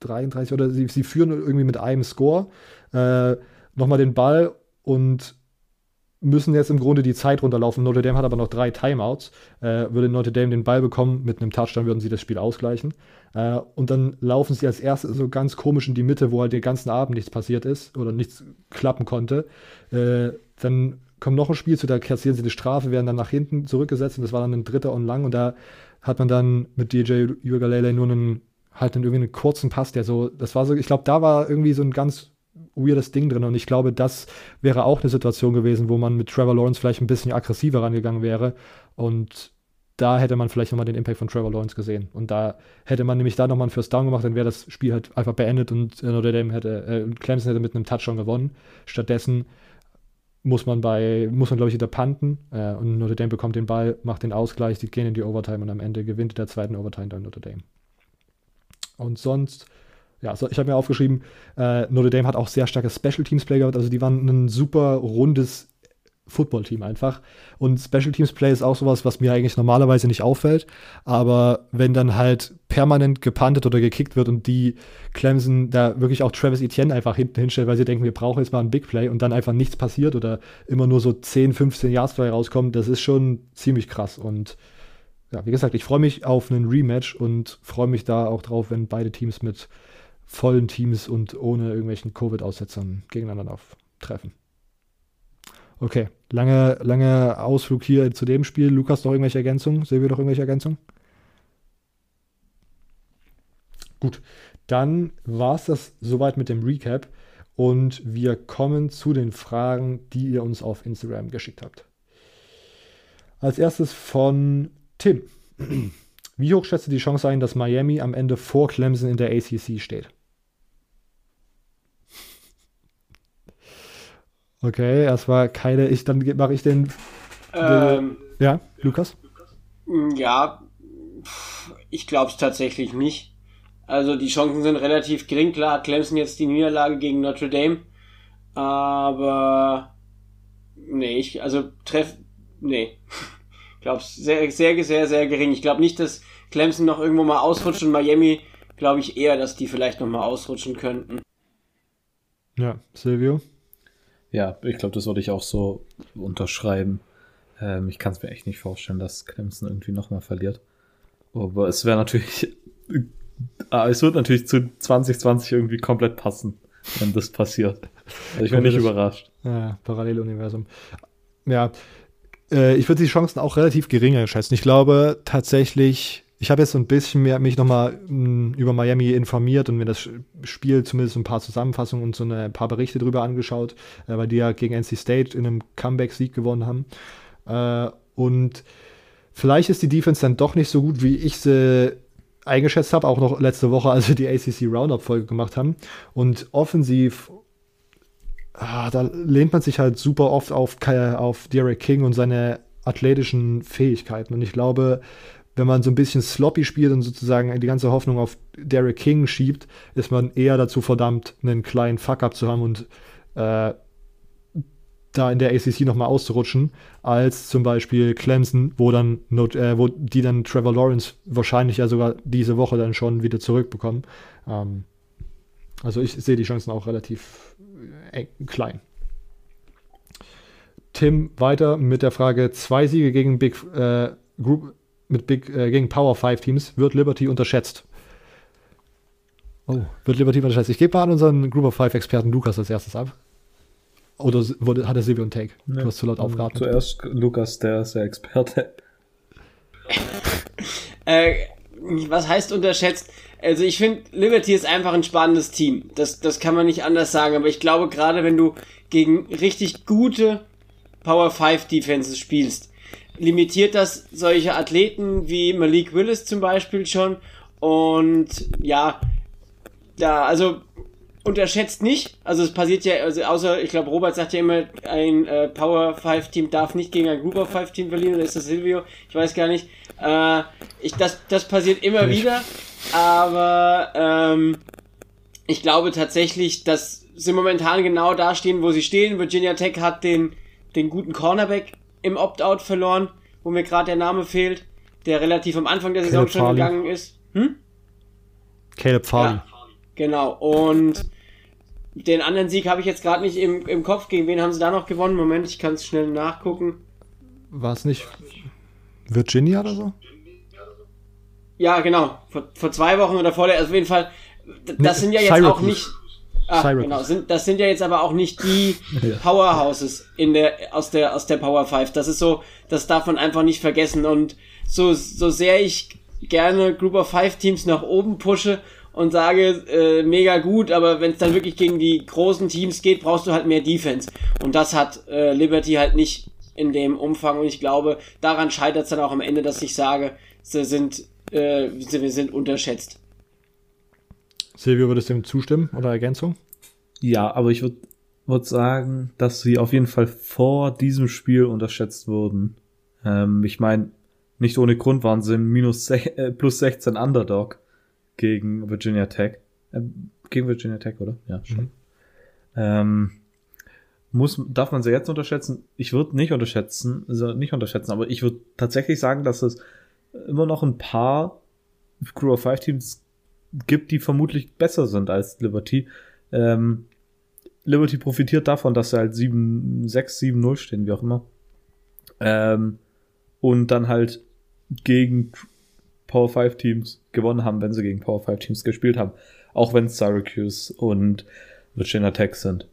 [0.00, 2.48] 33 oder sie, sie führen irgendwie mit einem Score
[2.92, 3.36] äh,
[3.74, 4.52] nochmal den Ball
[4.82, 5.36] und
[6.20, 7.84] müssen jetzt im Grunde die Zeit runterlaufen.
[7.84, 9.30] Notre Dame hat aber noch drei Timeouts.
[9.60, 12.94] Äh, würde Notre Dame den Ball bekommen, mit einem Touchdown würden sie das Spiel ausgleichen.
[13.34, 16.52] Äh, und dann laufen sie als erstes so ganz komisch in die Mitte, wo halt
[16.52, 19.46] den ganzen Abend nichts passiert ist oder nichts klappen konnte.
[19.92, 23.30] Äh, dann kommt noch ein Spiel zu, da kassieren sie die Strafe, werden dann nach
[23.30, 25.54] hinten zurückgesetzt und das war dann ein dritter und lang und da
[26.02, 28.42] hat man dann mit DJ Ugalele nur einen,
[28.72, 31.48] halt einen, irgendwie einen kurzen Pass, der so, das war so, ich glaube, da war
[31.48, 32.32] irgendwie so ein ganz
[32.74, 34.26] weirdes Ding drin und ich glaube, das
[34.62, 38.22] wäre auch eine Situation gewesen, wo man mit Trevor Lawrence vielleicht ein bisschen aggressiver rangegangen
[38.22, 38.54] wäre
[38.94, 39.52] und
[39.98, 42.08] da hätte man vielleicht nochmal den Impact von Trevor Lawrence gesehen.
[42.12, 44.92] Und da hätte man nämlich da nochmal ein First Down gemacht, dann wäre das Spiel
[44.92, 48.52] halt einfach beendet und Notre Dame hätte, äh, Clemson hätte mit einem Touchdown gewonnen.
[48.86, 49.46] Stattdessen
[50.42, 53.66] muss man bei, muss man glaube ich wieder panten äh, und Notre Dame bekommt den
[53.66, 56.76] Ball, macht den Ausgleich, die gehen in die Overtime und am Ende gewinnt der zweiten
[56.76, 57.62] Overtime dann Notre Dame.
[58.96, 59.66] Und sonst,
[60.22, 61.22] ja, so, ich habe mir aufgeschrieben,
[61.56, 64.48] äh, Notre Dame hat auch sehr starke Special Teams Play gehabt, also die waren ein
[64.48, 65.68] super rundes
[66.28, 67.20] Football-Team einfach.
[67.58, 70.66] Und Special Teams Play ist auch sowas, was mir eigentlich normalerweise nicht auffällt.
[71.04, 74.76] Aber wenn dann halt permanent gepantet oder gekickt wird und die
[75.14, 78.52] Clemson da wirklich auch Travis Etienne einfach hinten hinstellt, weil sie denken, wir brauchen jetzt
[78.52, 81.90] mal einen Big Play und dann einfach nichts passiert oder immer nur so 10, 15
[81.90, 84.18] Yards frei rauskommen, das ist schon ziemlich krass.
[84.18, 84.56] Und
[85.32, 88.70] ja, wie gesagt, ich freue mich auf einen Rematch und freue mich da auch drauf,
[88.70, 89.68] wenn beide Teams mit
[90.24, 94.32] vollen Teams und ohne irgendwelchen Covid-Aussetzern gegeneinander auftreffen.
[95.80, 98.68] Okay, lange, lange Ausflug hier zu dem Spiel.
[98.68, 99.84] Lukas, noch irgendwelche Ergänzungen?
[99.84, 100.78] Sehen wir doch irgendwelche Ergänzungen?
[104.00, 104.20] Gut,
[104.66, 107.08] dann war es das soweit mit dem Recap
[107.56, 111.84] und wir kommen zu den Fragen, die ihr uns auf Instagram geschickt habt.
[113.40, 115.22] Als erstes von Tim.
[116.36, 119.30] Wie hoch schätzt du die Chance ein, dass Miami am Ende vor Clemson in der
[119.32, 120.08] ACC steht?
[124.62, 125.88] Okay, erstmal keine.
[125.88, 126.92] Ich, dann mache ich den.
[127.54, 129.16] Ähm, ja, Lukas?
[130.06, 130.62] Ja,
[131.90, 133.34] ich glaube es tatsächlich nicht.
[133.86, 135.52] Also die Chancen sind relativ gering.
[135.52, 137.82] Klar hat Clemson jetzt die Niederlage gegen Notre Dame.
[138.54, 139.94] Aber
[140.76, 142.16] nee, ich, also treff.
[142.60, 142.98] Nee.
[143.78, 145.52] Ich glaube sehr, sehr, sehr, sehr gering.
[145.52, 146.20] Ich glaube nicht, dass
[146.50, 148.40] Clemson noch irgendwo mal ausrutscht und Miami
[148.76, 151.22] glaube ich eher, dass die vielleicht noch mal ausrutschen könnten.
[152.58, 153.40] Ja, Silvio?
[154.30, 155.84] Ja, ich glaube, das würde ich auch so
[156.14, 157.00] unterschreiben.
[157.60, 160.60] Ähm, ich kann es mir echt nicht vorstellen, dass Clemson irgendwie nochmal verliert.
[161.34, 162.54] Aber es wäre natürlich,
[163.70, 166.58] äh, es wird natürlich zu 2020 irgendwie komplett passen,
[166.98, 167.88] wenn das passiert.
[168.34, 169.30] Also ich bin nicht überrascht.
[169.44, 170.66] Ja, Paralleluniversum.
[171.46, 171.72] Ja,
[172.50, 174.54] äh, ich würde die Chancen auch relativ gering einschätzen.
[174.54, 179.10] Ich glaube tatsächlich, ich habe jetzt so ein bisschen mehr mich nochmal hm, über Miami
[179.10, 180.08] informiert und mir das
[180.44, 183.74] Spiel zumindest ein paar Zusammenfassungen und so eine, ein paar Berichte drüber angeschaut,
[184.06, 186.86] äh, weil die ja gegen NC State in einem Comeback-Sieg gewonnen haben.
[187.46, 188.62] Äh, und
[189.32, 191.96] vielleicht ist die Defense dann doch nicht so gut, wie ich sie
[192.44, 195.76] eingeschätzt habe, auch noch letzte Woche, als wir die ACC Roundup-Folge gemacht haben.
[196.14, 197.30] Und offensiv,
[198.54, 203.62] ah, da lehnt man sich halt super oft auf, auf Derek King und seine athletischen
[203.62, 204.34] Fähigkeiten.
[204.34, 205.00] Und ich glaube,
[205.58, 209.26] wenn man so ein bisschen sloppy spielt und sozusagen die ganze Hoffnung auf Derek King
[209.26, 212.86] schiebt, ist man eher dazu verdammt, einen kleinen Fuck-up zu haben und
[213.34, 213.74] äh,
[215.12, 216.70] da in der ACC nochmal auszurutschen,
[217.02, 222.16] als zum Beispiel Clemson, wo dann äh, wo die dann Trevor Lawrence wahrscheinlich ja sogar
[222.24, 224.02] diese Woche dann schon wieder zurückbekommen.
[224.46, 224.84] Ähm,
[225.82, 227.56] also ich sehe die Chancen auch relativ
[228.12, 228.80] äh, klein.
[230.92, 234.10] Tim weiter mit der Frage: Zwei Siege gegen Big äh,
[234.40, 234.74] Group
[235.08, 237.84] mit Big, äh, gegen Power 5 Teams wird Liberty unterschätzt.
[239.66, 240.70] Oh, wird Liberty unterschätzt.
[240.70, 243.14] Ich gebe mal an unseren Group of Five Experten Lukas als erstes ab.
[244.18, 245.52] Oder wurde, hat er Silvio einen Take?
[245.66, 246.58] Nee, du hast zu laut aufgeatmet.
[246.58, 248.74] Zuerst Lukas, der ist der Experte.
[251.04, 251.34] äh,
[252.08, 253.10] was heißt unterschätzt?
[253.40, 255.90] Also ich finde, Liberty ist einfach ein spannendes Team.
[255.94, 257.36] Das, das kann man nicht anders sagen.
[257.36, 258.54] Aber ich glaube, gerade wenn du
[258.90, 260.40] gegen richtig gute
[261.04, 262.72] Power 5 Defenses spielst,
[263.18, 267.16] limitiert das solche Athleten wie Malik Willis zum Beispiel schon.
[267.60, 268.28] Und
[268.60, 269.00] ja,
[269.96, 270.60] da, also
[271.24, 272.16] unterschätzt nicht.
[272.24, 275.94] Also es passiert ja, also außer, ich glaube, Robert sagt ja immer, ein äh, Power
[275.94, 278.82] 5 Team darf nicht gegen ein Group of 5 Team verlieren, oder ist das Silvio?
[279.08, 279.68] Ich weiß gar nicht.
[280.00, 280.42] Äh,
[280.80, 282.22] ich, das, das passiert immer nicht.
[282.22, 282.42] wieder,
[282.92, 284.58] aber ähm,
[285.46, 289.18] ich glaube tatsächlich, dass sie momentan genau da stehen, wo sie stehen.
[289.18, 290.32] Virginia Tech hat den,
[290.76, 291.72] den guten Cornerback
[292.02, 293.08] im Opt-out verloren,
[293.42, 294.64] wo mir gerade der Name fehlt,
[295.06, 296.56] der relativ am Anfang der Saison Caleb schon Farley.
[296.56, 297.18] gegangen ist.
[297.34, 297.56] Hm?
[298.76, 299.36] Caleb Farley.
[299.36, 299.44] Ja,
[299.94, 300.32] genau.
[300.32, 301.04] Und
[301.94, 304.08] den anderen Sieg habe ich jetzt gerade nicht im, im Kopf.
[304.08, 305.16] Gegen wen haben sie da noch gewonnen?
[305.16, 306.84] Moment, ich kann es schnell nachgucken.
[307.50, 308.06] War es nicht
[309.08, 309.92] Virginia oder so?
[311.56, 312.18] Ja, genau.
[312.28, 314.10] Vor, vor zwei Wochen oder vor der, also auf jeden Fall.
[314.66, 315.52] Das nee, sind ja jetzt Syracuse.
[315.52, 315.88] auch nicht.
[316.48, 317.02] Ah, genau.
[317.02, 318.76] Sind, das sind ja jetzt aber auch nicht die
[319.22, 321.92] Powerhouses in der, aus der, aus der Power 5.
[321.92, 324.06] Das ist so, das darf man einfach nicht vergessen.
[324.06, 324.34] Und
[324.66, 325.90] so, so sehr ich
[326.22, 328.60] gerne Group of Five Teams nach oben pushe
[328.92, 333.02] und sage, äh, mega gut, aber wenn es dann wirklich gegen die großen Teams geht,
[333.02, 334.10] brauchst du halt mehr Defense.
[334.42, 337.38] Und das hat äh, Liberty halt nicht in dem Umfang.
[337.38, 340.12] Und ich glaube, daran scheitert es dann auch am Ende, dass ich sage,
[340.42, 342.98] sie sind, äh, sie sind unterschätzt.
[344.58, 346.34] Silvio, würdest du dem zustimmen oder Ergänzung?
[346.98, 347.76] Ja, aber ich würde
[348.26, 352.56] würd sagen, dass sie auf jeden Fall vor diesem Spiel unterschätzt wurden.
[353.04, 353.90] Ähm, ich meine,
[354.40, 357.60] nicht ohne Grund waren sie minus äh, plus 16 Underdog
[358.16, 359.36] gegen Virginia Tech.
[359.70, 359.82] Äh,
[360.28, 361.14] gegen Virginia Tech, oder?
[361.28, 361.64] Ja, schon.
[361.64, 361.70] Mhm.
[362.56, 363.10] Ähm,
[364.10, 365.62] muss, darf man sie jetzt unterschätzen?
[365.76, 369.62] Ich würde nicht unterschätzen, also nicht unterschätzen, aber ich würde tatsächlich sagen, dass es
[370.26, 371.40] immer noch ein paar
[372.16, 373.02] Crew of Five Teams
[373.66, 375.88] gibt, die vermutlich besser sind als Liberty.
[376.32, 376.86] Ähm,
[377.64, 381.24] Liberty profitiert davon, dass sie halt 7, 6, 7, 0 stehen, wie auch immer.
[382.20, 382.78] Ähm,
[383.40, 384.22] und dann halt
[384.84, 385.32] gegen
[386.06, 389.12] Power 5 Teams gewonnen haben, wenn sie gegen Power 5 Teams gespielt haben.
[389.54, 391.26] Auch wenn Syracuse und
[391.74, 392.68] Virginia Tech sind.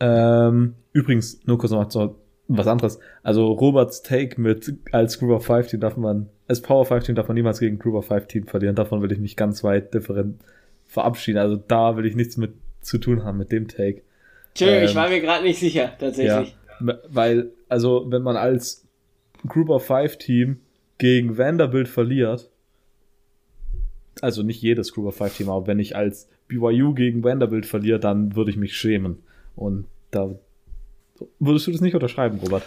[0.00, 2.14] Ähm, übrigens, nur kurz noch
[2.48, 2.98] was anderes.
[3.22, 7.14] Also Roberts Take mit als Group of Five Team darf man, als Power 5 Team
[7.14, 8.76] darf man niemals gegen Group of Five Team verlieren.
[8.76, 10.40] Davon will ich mich ganz weit different
[10.86, 11.38] verabschieden.
[11.38, 14.02] Also da will ich nichts mit zu tun haben mit dem Take.
[14.54, 16.56] Tschö, ähm, ich war mir gerade nicht sicher, tatsächlich.
[16.80, 18.86] Ja, weil, also wenn man als
[19.46, 20.60] Group of Five Team
[20.98, 22.48] gegen Vanderbilt verliert,
[24.20, 27.98] also nicht jedes Group of Five Team, aber wenn ich als BYU gegen Vanderbilt verliere,
[27.98, 29.18] dann würde ich mich schämen.
[29.56, 30.34] Und da
[31.38, 32.62] würdest du das nicht unterschreiben, Robert?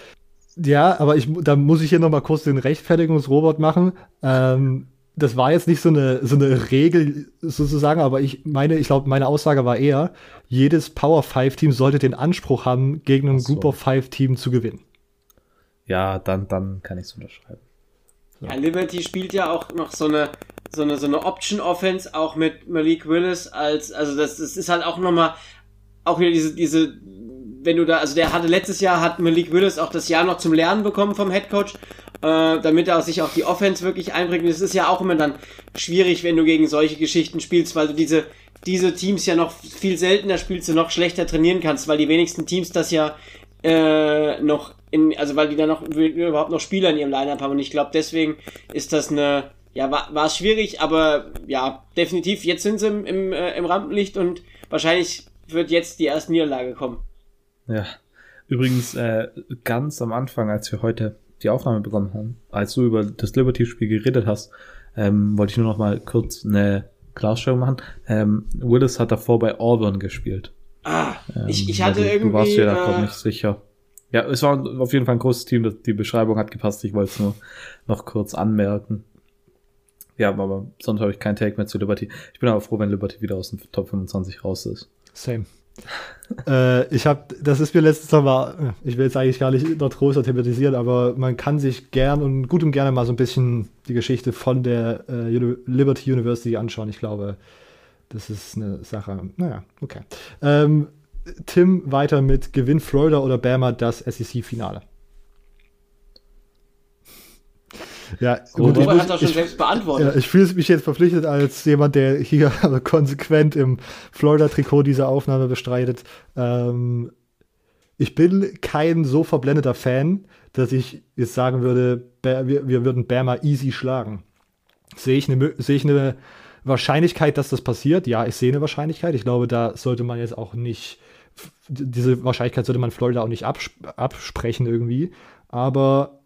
[0.64, 3.94] Ja, aber ich, da muss ich hier noch mal kurz den Rechtfertigungsrobot machen.
[4.22, 8.88] Ähm, das war jetzt nicht so eine, so eine Regel sozusagen, aber ich meine, ich
[8.88, 10.14] glaube, meine Aussage war eher,
[10.48, 13.54] jedes Power 5 Team sollte den Anspruch haben, gegen ein so.
[13.54, 14.80] Group of 5 Team zu gewinnen.
[15.86, 17.60] Ja, dann, dann kann ich es unterschreiben.
[18.42, 20.30] Ja, Liberty spielt ja auch noch so eine,
[20.74, 24.70] so eine, so eine Option Offense, auch mit Malik Willis als, also das, das ist
[24.70, 25.34] halt auch nochmal,
[26.06, 26.98] auch wieder diese, diese,
[27.62, 30.38] wenn du da, also der hatte letztes Jahr, hat Malik Willis auch das Jahr noch
[30.38, 31.74] zum Lernen bekommen vom Head Coach,
[32.22, 34.44] äh, damit er sich auch die Offense wirklich einbringt.
[34.44, 35.36] Und es ist ja auch immer dann
[35.76, 38.26] schwierig, wenn du gegen solche Geschichten spielst, weil du diese,
[38.66, 42.46] diese Teams ja noch viel seltener spielst und noch schlechter trainieren kannst, weil die wenigsten
[42.46, 43.16] Teams das ja
[43.64, 47.52] äh, noch in, also weil die da noch überhaupt noch Spieler in ihrem Lineup haben
[47.52, 48.38] und ich glaube deswegen
[48.74, 53.06] ist das eine, ja war, war es schwierig, aber ja definitiv jetzt sind sie im,
[53.06, 57.00] im, äh, im Rampenlicht und wahrscheinlich wird jetzt die erste Niederlage kommen.
[57.70, 57.86] Ja,
[58.48, 59.30] übrigens äh,
[59.64, 63.88] ganz am Anfang, als wir heute die Aufnahme begonnen haben, als du über das Liberty-Spiel
[63.88, 64.52] geredet hast,
[64.98, 67.78] ähm, wollte ich nur noch mal kurz eine Klarstellung machen.
[68.08, 70.52] Ähm, Willis hat davor bei Auburn gespielt.
[70.84, 72.32] Ah, ähm, ich, ich hatte also, irgendwie.
[72.32, 73.62] Du warst dir da äh, nicht sicher.
[74.12, 76.84] Ja, es war auf jeden Fall ein großes Team, die Beschreibung hat gepasst.
[76.84, 77.36] Ich wollte es nur
[77.86, 79.04] noch kurz anmerken.
[80.18, 82.10] Ja, aber sonst habe ich keinen Take mehr zu Liberty.
[82.34, 84.90] Ich bin aber froh, wenn Liberty wieder aus dem Top 25 raus ist.
[85.14, 85.46] Same.
[86.48, 89.90] Äh, ich habe, das ist mir letztes Mal, ich will jetzt eigentlich gar nicht noch
[89.90, 93.70] größer thematisieren, aber man kann sich gern und gut und gerne mal so ein bisschen
[93.88, 95.30] die Geschichte von der äh,
[95.66, 96.90] Liberty University anschauen.
[96.90, 97.38] Ich glaube,
[98.10, 99.20] das ist eine Sache.
[99.38, 100.02] Naja, okay.
[100.42, 100.88] Ähm,
[101.46, 104.82] Tim weiter mit Gewinn Florida oder Bama das SEC-Finale.
[108.20, 110.08] Ja, gut, ich, hat das schon ich, selbst beantwortet.
[110.08, 112.50] Ja, ich fühle mich jetzt verpflichtet als jemand, der hier
[112.84, 113.78] konsequent im
[114.12, 116.04] Florida-Trikot diese Aufnahme bestreitet.
[116.36, 117.12] Ähm,
[117.98, 123.38] ich bin kein so verblendeter Fan, dass ich jetzt sagen würde, wir, wir würden Bama
[123.44, 124.24] easy schlagen.
[124.96, 126.16] Sehe ich, eine, sehe ich eine
[126.64, 128.08] Wahrscheinlichkeit, dass das passiert?
[128.08, 129.16] Ja, ich sehe eine Wahrscheinlichkeit.
[129.16, 131.00] Ich glaube, da sollte man jetzt auch nicht,
[131.68, 135.12] diese Wahrscheinlichkeit sollte man Florida auch nicht absp absprechen irgendwie.
[135.50, 136.19] Aber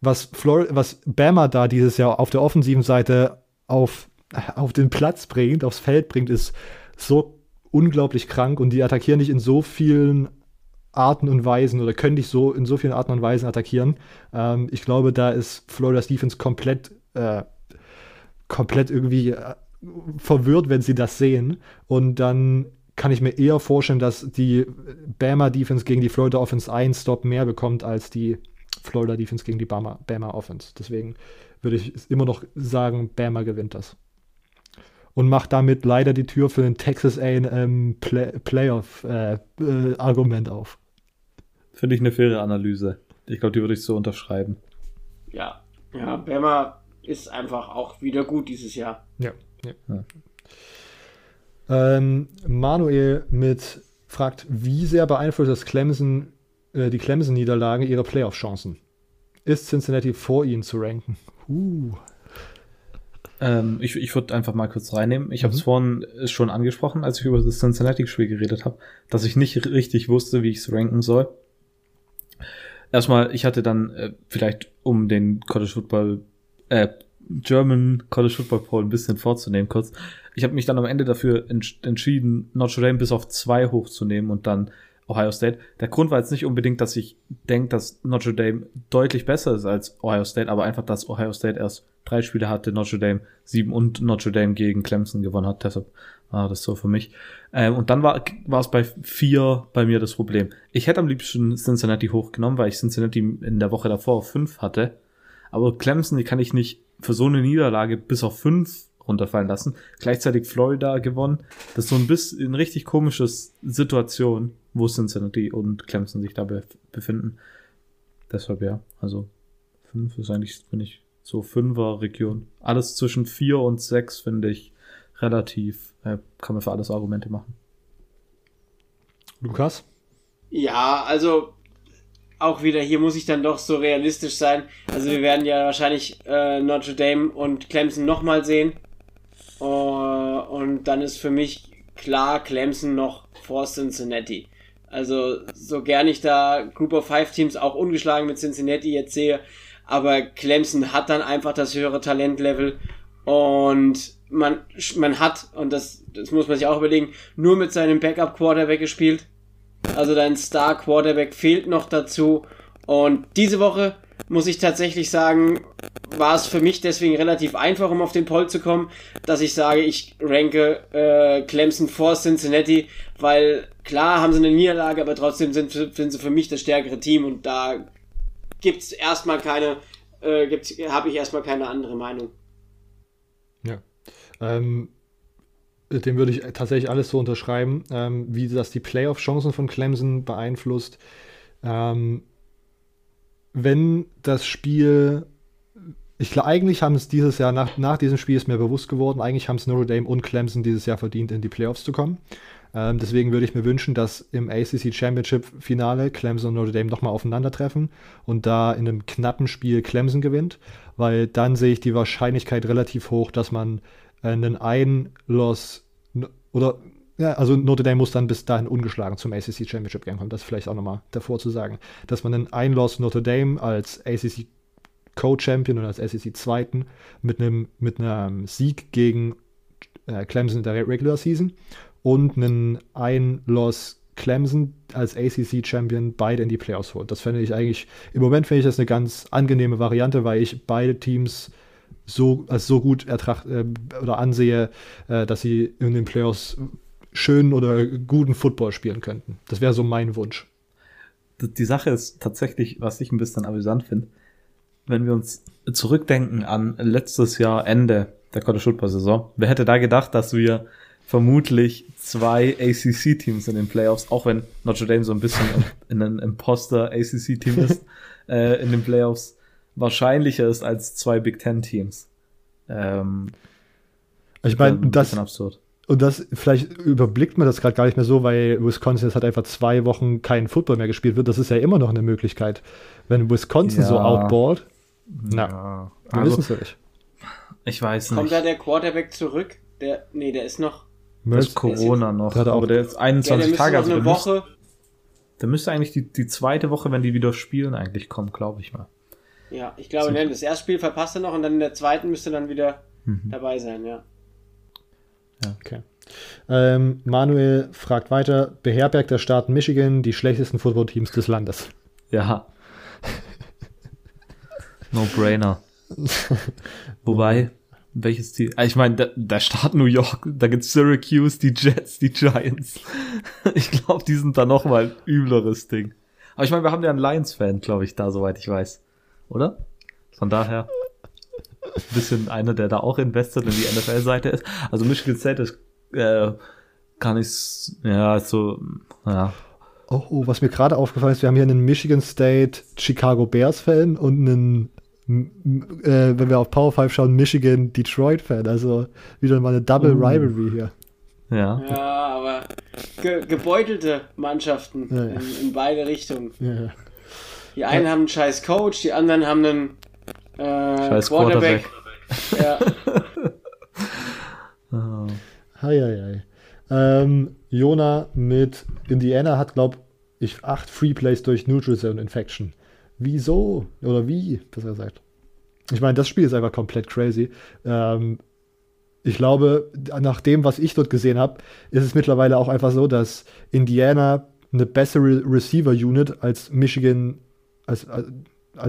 [0.00, 4.08] was, Flor was Bama da dieses Jahr auf der offensiven Seite auf,
[4.54, 6.54] auf den Platz bringt, aufs Feld bringt, ist
[6.96, 7.40] so
[7.70, 10.28] unglaublich krank und die attackieren dich in so vielen
[10.92, 13.96] Arten und Weisen oder können dich so in so vielen Arten und Weisen attackieren.
[14.32, 17.42] Ähm, ich glaube, da ist Florida Stevens komplett, äh,
[18.48, 19.54] komplett irgendwie äh,
[20.18, 21.58] verwirrt, wenn sie das sehen.
[21.86, 22.66] Und dann
[22.96, 24.66] kann ich mir eher vorstellen, dass die
[25.18, 28.38] Bama Defense gegen die Florida Offense einen Stop mehr bekommt als die
[28.82, 30.72] Florida Defense gegen die Bama, Bama Offense.
[30.78, 31.16] Deswegen
[31.62, 33.96] würde ich immer noch sagen, Bama gewinnt das.
[35.14, 40.78] Und macht damit leider die Tür für den Texas AM Play Playoff-Argument äh, äh, auf.
[41.72, 43.00] Finde ich eine faire Analyse.
[43.26, 44.56] Ich glaube, die würde ich so unterschreiben.
[45.32, 45.62] Ja,
[45.92, 49.06] ja, Bama ist einfach auch wieder gut dieses Jahr.
[49.18, 49.32] Ja.
[49.64, 49.72] ja.
[49.88, 50.04] ja.
[51.70, 56.32] Ähm, Manuel mit fragt, wie sehr beeinflusst das Clemson
[56.72, 58.78] äh, die Clemson-Niederlage ihre Playoff-Chancen.
[59.44, 61.16] Ist Cincinnati vor ihnen zu ranken?
[61.48, 61.92] Uh.
[63.40, 65.32] Ähm, ich ich würde einfach mal kurz reinnehmen.
[65.32, 65.46] Ich mhm.
[65.46, 68.78] habe es vorhin schon angesprochen, als ich über das Cincinnati-Spiel geredet habe,
[69.08, 71.28] dass ich nicht richtig wusste, wie ich es ranken soll.
[72.92, 76.22] Erstmal, ich hatte dann äh, vielleicht, um den College Football,
[76.68, 76.88] äh,
[77.28, 79.92] German College Football Poll ein bisschen vorzunehmen, kurz.
[80.34, 84.30] Ich habe mich dann am Ende dafür ents entschieden, Notre Dame bis auf zwei hochzunehmen
[84.30, 84.70] und dann
[85.10, 85.58] Ohio State.
[85.80, 87.16] Der Grund war jetzt nicht unbedingt, dass ich
[87.48, 91.58] denke, dass Notre Dame deutlich besser ist als Ohio State, aber einfach, dass Ohio State
[91.58, 95.64] erst drei Spiele hatte, Notre Dame sieben und Notre Dame gegen Clemson gewonnen hat.
[95.64, 95.86] Deshalb
[96.30, 97.10] war das so für mich.
[97.52, 100.50] Ähm, und dann war, war es bei vier bei mir das Problem.
[100.72, 104.58] Ich hätte am liebsten Cincinnati hochgenommen, weil ich Cincinnati in der Woche davor auf fünf
[104.58, 104.94] hatte.
[105.50, 109.74] Aber Clemson, die kann ich nicht für so eine Niederlage bis auf fünf runterfallen lassen.
[109.98, 111.40] Gleichzeitig Florida gewonnen.
[111.74, 116.46] Das ist so ein bisschen eine richtig komische Situation, wo Cincinnati und Clemson sich da
[116.92, 117.38] befinden.
[118.32, 119.28] Deshalb ja, also
[119.90, 122.46] fünf ist eigentlich, finde ich, so Fünfer-Region.
[122.60, 124.72] Alles zwischen vier und sechs finde ich
[125.18, 127.54] relativ, äh, kann man für alles Argumente machen.
[129.40, 129.84] Lukas?
[130.50, 131.54] Ja, also
[132.38, 134.64] auch wieder hier muss ich dann doch so realistisch sein.
[134.92, 138.72] Also wir werden ja wahrscheinlich äh, Notre Dame und Clemson nochmal sehen.
[139.60, 144.48] Uh, und dann ist für mich klar Clemson noch vor Cincinnati.
[144.86, 149.40] Also so gern ich da Group of Five Teams auch ungeschlagen mit Cincinnati jetzt sehe,
[149.86, 152.78] aber Clemson hat dann einfach das höhere Talentlevel
[153.24, 154.60] und man,
[154.96, 158.80] man hat, und das, das muss man sich auch überlegen, nur mit seinem Backup Quarterback
[158.80, 159.26] gespielt.
[159.96, 162.46] Also dein Star Quarterback fehlt noch dazu.
[162.86, 163.96] Und diese Woche
[164.30, 165.60] muss ich tatsächlich sagen,
[166.16, 168.88] war es für mich deswegen relativ einfach, um auf den Poll zu kommen,
[169.26, 172.86] dass ich sage, ich ranke äh, Clemson vor Cincinnati,
[173.18, 177.00] weil klar haben sie eine Niederlage, aber trotzdem sind, sind sie für mich das stärkere
[177.00, 177.84] Team und da
[178.60, 179.78] gibt's erstmal keine,
[180.20, 180.46] äh,
[180.88, 182.30] habe ich erstmal keine andere Meinung.
[183.64, 183.82] Ja.
[184.40, 184.90] Ähm,
[185.90, 190.98] dem würde ich tatsächlich alles so unterschreiben, ähm, wie das die Playoff-Chancen von Clemson beeinflusst.
[191.64, 192.22] Ähm,
[193.52, 195.26] wenn das Spiel,
[196.18, 199.20] ich glaube, eigentlich haben es dieses Jahr, nach, nach diesem Spiel ist mir bewusst geworden,
[199.20, 202.18] eigentlich haben es Notre Dame und Clemson dieses Jahr verdient, in die Playoffs zu kommen.
[202.72, 206.90] Ähm, deswegen würde ich mir wünschen, dass im ACC Championship Finale Clemson und Notre Dame
[206.90, 207.90] nochmal aufeinandertreffen
[208.26, 210.58] und da in einem knappen Spiel Clemson gewinnt,
[210.96, 213.80] weil dann sehe ich die Wahrscheinlichkeit relativ hoch, dass man
[214.22, 215.84] einen Ein-Loss
[216.52, 216.78] oder
[217.20, 220.30] ja, also Notre Dame muss dann bis dahin ungeschlagen zum ACC Championship Game kommen.
[220.30, 224.46] Das vielleicht auch nochmal davor zu sagen, dass man einen Ein-Loss Notre Dame als ACC
[225.16, 226.86] Co-Champion und als ACC Zweiten
[227.20, 229.36] mit einem mit einem Sieg gegen
[230.06, 231.52] äh, Clemson in der Regular Season
[232.02, 237.10] und einen Ein-Loss Clemson als ACC Champion beide in die Playoffs holt.
[237.10, 240.66] Das fände ich eigentlich, im Moment finde ich das eine ganz angenehme Variante, weil ich
[240.66, 241.50] beide Teams
[242.06, 243.64] so, als so gut ertracht, äh,
[244.00, 244.70] oder ansehe,
[245.08, 246.56] äh, dass sie in den Playoffs
[247.12, 249.38] schönen oder guten Football spielen könnten.
[249.48, 250.46] Das wäre so mein Wunsch.
[251.40, 254.06] Die Sache ist tatsächlich, was ich ein bisschen amüsant finde,
[254.86, 255.42] wenn wir uns
[255.72, 259.30] zurückdenken an letztes Jahr Ende der College Football Saison.
[259.36, 260.66] Wer hätte da gedacht, dass wir
[261.06, 265.46] vermutlich zwei ACC-Teams in den Playoffs, auch wenn Notre Dame so ein bisschen
[265.88, 267.84] in ein Imposter-ACC-Team ist,
[268.28, 269.36] äh, in den Playoffs
[269.74, 272.06] wahrscheinlicher ist als zwei Big Ten-Teams.
[272.68, 273.28] Ähm,
[274.42, 275.58] ich meine, das, absurd.
[275.90, 279.24] Und das, vielleicht überblickt man das gerade gar nicht mehr so, weil Wisconsin jetzt hat
[279.24, 281.26] einfach zwei Wochen kein Football mehr gespielt wird.
[281.26, 282.62] Das ist ja immer noch eine Möglichkeit.
[283.08, 283.88] Wenn Wisconsin ja.
[283.88, 284.68] so outballt,
[285.08, 285.92] na, ja.
[286.12, 286.76] wir also, wissen es ja nicht.
[287.64, 288.18] Ich weiß nicht.
[288.18, 289.56] Kommt da der Quarterback zurück?
[289.80, 290.84] Der, nee, der ist noch.
[291.24, 292.34] Ist Corona noch.
[292.34, 293.78] Der aber der ist 21 ja, der Tage.
[293.78, 294.34] Also eine Woche.
[294.34, 294.56] Müsste,
[295.40, 298.72] der müsste eigentlich die, die zweite Woche, wenn die wieder spielen, eigentlich kommen, glaube ich
[298.72, 298.86] mal.
[299.50, 300.28] Ja, ich glaube, so.
[300.28, 303.22] das erste Spiel verpasst er noch und dann in der zweiten müsste dann wieder mhm.
[303.24, 304.04] dabei sein, ja.
[305.44, 305.82] Ja, okay.
[306.48, 311.68] Ähm, Manuel fragt weiter: Beherbergt der Staat Michigan die schlechtesten Footballteams des Landes?
[312.10, 312.46] Ja.
[314.92, 315.62] no brainer.
[317.04, 317.50] Wobei,
[317.94, 318.50] welches Team?
[318.56, 322.80] Ah, ich meine, der, der Staat New York, da gibt's Syracuse, die Jets, die Giants.
[323.54, 325.94] ich glaube, die sind da noch mal ein übleres Ding.
[326.34, 328.82] Aber ich meine, wir haben ja einen Lions-Fan, glaube ich, da, soweit ich weiß.
[329.28, 329.58] Oder?
[330.12, 330.68] Von daher
[331.62, 334.44] ein bisschen einer, der da auch investet in die NFL-Seite ist.
[334.70, 335.58] Also Michigan State ist,
[335.92, 336.32] äh,
[336.98, 338.60] kann ich, ja, so,
[339.06, 339.32] ja.
[339.88, 343.60] Oh, oh, was mir gerade aufgefallen ist, wir haben hier einen Michigan State Chicago Bears
[343.60, 344.70] Fan und einen
[345.10, 348.46] äh, wenn wir auf Power 5 schauen, Michigan, Detroit Fan.
[348.46, 348.86] Also
[349.20, 350.06] wieder mal eine Double uh.
[350.06, 350.72] Rivalry hier.
[351.30, 351.62] Ja.
[351.68, 352.42] Ja, aber
[353.02, 355.10] ge gebeutelte Mannschaften ja, ja.
[355.12, 356.32] In, in, beide Richtungen.
[356.40, 356.72] Ja.
[357.56, 359.70] Die einen haben einen scheiß Coach, die anderen haben einen
[360.40, 361.64] äh, scheiß Quarterback.
[361.64, 362.66] Quarterback.
[364.72, 364.76] Ja.
[364.78, 365.06] oh.
[365.62, 366.24] Hei, hei, hei.
[366.70, 369.76] Ähm, Jona mit Indiana hat, glaube
[370.18, 372.54] ich, acht Free Plays durch Neutral Zone Infection.
[372.98, 373.66] Wieso?
[373.82, 375.02] Oder wie, besser gesagt.
[375.70, 377.30] Ich meine, das Spiel ist einfach komplett crazy.
[377.64, 378.18] Ähm,
[379.02, 381.38] ich glaube, nach dem, was ich dort gesehen habe,
[381.70, 387.18] ist es mittlerweile auch einfach so, dass Indiana eine bessere Receiver-Unit als Michigan,
[387.66, 388.08] als, als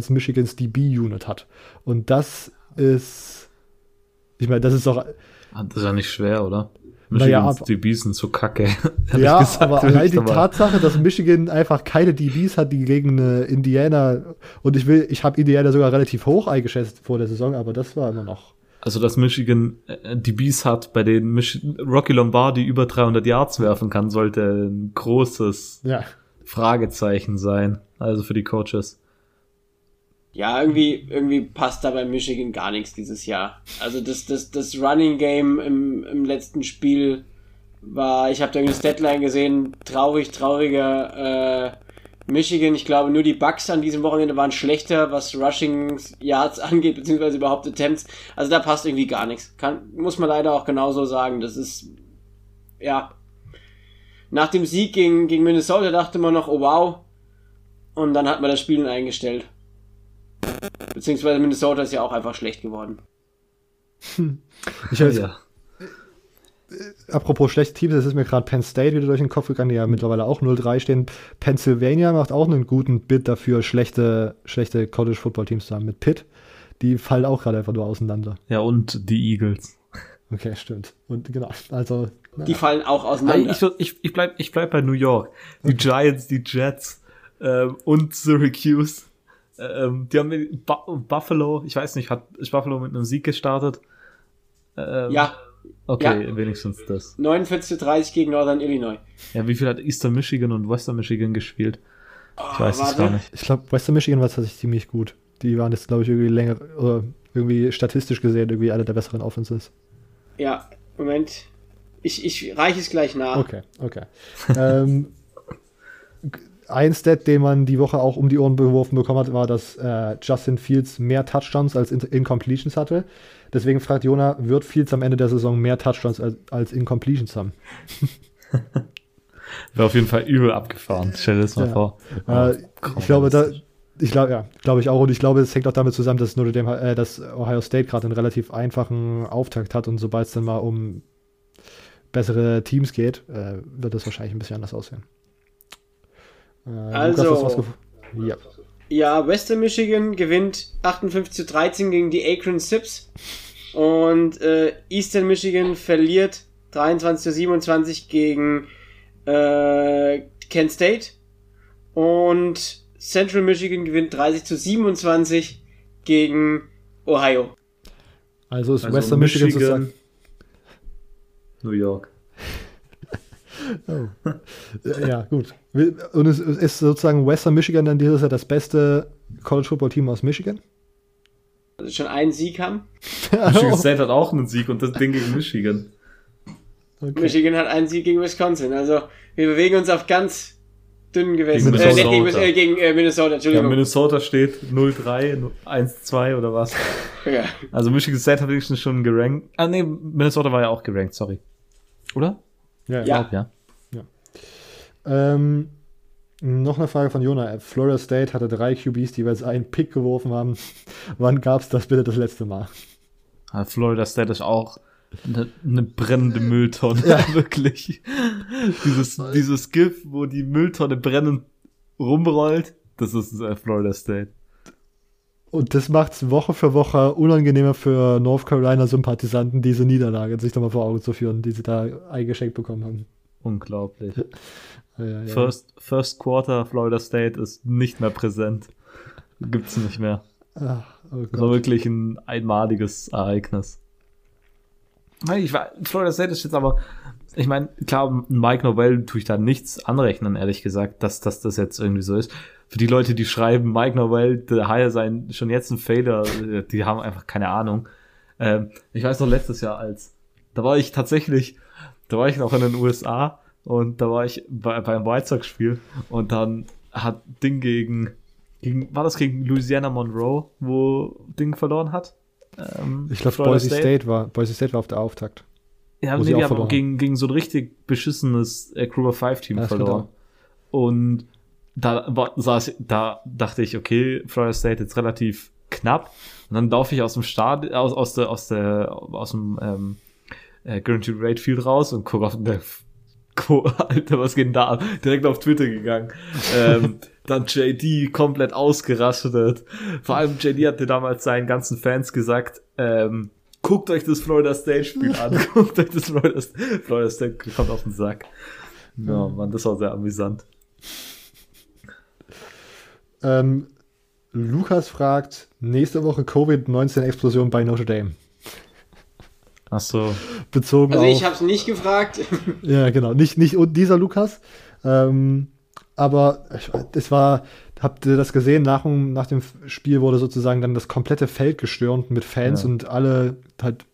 [0.10, 1.48] Michigans DB-Unit hat.
[1.84, 3.50] Und das ist,
[4.38, 5.06] ich meine, das ist doch,
[5.54, 6.70] Ah, Das ist ja nicht schwer, oder?
[7.10, 8.70] Naja, Michigans aber- DBs sind so kacke.
[9.18, 13.18] ja, gesagt, aber allein die aber- Tatsache, dass Michigan einfach keine DBs hat, die gegen
[13.18, 14.24] äh, Indiana,
[14.62, 17.98] und ich will, ich habe Indiana sogar relativ hoch eingeschätzt vor der Saison, aber das
[17.98, 18.54] war immer noch.
[18.80, 23.90] Also, dass Michigan äh, DBs hat, bei denen Mich Rocky Lombardi über 300 Yards werfen
[23.90, 26.06] kann, sollte ein großes Ja.
[26.46, 27.80] Fragezeichen sein.
[28.00, 29.01] Also für die Coaches.
[30.34, 33.62] Ja, irgendwie, irgendwie passt da bei Michigan gar nichts dieses Jahr.
[33.82, 37.26] Also das, das, das Running Game im, im letzten Spiel
[37.82, 42.76] war, ich habe da irgendwie das Deadline gesehen, traurig, trauriger äh, Michigan.
[42.76, 47.38] Ich glaube, nur die Bucks an diesem Wochenende waren schlechter, was Rushing Yards angeht, beziehungsweise
[47.38, 48.06] überhaupt Attempts.
[48.36, 49.56] Also da passt irgendwie gar nichts.
[49.58, 51.42] Kann, muss man leider auch genauso sagen.
[51.42, 51.90] Das ist,
[52.80, 53.16] ja.
[54.30, 57.00] Nach dem Sieg gegen, gegen Minnesota dachte man noch, oh wow.
[57.96, 59.46] Und dann hat man das Spielen eingestellt.
[60.94, 63.00] Beziehungsweise Minnesota ist ja auch einfach schlecht geworden.
[64.92, 65.38] Ich jetzt, Ja.
[67.12, 69.76] Apropos schlechte Teams, das ist mir gerade Penn State wieder durch den Kopf gegangen, die
[69.76, 71.06] ja mittlerweile auch 0-3 stehen.
[71.42, 75.84] Pennsylvania macht auch einen guten Bit dafür, schlechte, schlechte College-Football-Teams zu haben.
[75.86, 76.24] Mit Pitt,
[76.82, 78.36] die fallen auch gerade einfach nur auseinander.
[78.48, 79.78] ja, und die Eagles.
[80.32, 80.94] Okay, stimmt.
[81.10, 82.08] Und genau, also.
[82.38, 83.52] na, Die fallen auch Nein, auseinander.
[83.52, 85.30] ich, würd- ich, ich, bleib, ich bleib bei New York.
[85.64, 87.02] Die Giants, die Jets
[87.42, 89.02] ähm, und Syracuse.
[89.62, 93.24] Ähm, die haben mit Bu Buffalo, ich weiß nicht, hat ist Buffalo mit einem Sieg
[93.24, 93.80] gestartet?
[94.78, 95.36] Ähm, ja,
[95.88, 96.36] Okay, ja.
[96.36, 97.18] wenigstens das.
[97.18, 98.98] 49 zu 30 gegen Northern Illinois.
[99.34, 101.80] Ja, wie viel hat Eastern Michigan und Western Michigan gespielt?
[102.38, 102.98] Ich weiß es warte.
[102.98, 103.30] gar nicht.
[103.34, 105.16] ich glaube, Western Michigan war tatsächlich ziemlich gut.
[105.42, 109.22] Die waren jetzt, glaube ich, irgendwie länger, oder irgendwie statistisch gesehen, irgendwie eine der besseren
[109.22, 109.72] Offenses.
[110.38, 111.46] Ja, Moment.
[112.02, 113.38] Ich, ich reiche es gleich nach.
[113.38, 114.04] Okay, okay.
[114.56, 115.14] ähm,
[116.72, 119.76] ein Stat, den man die Woche auch um die Ohren geworfen bekommen hat, war, dass
[119.78, 123.06] äh, Justin Fields mehr Touchdowns als In Incompletions hatte.
[123.54, 127.54] Deswegen fragt Jona, wird Fields am Ende der Saison mehr Touchdowns als, als Incompletions haben?
[129.74, 131.14] Wäre auf jeden Fall übel abgefahren.
[131.16, 131.74] Stell dir das mal Ja.
[131.74, 131.98] vor.
[132.28, 132.54] Äh,
[132.84, 133.46] Oh, ich glaube, da,
[134.00, 135.02] ich glaube, ja, glaube ich auch.
[135.02, 137.88] Und ich glaube, es hängt auch damit zusammen, dass Notre Dame, äh, dass Ohio State
[137.88, 141.04] gerade einen relativ einfachen Auftakt hat und sobald es dann mal um
[142.12, 145.04] bessere Teams geht, äh, wird das wahrscheinlich ein bisschen anders aussehen.
[146.68, 147.66] Äh, Also-
[148.18, 148.38] ja.
[148.90, 153.10] Ja, Western Michigan gewinnt 58 zu 13 gegen die Akron Sips.
[153.74, 158.68] Und äh, Eastern Michigan verliert 23 zu 27 gegen
[159.26, 161.12] äh, Kent State.
[161.94, 165.64] Und Central Michigan gewinnt 30 zu 27
[166.04, 166.64] gegen
[167.06, 167.56] Ohio.
[168.50, 169.94] Also ist Also Western Michigan, sozusagen.
[171.64, 172.11] New York.
[173.88, 175.54] Ja, ja, gut.
[176.14, 179.12] Und es ist sozusagen Western Michigan dann dieses Jahr das beste
[179.44, 180.60] College Football Team aus Michigan?
[181.78, 182.84] Also schon einen Sieg haben.
[183.32, 185.92] Michigan State hat auch einen Sieg und das Ding gegen Michigan.
[187.00, 187.20] Okay.
[187.20, 188.74] Michigan hat einen Sieg gegen Wisconsin.
[188.74, 189.02] Also
[189.36, 190.60] wir bewegen uns auf ganz
[191.16, 191.72] dünnen Gewässern.
[191.74, 192.44] Gegen Äh, nicht gegen, Minnesota.
[192.46, 193.70] äh, gegen äh, Minnesota, Ja, Entschuldigung.
[193.70, 196.74] Minnesota steht 0-3, 1-2 oder was?
[197.26, 197.46] Ja.
[197.72, 199.50] Also Michigan State hat wenigstens schon gerankt.
[199.58, 201.40] Ah nee, Minnesota war ja auch gerankt, sorry.
[202.16, 202.40] Oder?
[202.88, 203.04] Ja.
[203.04, 203.30] Ja.
[203.32, 203.52] Ja.
[205.06, 205.70] Ähm,
[206.42, 207.60] noch eine Frage von Jona.
[207.60, 210.56] Florida State hatte drei QBs, die jeweils einen Pick geworfen haben.
[211.18, 212.68] Wann gab es das bitte das letzte Mal?
[213.52, 214.80] Ah, Florida State ist auch
[215.26, 217.02] eine, eine brennende Mülltonne,
[217.34, 218.02] wirklich.
[218.86, 221.44] dieses, dieses GIF, wo die Mülltonne brennend
[222.00, 224.32] rumrollt, das ist äh, Florida State.
[225.52, 230.72] Und das macht es Woche für Woche unangenehmer für North Carolina-Sympathisanten, diese Niederlage sich nochmal
[230.72, 233.06] vor Augen zu führen, die sie da eingeschenkt bekommen haben.
[233.44, 234.14] Unglaublich.
[234.98, 235.26] Ja.
[235.26, 238.68] First, First Quarter Florida State ist nicht mehr präsent.
[239.40, 240.24] Gibt's nicht mehr.
[240.56, 243.80] Ach, oh Das war wirklich ein einmaliges Ereignis.
[245.26, 246.78] Nein, Ich war, Florida State ist jetzt aber,
[247.36, 251.58] ich meine, klar, Mike Novell tue ich da nichts anrechnen, ehrlich gesagt, dass, dass das
[251.58, 252.32] jetzt irgendwie so ist.
[252.68, 256.64] Für die Leute, die schreiben, Mike Novell, der Hire sein, schon jetzt ein Failure, äh,
[256.64, 257.88] die haben einfach keine Ahnung.
[258.40, 260.16] Ähm, ich weiß noch letztes Jahr als,
[260.54, 261.58] da war ich tatsächlich,
[262.08, 265.48] da war ich noch in den USA und da war ich bei, beim White Sox
[265.48, 265.80] Spiel
[266.10, 268.12] und dann hat Ding gegen,
[268.62, 272.16] gegen, war das gegen Louisiana Monroe, wo Ding verloren hat?
[272.58, 274.08] Ähm, Ich glaube, Boise State.
[274.08, 275.44] war, Boise State war auf der Auftakt.
[276.02, 279.60] Ja, nee, die haben gegen, gegen so ein richtig beschissenes äh, Crew of Five Team
[279.60, 280.08] Ja, verloren.
[280.72, 281.26] Und
[281.76, 286.12] da, war, saß, da dachte ich, okay, Florida State jetzt relativ knapp.
[286.50, 289.98] Und dann laufe ich aus dem Start, aus, aus der, aus der, aus dem ähm,
[290.64, 292.38] äh, Guaranteed Rate Field raus und gucke auf
[293.50, 294.84] der Alter, was geht denn da ab?
[295.04, 296.12] Direkt auf Twitter gegangen.
[296.56, 299.64] ähm, dann JD komplett ausgerastet.
[300.04, 303.30] Vor allem JD hatte damals seinen ganzen Fans gesagt, ähm,
[303.62, 305.40] guckt euch das Florida State Spiel an.
[305.54, 306.42] guckt euch das Florida,
[306.84, 308.26] Florida State kommt auf den Sack.
[308.98, 310.46] Ja, Mann, das war sehr amüsant.
[313.24, 313.68] Ähm,
[314.32, 318.12] Lukas fragt, nächste Woche Covid-19-Explosion bei Notre Dame.
[319.72, 320.14] Ach so.
[320.52, 322.20] Bezogen Also ich habe es nicht gefragt.
[322.62, 323.14] Ja, genau.
[323.14, 324.40] Nicht, nicht dieser Lukas.
[324.84, 325.48] Ähm,
[325.96, 326.46] aber
[326.92, 327.44] das war,
[327.80, 328.64] habt ihr das gesehen?
[328.64, 332.70] Nach, dem- nach dem Spiel wurde sozusagen dann das komplette Feld gestürmt mit Fans Ja.
[332.70, 333.86] und alle halt.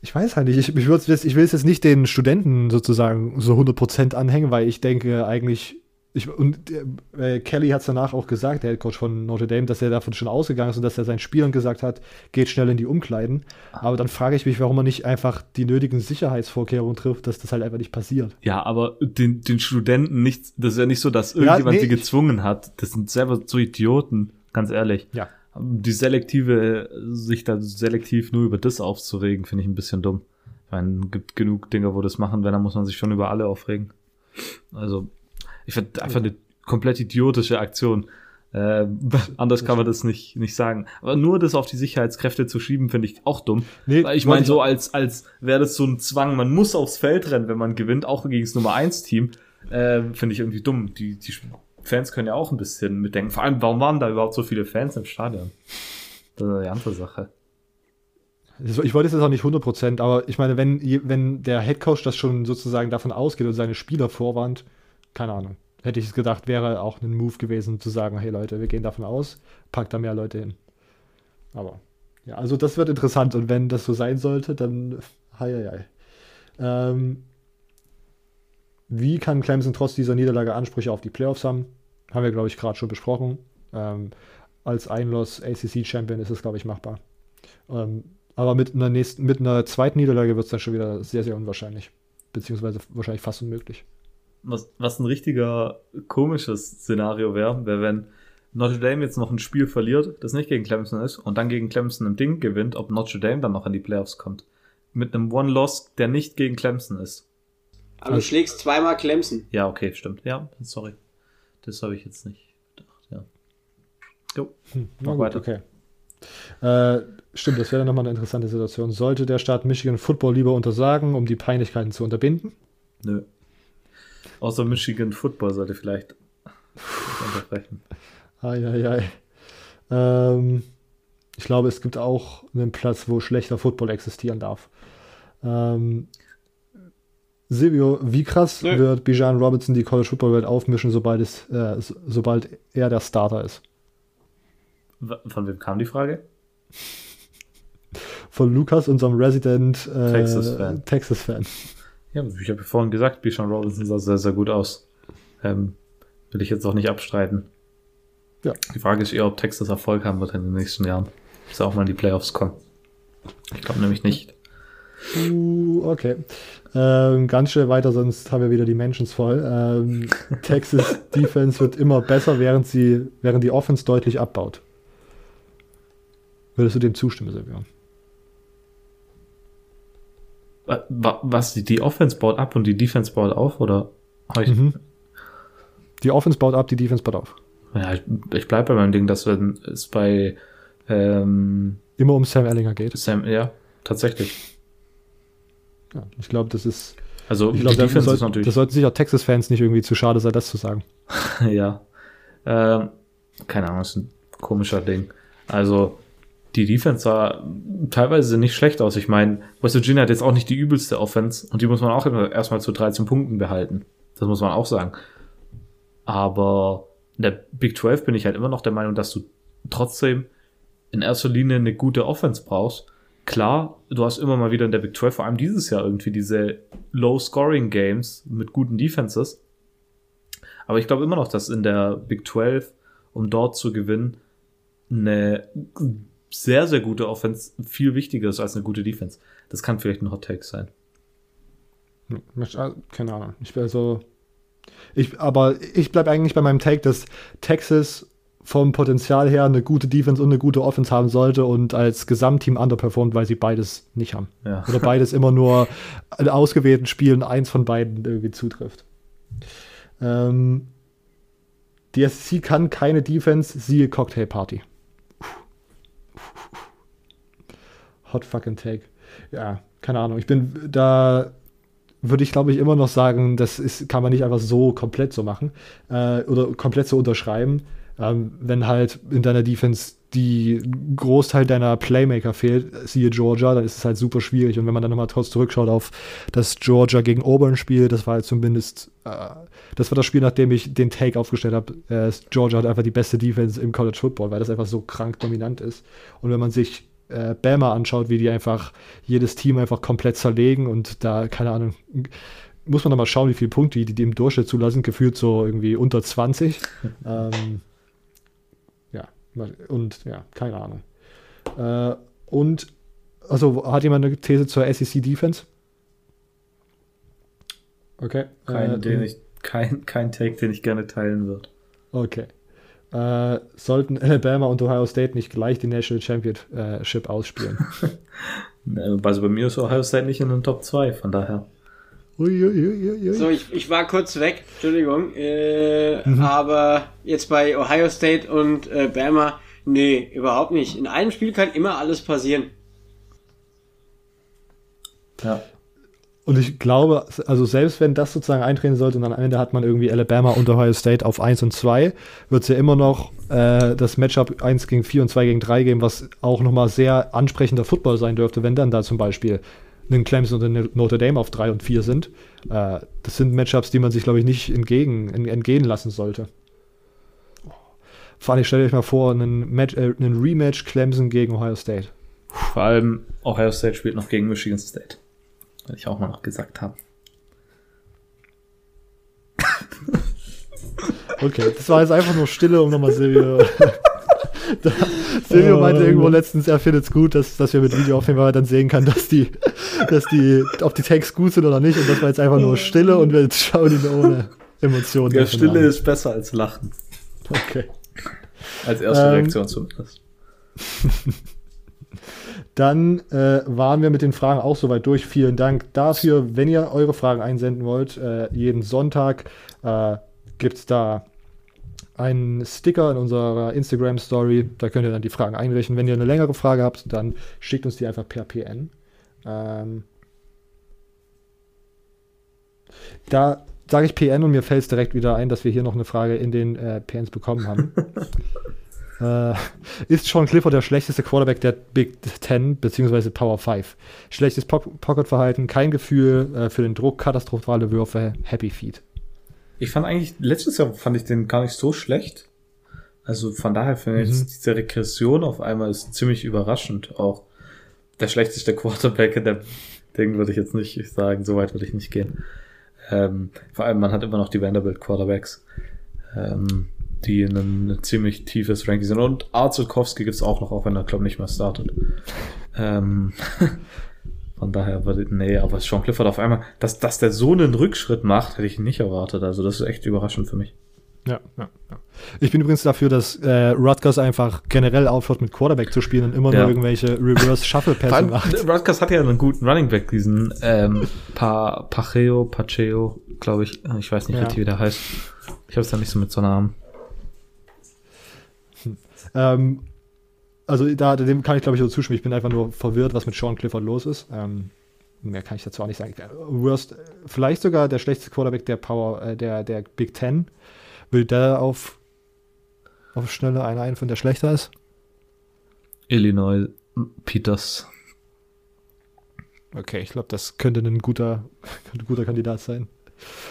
[0.00, 2.68] Ich weiß halt nicht, ich, ich, würd's jetzt- ich will es jetzt nicht den Studenten
[2.70, 5.76] sozusagen so 100% anhängen, weil ich denke eigentlich,
[6.16, 6.70] ich, und
[7.18, 10.12] äh, Kelly hat es danach auch gesagt, der Headcoach von Notre Dame, dass er davon
[10.12, 12.00] schon ausgegangen ist und dass er seinen Spielern gesagt hat,
[12.30, 13.44] geht schnell in die Umkleiden.
[13.72, 17.50] Aber dann frage ich mich, warum man nicht einfach die nötigen Sicherheitsvorkehrungen trifft, dass das
[17.50, 18.36] halt einfach nicht passiert.
[18.42, 21.80] Ja, aber den, den Studenten nicht, das ist ja nicht so, dass Ja, irgendjemand nee,
[21.80, 22.80] sie gezwungen hat.
[22.80, 25.08] Das sind selber so Idioten, ganz ehrlich.
[25.12, 25.28] Ja.
[25.58, 30.22] Die selektive, sich da selektiv nur über das aufzuregen, finde ich ein bisschen dumm.
[30.66, 33.30] Ich meine, gibt genug Dinge, wo das machen, wenn, dann muss man sich schon über
[33.30, 33.90] alle aufregen.
[34.72, 35.08] Also,
[35.66, 36.34] ich finde einfach eine
[36.64, 38.06] komplett idiotische Aktion.
[38.52, 38.86] Äh,
[39.36, 40.86] anders kann man das nicht, nicht sagen.
[41.02, 43.64] Aber nur das auf die Sicherheitskräfte zu schieben, finde ich auch dumm.
[43.86, 46.98] Nee, Weil ich meine, so als, als wäre das so ein Zwang, man muss aufs
[46.98, 49.32] Feld rennen, wenn man gewinnt, auch gegen das Nummer 1 Team,
[49.70, 50.94] äh, finde ich irgendwie dumm.
[50.94, 51.34] Die, die
[51.82, 53.30] Fans können ja auch ein bisschen mitdenken.
[53.30, 55.50] Vor allem, warum waren da überhaupt so viele Fans im Stadion?
[56.36, 57.28] Das ist eine andere Sache.
[58.62, 62.14] Ich wollte es jetzt auch nicht 100%, aber ich meine, wenn, wenn der Headcoach das
[62.14, 64.64] schon sozusagen davon ausgeht und seine Spieler vorwarnt,
[65.14, 68.60] keine Ahnung, hätte ich es gedacht, wäre auch ein Move gewesen, zu sagen, hey Leute,
[68.60, 69.40] wir gehen davon aus,
[69.72, 70.54] packt da mehr Leute hin.
[71.52, 71.80] Aber,
[72.26, 74.98] ja, also das wird interessant und wenn das so sein sollte, dann,
[75.38, 75.86] hei, hei.
[76.58, 77.24] Ähm,
[78.88, 81.66] wie kann Clemson trotz dieser Niederlage Ansprüche auf die Playoffs haben?
[82.12, 83.38] Haben wir, glaube ich, gerade schon besprochen.
[83.72, 84.10] Ähm,
[84.62, 87.00] als Einloss ACC-Champion ist es, glaube ich, machbar.
[87.68, 88.04] Ähm,
[88.36, 91.36] aber mit einer, nächsten, mit einer zweiten Niederlage wird es dann schon wieder sehr, sehr
[91.36, 91.90] unwahrscheinlich.
[92.32, 93.84] Beziehungsweise wahrscheinlich fast unmöglich.
[94.44, 98.06] Was, was ein richtiger komisches Szenario wäre, wäre, wenn
[98.52, 101.68] Notre Dame jetzt noch ein Spiel verliert, das nicht gegen Clemson ist, und dann gegen
[101.68, 104.44] Clemson im Ding gewinnt, ob Notre Dame dann noch in die Playoffs kommt.
[104.92, 107.28] Mit einem One-Loss, der nicht gegen Clemson ist.
[108.00, 109.46] Aber du schlägst zweimal Clemson.
[109.50, 110.20] Ja, okay, stimmt.
[110.24, 110.94] Ja, sorry.
[111.62, 113.24] Das habe ich jetzt nicht gedacht, ja.
[114.36, 114.54] Jo.
[114.72, 115.38] Hm, gut, weiter.
[115.38, 115.60] okay.
[116.60, 117.02] Äh,
[117.34, 118.92] stimmt, das wäre dann nochmal eine interessante Situation.
[118.92, 122.52] Sollte der Staat Michigan Football lieber untersagen, um die Peinlichkeiten zu unterbinden?
[123.04, 123.22] Nö.
[124.40, 126.14] Außer Michigan Football sollte vielleicht
[127.26, 127.82] unterbrechen.
[128.40, 129.10] Eieiei.
[129.90, 130.62] Ähm,
[131.36, 134.68] ich glaube, es gibt auch einen Platz, wo schlechter Football existieren darf.
[135.42, 136.08] Ähm,
[137.48, 138.78] Silvio, wie krass Nö.
[138.78, 143.00] wird Bijan Robinson die College Football Welt aufmischen, sobald, es, äh, so, sobald er der
[143.00, 143.62] Starter ist?
[145.26, 146.24] Von wem kam die Frage?
[148.30, 150.84] Von Lukas, unserem Resident äh, Texas-Fan.
[150.84, 151.46] Texas-Fan.
[152.14, 154.88] Ja, ich habe vorhin gesagt, Bichon Robinson sah sehr, sehr gut aus.
[155.42, 155.74] Ähm,
[156.30, 157.46] will ich jetzt auch nicht abstreiten.
[158.44, 158.52] Ja.
[158.74, 161.08] Die Frage ist eher, ob Texas Erfolg haben wird in den nächsten Jahren.
[161.52, 162.52] Sie auch mal in die Playoffs kommen.
[163.54, 164.34] Ich glaube nämlich nicht.
[165.16, 166.16] Uh, okay.
[166.74, 169.42] Ähm, ganz schnell weiter, sonst haben wir wieder die Mentions voll.
[169.44, 170.08] Ähm,
[170.42, 174.60] Texas Defense wird immer besser, während sie, während die Offense deutlich abbaut.
[176.56, 177.64] Würdest du dem zustimmen, Silvio?
[180.66, 183.60] Wa- wa- Was, die, Offense baut ab und die Defense baut auf?
[183.60, 183.90] Oder?
[184.36, 184.74] Mhm.
[186.02, 187.36] Die Offense baut ab, die Defense baut auf.
[187.74, 190.36] Ja, ich, ich bleibe bei meinem Ding, dass wenn es bei
[190.88, 192.96] ähm, Immer um Sam Ellinger geht.
[192.96, 193.50] Sam, ja,
[193.84, 194.58] tatsächlich.
[195.94, 196.96] Ja, ich glaube, das ist.
[197.28, 198.46] Also Ich glaube, das, Defense soll, ist natürlich.
[198.46, 200.82] das sollten sich auch Texas-Fans nicht irgendwie zu schade sein, das zu sagen.
[201.48, 201.80] ja.
[202.44, 202.90] Ähm,
[203.46, 204.10] keine Ahnung, ist ein
[204.40, 205.10] komischer Ding.
[205.48, 205.98] Also,
[206.56, 207.44] die Defense sah
[207.90, 208.96] teilweise nicht schlecht aus.
[208.96, 211.90] Ich meine, West Virginia hat jetzt auch nicht die übelste Offense und die muss man
[211.90, 213.84] auch erstmal zu 13 Punkten behalten.
[214.18, 214.92] Das muss man auch sagen.
[216.04, 219.24] Aber in der Big 12 bin ich halt immer noch der Meinung, dass du
[219.70, 220.26] trotzdem
[220.90, 222.86] in erster Linie eine gute Offense brauchst.
[223.24, 226.10] Klar, du hast immer mal wieder in der Big 12, vor allem dieses Jahr irgendwie
[226.10, 226.58] diese
[226.92, 229.42] Low-Scoring-Games mit guten Defenses.
[230.66, 232.72] Aber ich glaube immer noch, dass in der Big 12,
[233.12, 234.18] um dort zu gewinnen,
[234.90, 235.48] eine
[236.42, 239.18] sehr, sehr gute Offense viel wichtiger ist als eine gute Defense.
[239.48, 240.68] Das kann vielleicht ein Hot Take sein.
[242.56, 243.34] Ah, Keine Ahnung.
[243.40, 244.00] Ich wäre so.
[244.94, 247.04] Ich, aber ich bleibe eigentlich bei meinem Take, dass
[247.40, 248.06] Texas
[248.42, 252.56] vom Potenzial her eine gute Defense und eine gute Offense haben sollte und als Gesamtteam
[252.58, 254.28] underperformt, weil sie beides nicht haben.
[254.44, 254.64] Ja.
[254.68, 255.66] Oder beides immer nur
[256.18, 258.84] in ausgewählten Spielen eins von beiden irgendwie zutrifft.
[260.00, 260.66] Ähm,
[261.94, 264.62] Die SEC kann keine Defense, siehe Cocktail Party.
[268.14, 268.82] Hot fucking take.
[269.30, 270.18] Ja, keine Ahnung.
[270.18, 271.32] Ich bin da
[272.06, 275.12] würde ich, glaube ich, immer noch sagen, das ist, kann man nicht einfach so komplett
[275.12, 275.52] so machen
[275.88, 277.62] äh, oder komplett so unterschreiben.
[277.98, 280.62] Ähm, wenn halt in deiner Defense die
[280.96, 284.58] Großteil deiner Playmaker fehlt, siehe Georgia, dann ist es halt super schwierig.
[284.58, 285.90] Und wenn man dann nochmal kurz zurückschaut auf
[286.30, 289.10] das Georgia gegen Auburn Spiel, das war halt zumindest, äh,
[289.74, 291.74] das war das Spiel, nachdem ich den Take aufgestellt habe.
[291.88, 295.20] Äh, Georgia hat einfach die beste Defense im College Football, weil das einfach so krank
[295.20, 295.84] dominant ist.
[296.20, 298.72] Und wenn man sich äh, Bama anschaut, wie die einfach
[299.04, 301.74] jedes Team einfach komplett zerlegen und da, keine Ahnung,
[302.66, 305.44] muss man noch mal schauen, wie viele Punkte die, die im Durchschnitt zulassen, gefühlt so
[305.44, 306.60] irgendwie unter 20.
[307.06, 307.60] ähm,
[308.92, 309.08] ja,
[309.68, 310.82] und ja, keine Ahnung.
[311.58, 312.68] Äh, und,
[313.28, 315.44] also hat jemand eine These zur SEC Defense?
[317.98, 318.24] Okay.
[318.46, 321.48] Kein, äh, den ich, kein, kein Take, den ich gerne teilen würde.
[321.92, 322.26] Okay
[322.94, 327.58] äh, sollten Alabama und Ohio State nicht gleich die National Championship ausspielen.
[329.02, 331.46] also bei mir ist Ohio State nicht in den Top 2, von daher.
[332.16, 333.12] Uiuiuiui.
[333.14, 335.12] So, ich, ich war kurz weg, Entschuldigung.
[335.16, 336.20] Äh, mhm.
[336.20, 340.78] Aber jetzt bei Ohio State und äh, Bama, nee, überhaupt nicht.
[340.78, 342.50] In einem Spiel kann immer alles passieren.
[345.24, 345.42] Ja.
[346.24, 349.62] Und ich glaube, also selbst wenn das sozusagen eintreten sollte und am Ende hat man
[349.62, 351.92] irgendwie Alabama und Ohio State auf 1 und 2,
[352.30, 355.64] wird es ja immer noch äh, das Matchup 1 gegen 4 und 2 gegen 3
[355.64, 359.40] geben, was auch nochmal sehr ansprechender Football sein dürfte, wenn dann da zum Beispiel
[359.90, 362.10] ein Clemson und ein Notre Dame auf 3 und 4 sind.
[362.48, 366.28] Äh, das sind Matchups, die man sich, glaube ich, nicht entgegen, entgehen lassen sollte.
[368.18, 371.88] Vor allem, stell euch mal vor, einen, Match, äh, einen Rematch Clemson gegen Ohio State.
[372.28, 374.96] Vor allem Ohio State spielt noch gegen Michigan State.
[375.66, 376.74] Weil ich auch mal noch gesagt habe.
[381.20, 383.38] Okay, das war jetzt einfach nur Stille, um nochmal Silvio.
[385.28, 388.18] Silvio meinte oh, irgendwo letztens, er findet es gut, dass, dass wir mit Video aufnehmen,
[388.18, 389.30] weil er dann sehen kann, dass die,
[389.88, 391.78] dass die, ob die Tags gut sind oder nicht.
[391.78, 394.28] Und das war jetzt einfach nur Stille und wir schauen ihn ohne
[394.60, 395.14] Emotionen.
[395.14, 395.64] Ja, Stille an.
[395.64, 396.72] ist besser als Lachen.
[397.28, 397.64] Okay.
[398.66, 400.00] Als erste ähm, Reaktion zumindest.
[402.54, 405.06] Dann äh, waren wir mit den Fragen auch soweit durch.
[405.06, 406.36] Vielen Dank dafür.
[406.36, 409.24] Wenn ihr eure Fragen einsenden wollt, äh, jeden Sonntag
[409.62, 409.96] äh,
[410.38, 411.04] gibt es da
[411.96, 414.50] einen Sticker in unserer Instagram-Story.
[414.58, 415.76] Da könnt ihr dann die Fragen einrichten.
[415.76, 418.70] Wenn ihr eine längere Frage habt, dann schickt uns die einfach per PN.
[419.26, 419.84] Ähm,
[423.08, 425.74] da sage ich PN und mir fällt es direkt wieder ein, dass wir hier noch
[425.74, 427.72] eine Frage in den äh, PNs bekommen haben.
[429.04, 429.34] Äh,
[429.88, 433.10] ist Sean Clifford der schlechteste Quarterback der Big Ten bzw.
[433.10, 433.76] Power 5?
[434.10, 438.82] Schlechtes po Pocket-Verhalten, kein Gefühl äh, für den Druck, katastrophale Würfe, Happy Feet.
[439.58, 442.28] Ich fand eigentlich, letztes Jahr fand ich den gar nicht so schlecht.
[443.04, 444.26] Also von daher finde ich mhm.
[444.26, 446.98] diese Regression auf einmal ist ziemlich überraschend.
[446.98, 447.24] Auch
[448.00, 449.40] der schlechteste Quarterback in der
[449.98, 452.24] Ding würde ich jetzt nicht sagen, so weit würde ich nicht gehen.
[452.90, 455.44] Ähm, vor allem, man hat immer noch die Vanderbilt Quarterbacks.
[456.16, 456.68] Ähm,
[457.06, 458.98] die in ein ziemlich tiefes Ranking sind.
[458.98, 461.72] Und Arzukowski gibt es auch noch, auch wenn er, glaube nicht mehr startet.
[462.56, 463.12] Ähm,
[464.38, 468.36] von daher nee, aber Sean Clifford auf einmal, dass, dass der so einen Rückschritt macht,
[468.36, 469.22] hätte ich nicht erwartet.
[469.22, 470.54] Also das ist echt überraschend für mich.
[471.06, 471.78] Ja, ja, ja.
[472.20, 476.14] Ich bin übrigens dafür, dass äh, Rutgers einfach generell aufhört, mit Quarterback zu spielen und
[476.14, 476.40] immer ja.
[476.40, 478.48] nur irgendwelche Reverse Shuffle Pässe macht.
[478.48, 483.62] Rutgers hat ja einen guten Running Back, diesen ähm, pa Pacheo, Pacheo, glaube ich.
[483.78, 484.36] Ich weiß nicht, ja.
[484.36, 484.78] wie der heißt.
[485.48, 486.54] Ich habe es da nicht so mit so Namen.
[489.14, 489.60] Ähm,
[490.46, 491.96] also da, dem kann ich glaube ich so zustimmen.
[491.96, 494.08] Ich bin einfach nur verwirrt, was mit Sean Clifford los ist.
[494.12, 494.50] Ähm,
[495.02, 495.94] mehr kann ich dazu auch nicht sagen.
[496.28, 496.74] Worst,
[497.06, 500.26] vielleicht sogar der schlechteste Quarterback der Power, äh, der, der Big Ten.
[500.90, 501.78] Will der auf,
[502.94, 504.50] auf Schnelle einen einführen, der schlechter ist?
[505.88, 506.48] Illinois
[507.04, 507.66] Peters.
[509.54, 511.24] Okay, ich glaube, das könnte ein guter,
[511.72, 512.68] ein guter Kandidat sein.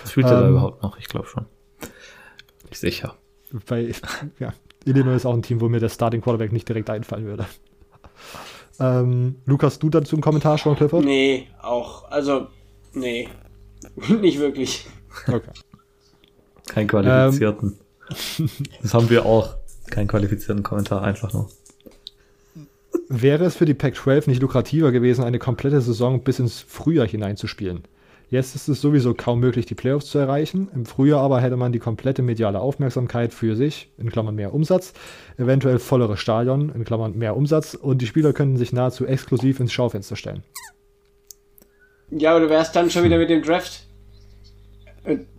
[0.08, 0.98] Spielt er ähm, da überhaupt noch?
[0.98, 1.46] Ich glaube schon.
[2.72, 3.18] Sicher.
[3.68, 3.94] Bei,
[4.40, 4.54] ja,
[4.86, 7.46] Illinois ist auch ein Team, wo mir der Starting Quarterback nicht direkt einfallen würde.
[8.80, 11.06] Ähm, Lukas, du dazu einen Kommentar schon, Clifford?
[11.06, 12.10] Nee, auch.
[12.10, 12.48] Also,
[12.94, 13.30] nee.
[14.20, 14.88] nicht wirklich.
[15.28, 15.52] Okay.
[16.68, 17.78] Kein qualifizierten.
[18.40, 18.50] Ähm,
[18.82, 19.56] das haben wir auch.
[19.92, 21.50] Keinen qualifizierten Kommentar, einfach nur.
[23.10, 27.84] Wäre es für die Pac-12 nicht lukrativer gewesen, eine komplette Saison bis ins Frühjahr hineinzuspielen?
[28.34, 30.68] Jetzt ist es sowieso kaum möglich, die Playoffs zu erreichen.
[30.74, 34.94] Im Frühjahr aber hätte man die komplette mediale Aufmerksamkeit für sich, in Klammern mehr Umsatz,
[35.38, 39.72] eventuell vollere Stadion, in Klammern mehr Umsatz und die Spieler könnten sich nahezu exklusiv ins
[39.72, 40.42] Schaufenster stellen.
[42.10, 43.86] Ja, aber du wärst dann schon wieder mit dem Draft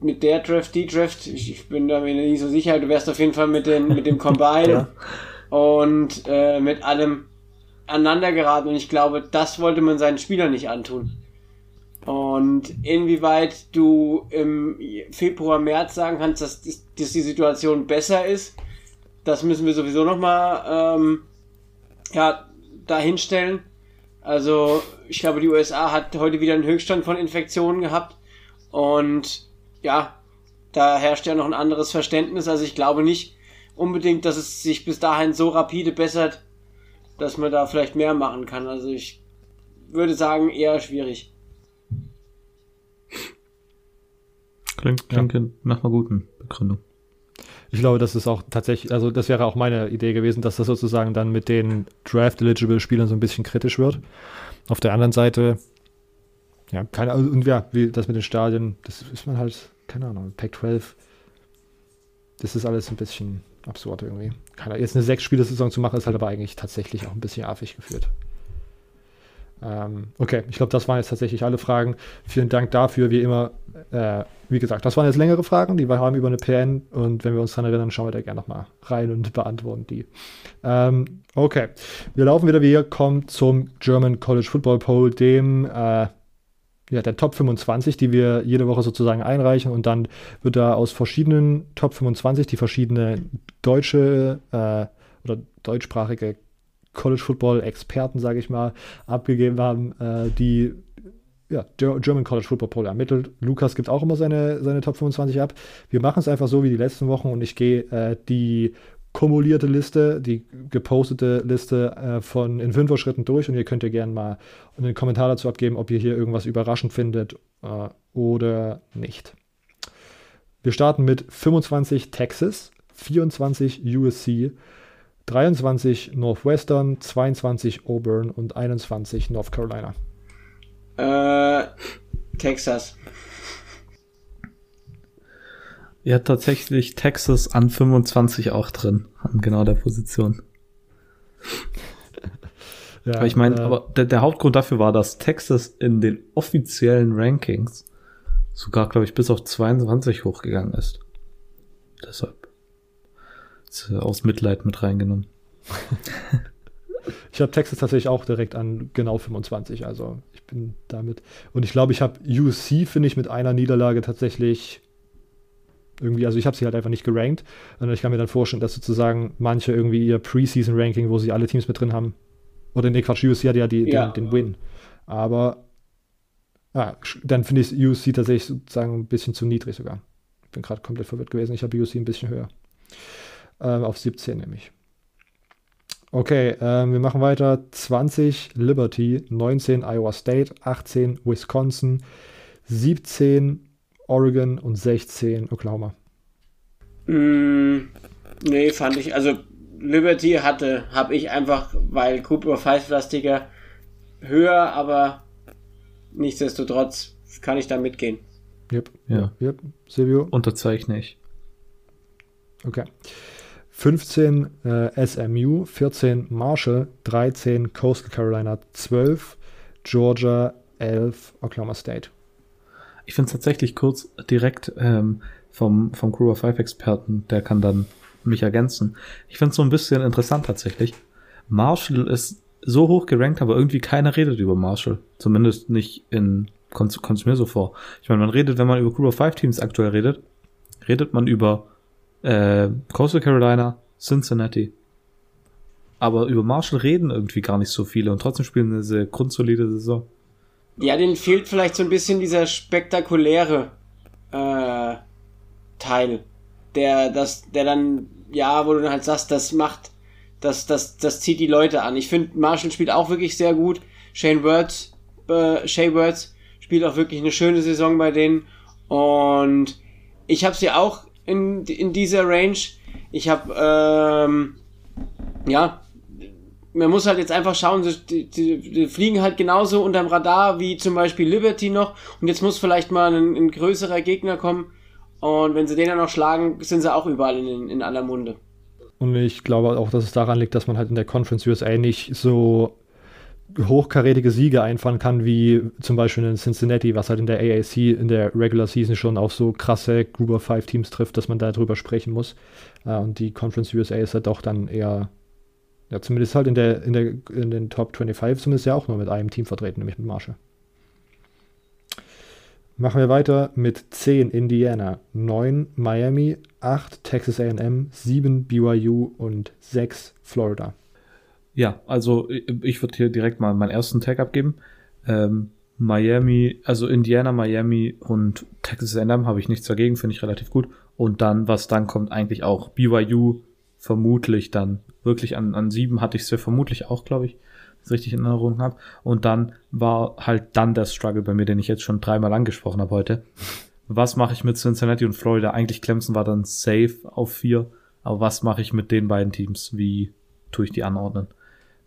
[0.00, 3.10] mit der Draft, die Draft, ich, ich bin da mir nicht so sicher, du wärst
[3.10, 4.88] auf jeden Fall mit, den, mit dem Combine ja.
[5.50, 7.24] und äh, mit allem
[7.88, 11.23] aneinander geraten und ich glaube, das wollte man seinen Spielern nicht antun.
[12.06, 14.78] Und inwieweit du im
[15.10, 18.56] Februar, März sagen kannst, dass, dass die Situation besser ist,
[19.24, 21.22] das müssen wir sowieso nochmal ähm,
[22.12, 22.48] ja,
[22.86, 23.62] dahinstellen.
[24.20, 28.16] Also ich glaube, die USA hat heute wieder einen Höchststand von Infektionen gehabt
[28.70, 29.48] und
[29.82, 30.22] ja,
[30.72, 32.48] da herrscht ja noch ein anderes Verständnis.
[32.48, 33.36] Also ich glaube nicht
[33.76, 36.43] unbedingt, dass es sich bis dahin so rapide bessert,
[37.18, 38.66] dass man da vielleicht mehr machen kann.
[38.66, 39.22] Also ich
[39.89, 41.34] würde sagen, eher schwierig.
[44.76, 45.40] Klingt, klingt ja.
[45.62, 46.78] nach einer guten Begründung.
[47.70, 50.66] Ich glaube, das ist auch tatsächlich, also das wäre auch meine Idee gewesen, dass das
[50.66, 53.98] sozusagen dann mit den Draft-Eligible-Spielern so ein bisschen kritisch wird.
[54.68, 55.59] Auf der anderen Seite,
[56.70, 60.06] ja, keine Ahnung, und ja, wie das mit den Stadien, das ist man halt, keine
[60.06, 60.82] Ahnung, Pac-12,
[62.40, 64.32] das ist alles ein bisschen absurd irgendwie.
[64.56, 67.76] Keine, jetzt eine Sechs-Spiele-Saison zu machen, ist halt aber eigentlich tatsächlich auch ein bisschen affig
[67.76, 68.09] geführt.
[69.62, 71.97] Ähm, okay, ich glaube, das waren jetzt tatsächlich alle Fragen.
[72.26, 73.52] Vielen Dank dafür, wie immer.
[73.90, 77.24] Äh, wie gesagt, das waren jetzt längere Fragen, die wir haben über eine PN und
[77.24, 80.06] wenn wir uns daran erinnern, schauen wir da gerne nochmal rein und beantworten die.
[80.62, 81.68] Ähm, okay,
[82.14, 82.60] wir laufen wieder.
[82.60, 86.06] Wir kommen zum German College Football Poll, dem äh,
[86.90, 90.09] ja, der Top 25, die wir jede Woche sozusagen einreichen und dann
[90.43, 93.22] wird da aus verschiedenen Top 25, die verschiedene
[93.62, 94.86] deutsche äh,
[95.24, 96.36] oder deutschsprachige
[96.94, 98.72] College Football Experten, sage ich mal,
[99.06, 100.74] abgegeben haben, äh, die
[101.50, 103.30] ja, German College Football Poll ermittelt.
[103.40, 105.54] Lukas gibt auch immer seine, seine Top 25 ab.
[105.90, 108.74] Wir machen es einfach so wie die letzten Wochen und ich gehe äh, die
[109.12, 113.88] kumulierte Liste, die gepostete Liste äh, von in fünfer Schritten durch und ihr könnt ja
[113.88, 114.38] gerne mal
[114.76, 119.34] einen Kommentar dazu abgeben, ob ihr hier irgendwas überraschend findet äh, oder nicht.
[120.64, 124.52] Wir starten mit 25 Texas, 24 USC,
[125.26, 129.94] 23 Northwestern, 22 Auburn und 21 North Carolina.
[130.96, 131.66] Äh,
[132.38, 132.96] Texas.
[136.02, 140.42] Ja, tatsächlich Texas an 25 auch drin, an genau der Position.
[143.06, 146.22] ja, aber ich meine, äh, aber der, der, Hauptgrund dafür war, dass Texas in den
[146.34, 147.86] offiziellen Rankings
[148.52, 151.01] sogar, glaube ich, bis auf 22 hochgegangen ist.
[152.06, 152.43] Deshalb
[153.98, 155.26] aus Mitleid mit reingenommen.
[157.32, 161.22] ich habe Texas tatsächlich auch direkt an genau 25, also ich bin damit.
[161.52, 164.80] Und ich glaube, ich habe UC, finde ich, mit einer Niederlage tatsächlich
[166.01, 167.44] irgendwie, also ich habe sie halt einfach nicht gerankt.
[167.78, 171.46] Und ich kann mir dann vorstellen, dass sozusagen manche irgendwie ihr Preseason-Ranking, wo sie alle
[171.46, 172.14] Teams mit drin haben,
[172.74, 174.09] oder nee, Quatsch, UC hat ja, die, ja.
[174.09, 174.56] Den, den Win.
[175.06, 175.64] Aber
[176.72, 180.02] ah, dann finde ich UC tatsächlich sozusagen ein bisschen zu niedrig sogar.
[180.44, 181.55] Ich bin gerade komplett verwirrt gewesen.
[181.55, 182.48] Ich habe UC ein bisschen höher.
[183.60, 184.72] Ähm, auf 17 nämlich.
[186.12, 187.64] Okay, ähm, wir machen weiter.
[187.70, 192.05] 20 Liberty, 19 Iowa State, 18 Wisconsin,
[192.66, 193.68] 17
[194.06, 195.94] Oregon und 16 Oklahoma.
[197.06, 197.89] Mm,
[198.44, 199.14] nee, fand ich.
[199.14, 199.39] Also
[199.81, 203.48] Liberty hatte, habe ich einfach, weil Cooper 5 lastiger
[204.20, 205.24] höher, aber
[206.12, 208.18] nichtsdestotrotz kann ich da mitgehen.
[208.72, 208.90] Yep.
[209.09, 209.32] Ja.
[209.40, 209.62] Yep.
[209.89, 210.26] Silvio?
[210.31, 211.18] Unterzeichne ich.
[212.64, 212.85] Okay.
[213.76, 219.36] 15 äh, SMU, 14 Marshall, 13 Coastal Carolina, 12
[219.82, 222.09] Georgia, 11 Oklahoma State.
[223.05, 227.60] Ich finde es tatsächlich kurz direkt ähm, vom, vom Crew of Five Experten, der kann
[227.60, 227.86] dann
[228.22, 228.96] mich ergänzen.
[229.28, 230.94] Ich finde es so ein bisschen interessant tatsächlich.
[231.48, 234.98] Marshall ist so hoch gerankt, aber irgendwie keiner redet über Marshall.
[235.18, 237.72] Zumindest nicht in, kommt es mir so vor.
[238.02, 240.22] Ich meine, man redet, wenn man über Crew of Five Teams aktuell redet,
[240.88, 241.66] redet man über
[242.24, 244.72] äh, Coastal Carolina, Cincinnati.
[245.98, 249.70] Aber über Marshall reden irgendwie gar nicht so viele und trotzdem spielen eine sehr grundsolide
[249.70, 250.06] Saison.
[250.76, 253.70] Ja, denen fehlt vielleicht so ein bisschen dieser spektakuläre
[254.32, 254.96] äh,
[255.78, 256.24] Teil,
[256.74, 259.92] der das, der dann, ja, wo du dann halt sagst, das macht,
[260.40, 261.96] das, das, das zieht die Leute an.
[261.96, 263.80] Ich finde, Marshall spielt auch wirklich sehr gut.
[264.12, 264.92] Shane Words,
[265.28, 268.46] äh, Shay Words spielt auch wirklich eine schöne Saison bei denen.
[268.88, 269.78] Und
[270.26, 272.59] ich habe sie auch in, in dieser Range.
[273.10, 274.56] Ich habe, ähm,
[275.46, 275.80] ja,
[276.72, 280.76] man muss halt jetzt einfach schauen, die, die, die, fliegen halt genauso unterm Radar wie
[280.76, 281.94] zum Beispiel Liberty noch.
[282.20, 284.72] Und jetzt muss vielleicht mal ein, ein größerer Gegner kommen.
[285.20, 288.36] Und wenn sie den dann noch schlagen, sind sie auch überall in, in aller Munde.
[288.98, 291.76] Und ich glaube auch, dass es daran liegt, dass man halt in der Conference USA
[291.78, 292.76] nicht so
[293.58, 298.08] hochkarätige Siege einfahren kann, wie zum Beispiel in Cincinnati, was halt in der AAC in
[298.08, 302.12] der Regular Season schon auf so krasse of Five Teams trifft, dass man darüber sprechen
[302.12, 302.34] muss.
[302.84, 305.10] Äh, und die Conference USA ist halt doch dann eher,
[305.90, 308.96] ja, zumindest halt in der, in der, in den Top 25 zumindest ja auch nur
[308.96, 310.36] mit einem Team vertreten, nämlich mit Marshall.
[312.76, 320.14] Machen wir weiter mit 10 Indiana, 9 Miami, 8 Texas AM, 7 BYU und 6
[320.22, 320.74] Florida.
[321.55, 324.56] Ja, also ich würde hier direkt mal meinen ersten Tag abgeben.
[325.06, 330.51] Ähm, Miami, also Indiana, Miami und Texas A&M habe ich nichts dagegen, finde ich relativ
[330.51, 330.68] gut.
[330.97, 333.40] Und dann, was dann kommt, eigentlich auch BYU
[333.78, 337.36] vermutlich dann wirklich an, an sieben hatte ich es ja vermutlich auch, glaube ich,
[337.82, 338.76] das richtig in Erinnerung habe.
[339.02, 342.81] Und dann war halt dann der Struggle bei mir, den ich jetzt schon dreimal angesprochen
[342.81, 343.24] habe heute.
[343.86, 345.51] Was mache ich mit Cincinnati und Florida?
[345.51, 347.66] Eigentlich Clemson war dann safe auf vier,
[348.02, 349.76] aber was mache ich mit den beiden Teams?
[349.76, 350.12] Wie
[350.51, 351.26] tue ich die anordnen?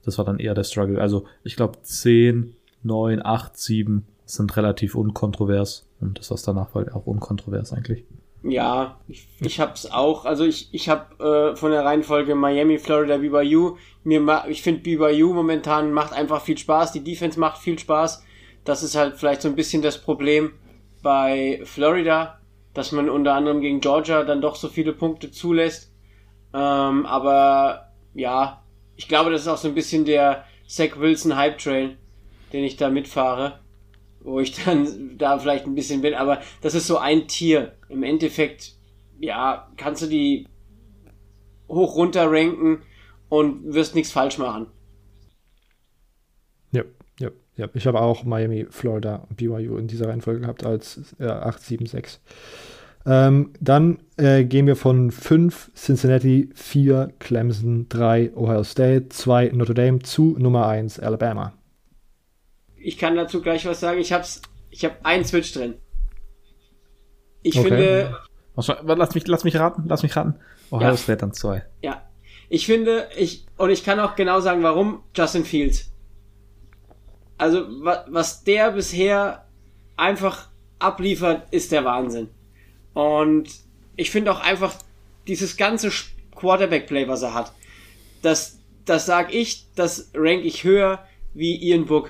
[0.04, 1.02] Das war dann eher der Struggle.
[1.02, 6.96] Also ich glaube 10, 9, 8, 7 sind relativ unkontrovers und das was danach war
[6.96, 8.04] auch unkontrovers eigentlich.
[8.44, 10.26] Ja, ich, ich hab's auch.
[10.26, 13.78] Also ich, ich hab äh, von der Reihenfolge Miami, Florida, BYU.
[14.04, 16.92] Mir ich finde BYU momentan macht einfach viel Spaß.
[16.92, 18.24] Die Defense macht viel Spaß.
[18.64, 20.54] Das ist halt vielleicht so ein bisschen das Problem
[21.02, 22.40] bei Florida,
[22.74, 25.92] dass man unter anderem gegen Georgia dann doch so viele Punkte zulässt.
[26.54, 28.64] Ähm, aber ja,
[28.98, 31.98] ich glaube, das ist auch so ein bisschen der Zach Wilson Hype Trail,
[32.52, 33.60] den ich da mitfahre,
[34.20, 37.78] wo ich dann da vielleicht ein bisschen bin, aber das ist so ein Tier.
[37.88, 38.74] Im Endeffekt,
[39.20, 40.48] ja, kannst du die
[41.70, 42.82] hoch runter ranken
[43.30, 44.68] und wirst nichts falsch machen.
[46.72, 46.84] Ja,
[47.20, 47.70] ja, ja.
[47.74, 52.22] Ich habe auch Miami, Florida, BYU in dieser Reihenfolge gehabt als äh, 8, 7, 6.
[53.10, 59.74] Ähm, dann äh, gehen wir von 5 Cincinnati, 4 Clemson, 3 Ohio State, 2 Notre
[59.74, 61.54] Dame zu Nummer 1 Alabama.
[62.76, 64.00] Ich kann dazu gleich was sagen.
[64.00, 64.26] Ich habe
[64.72, 65.76] ich hab einen Switch drin.
[67.44, 67.70] Ich okay.
[67.70, 68.18] finde.
[68.56, 70.36] Lass mich, lass mich raten, lass mich raten.
[70.70, 70.98] Ohio ja.
[70.98, 71.64] State dann 2.
[71.82, 72.02] Ja.
[72.50, 75.92] Ich finde, ich, und ich kann auch genau sagen, warum Justin Fields.
[77.38, 79.46] Also, was, was der bisher
[79.96, 82.30] einfach abliefert, ist der Wahnsinn.
[82.98, 83.52] Und
[83.96, 84.74] ich finde auch einfach
[85.28, 85.92] dieses ganze
[86.36, 87.54] Quarterback-Play, was er hat,
[88.24, 91.06] das, das sag ich, das rank ich höher
[91.36, 92.10] wie Ian Book,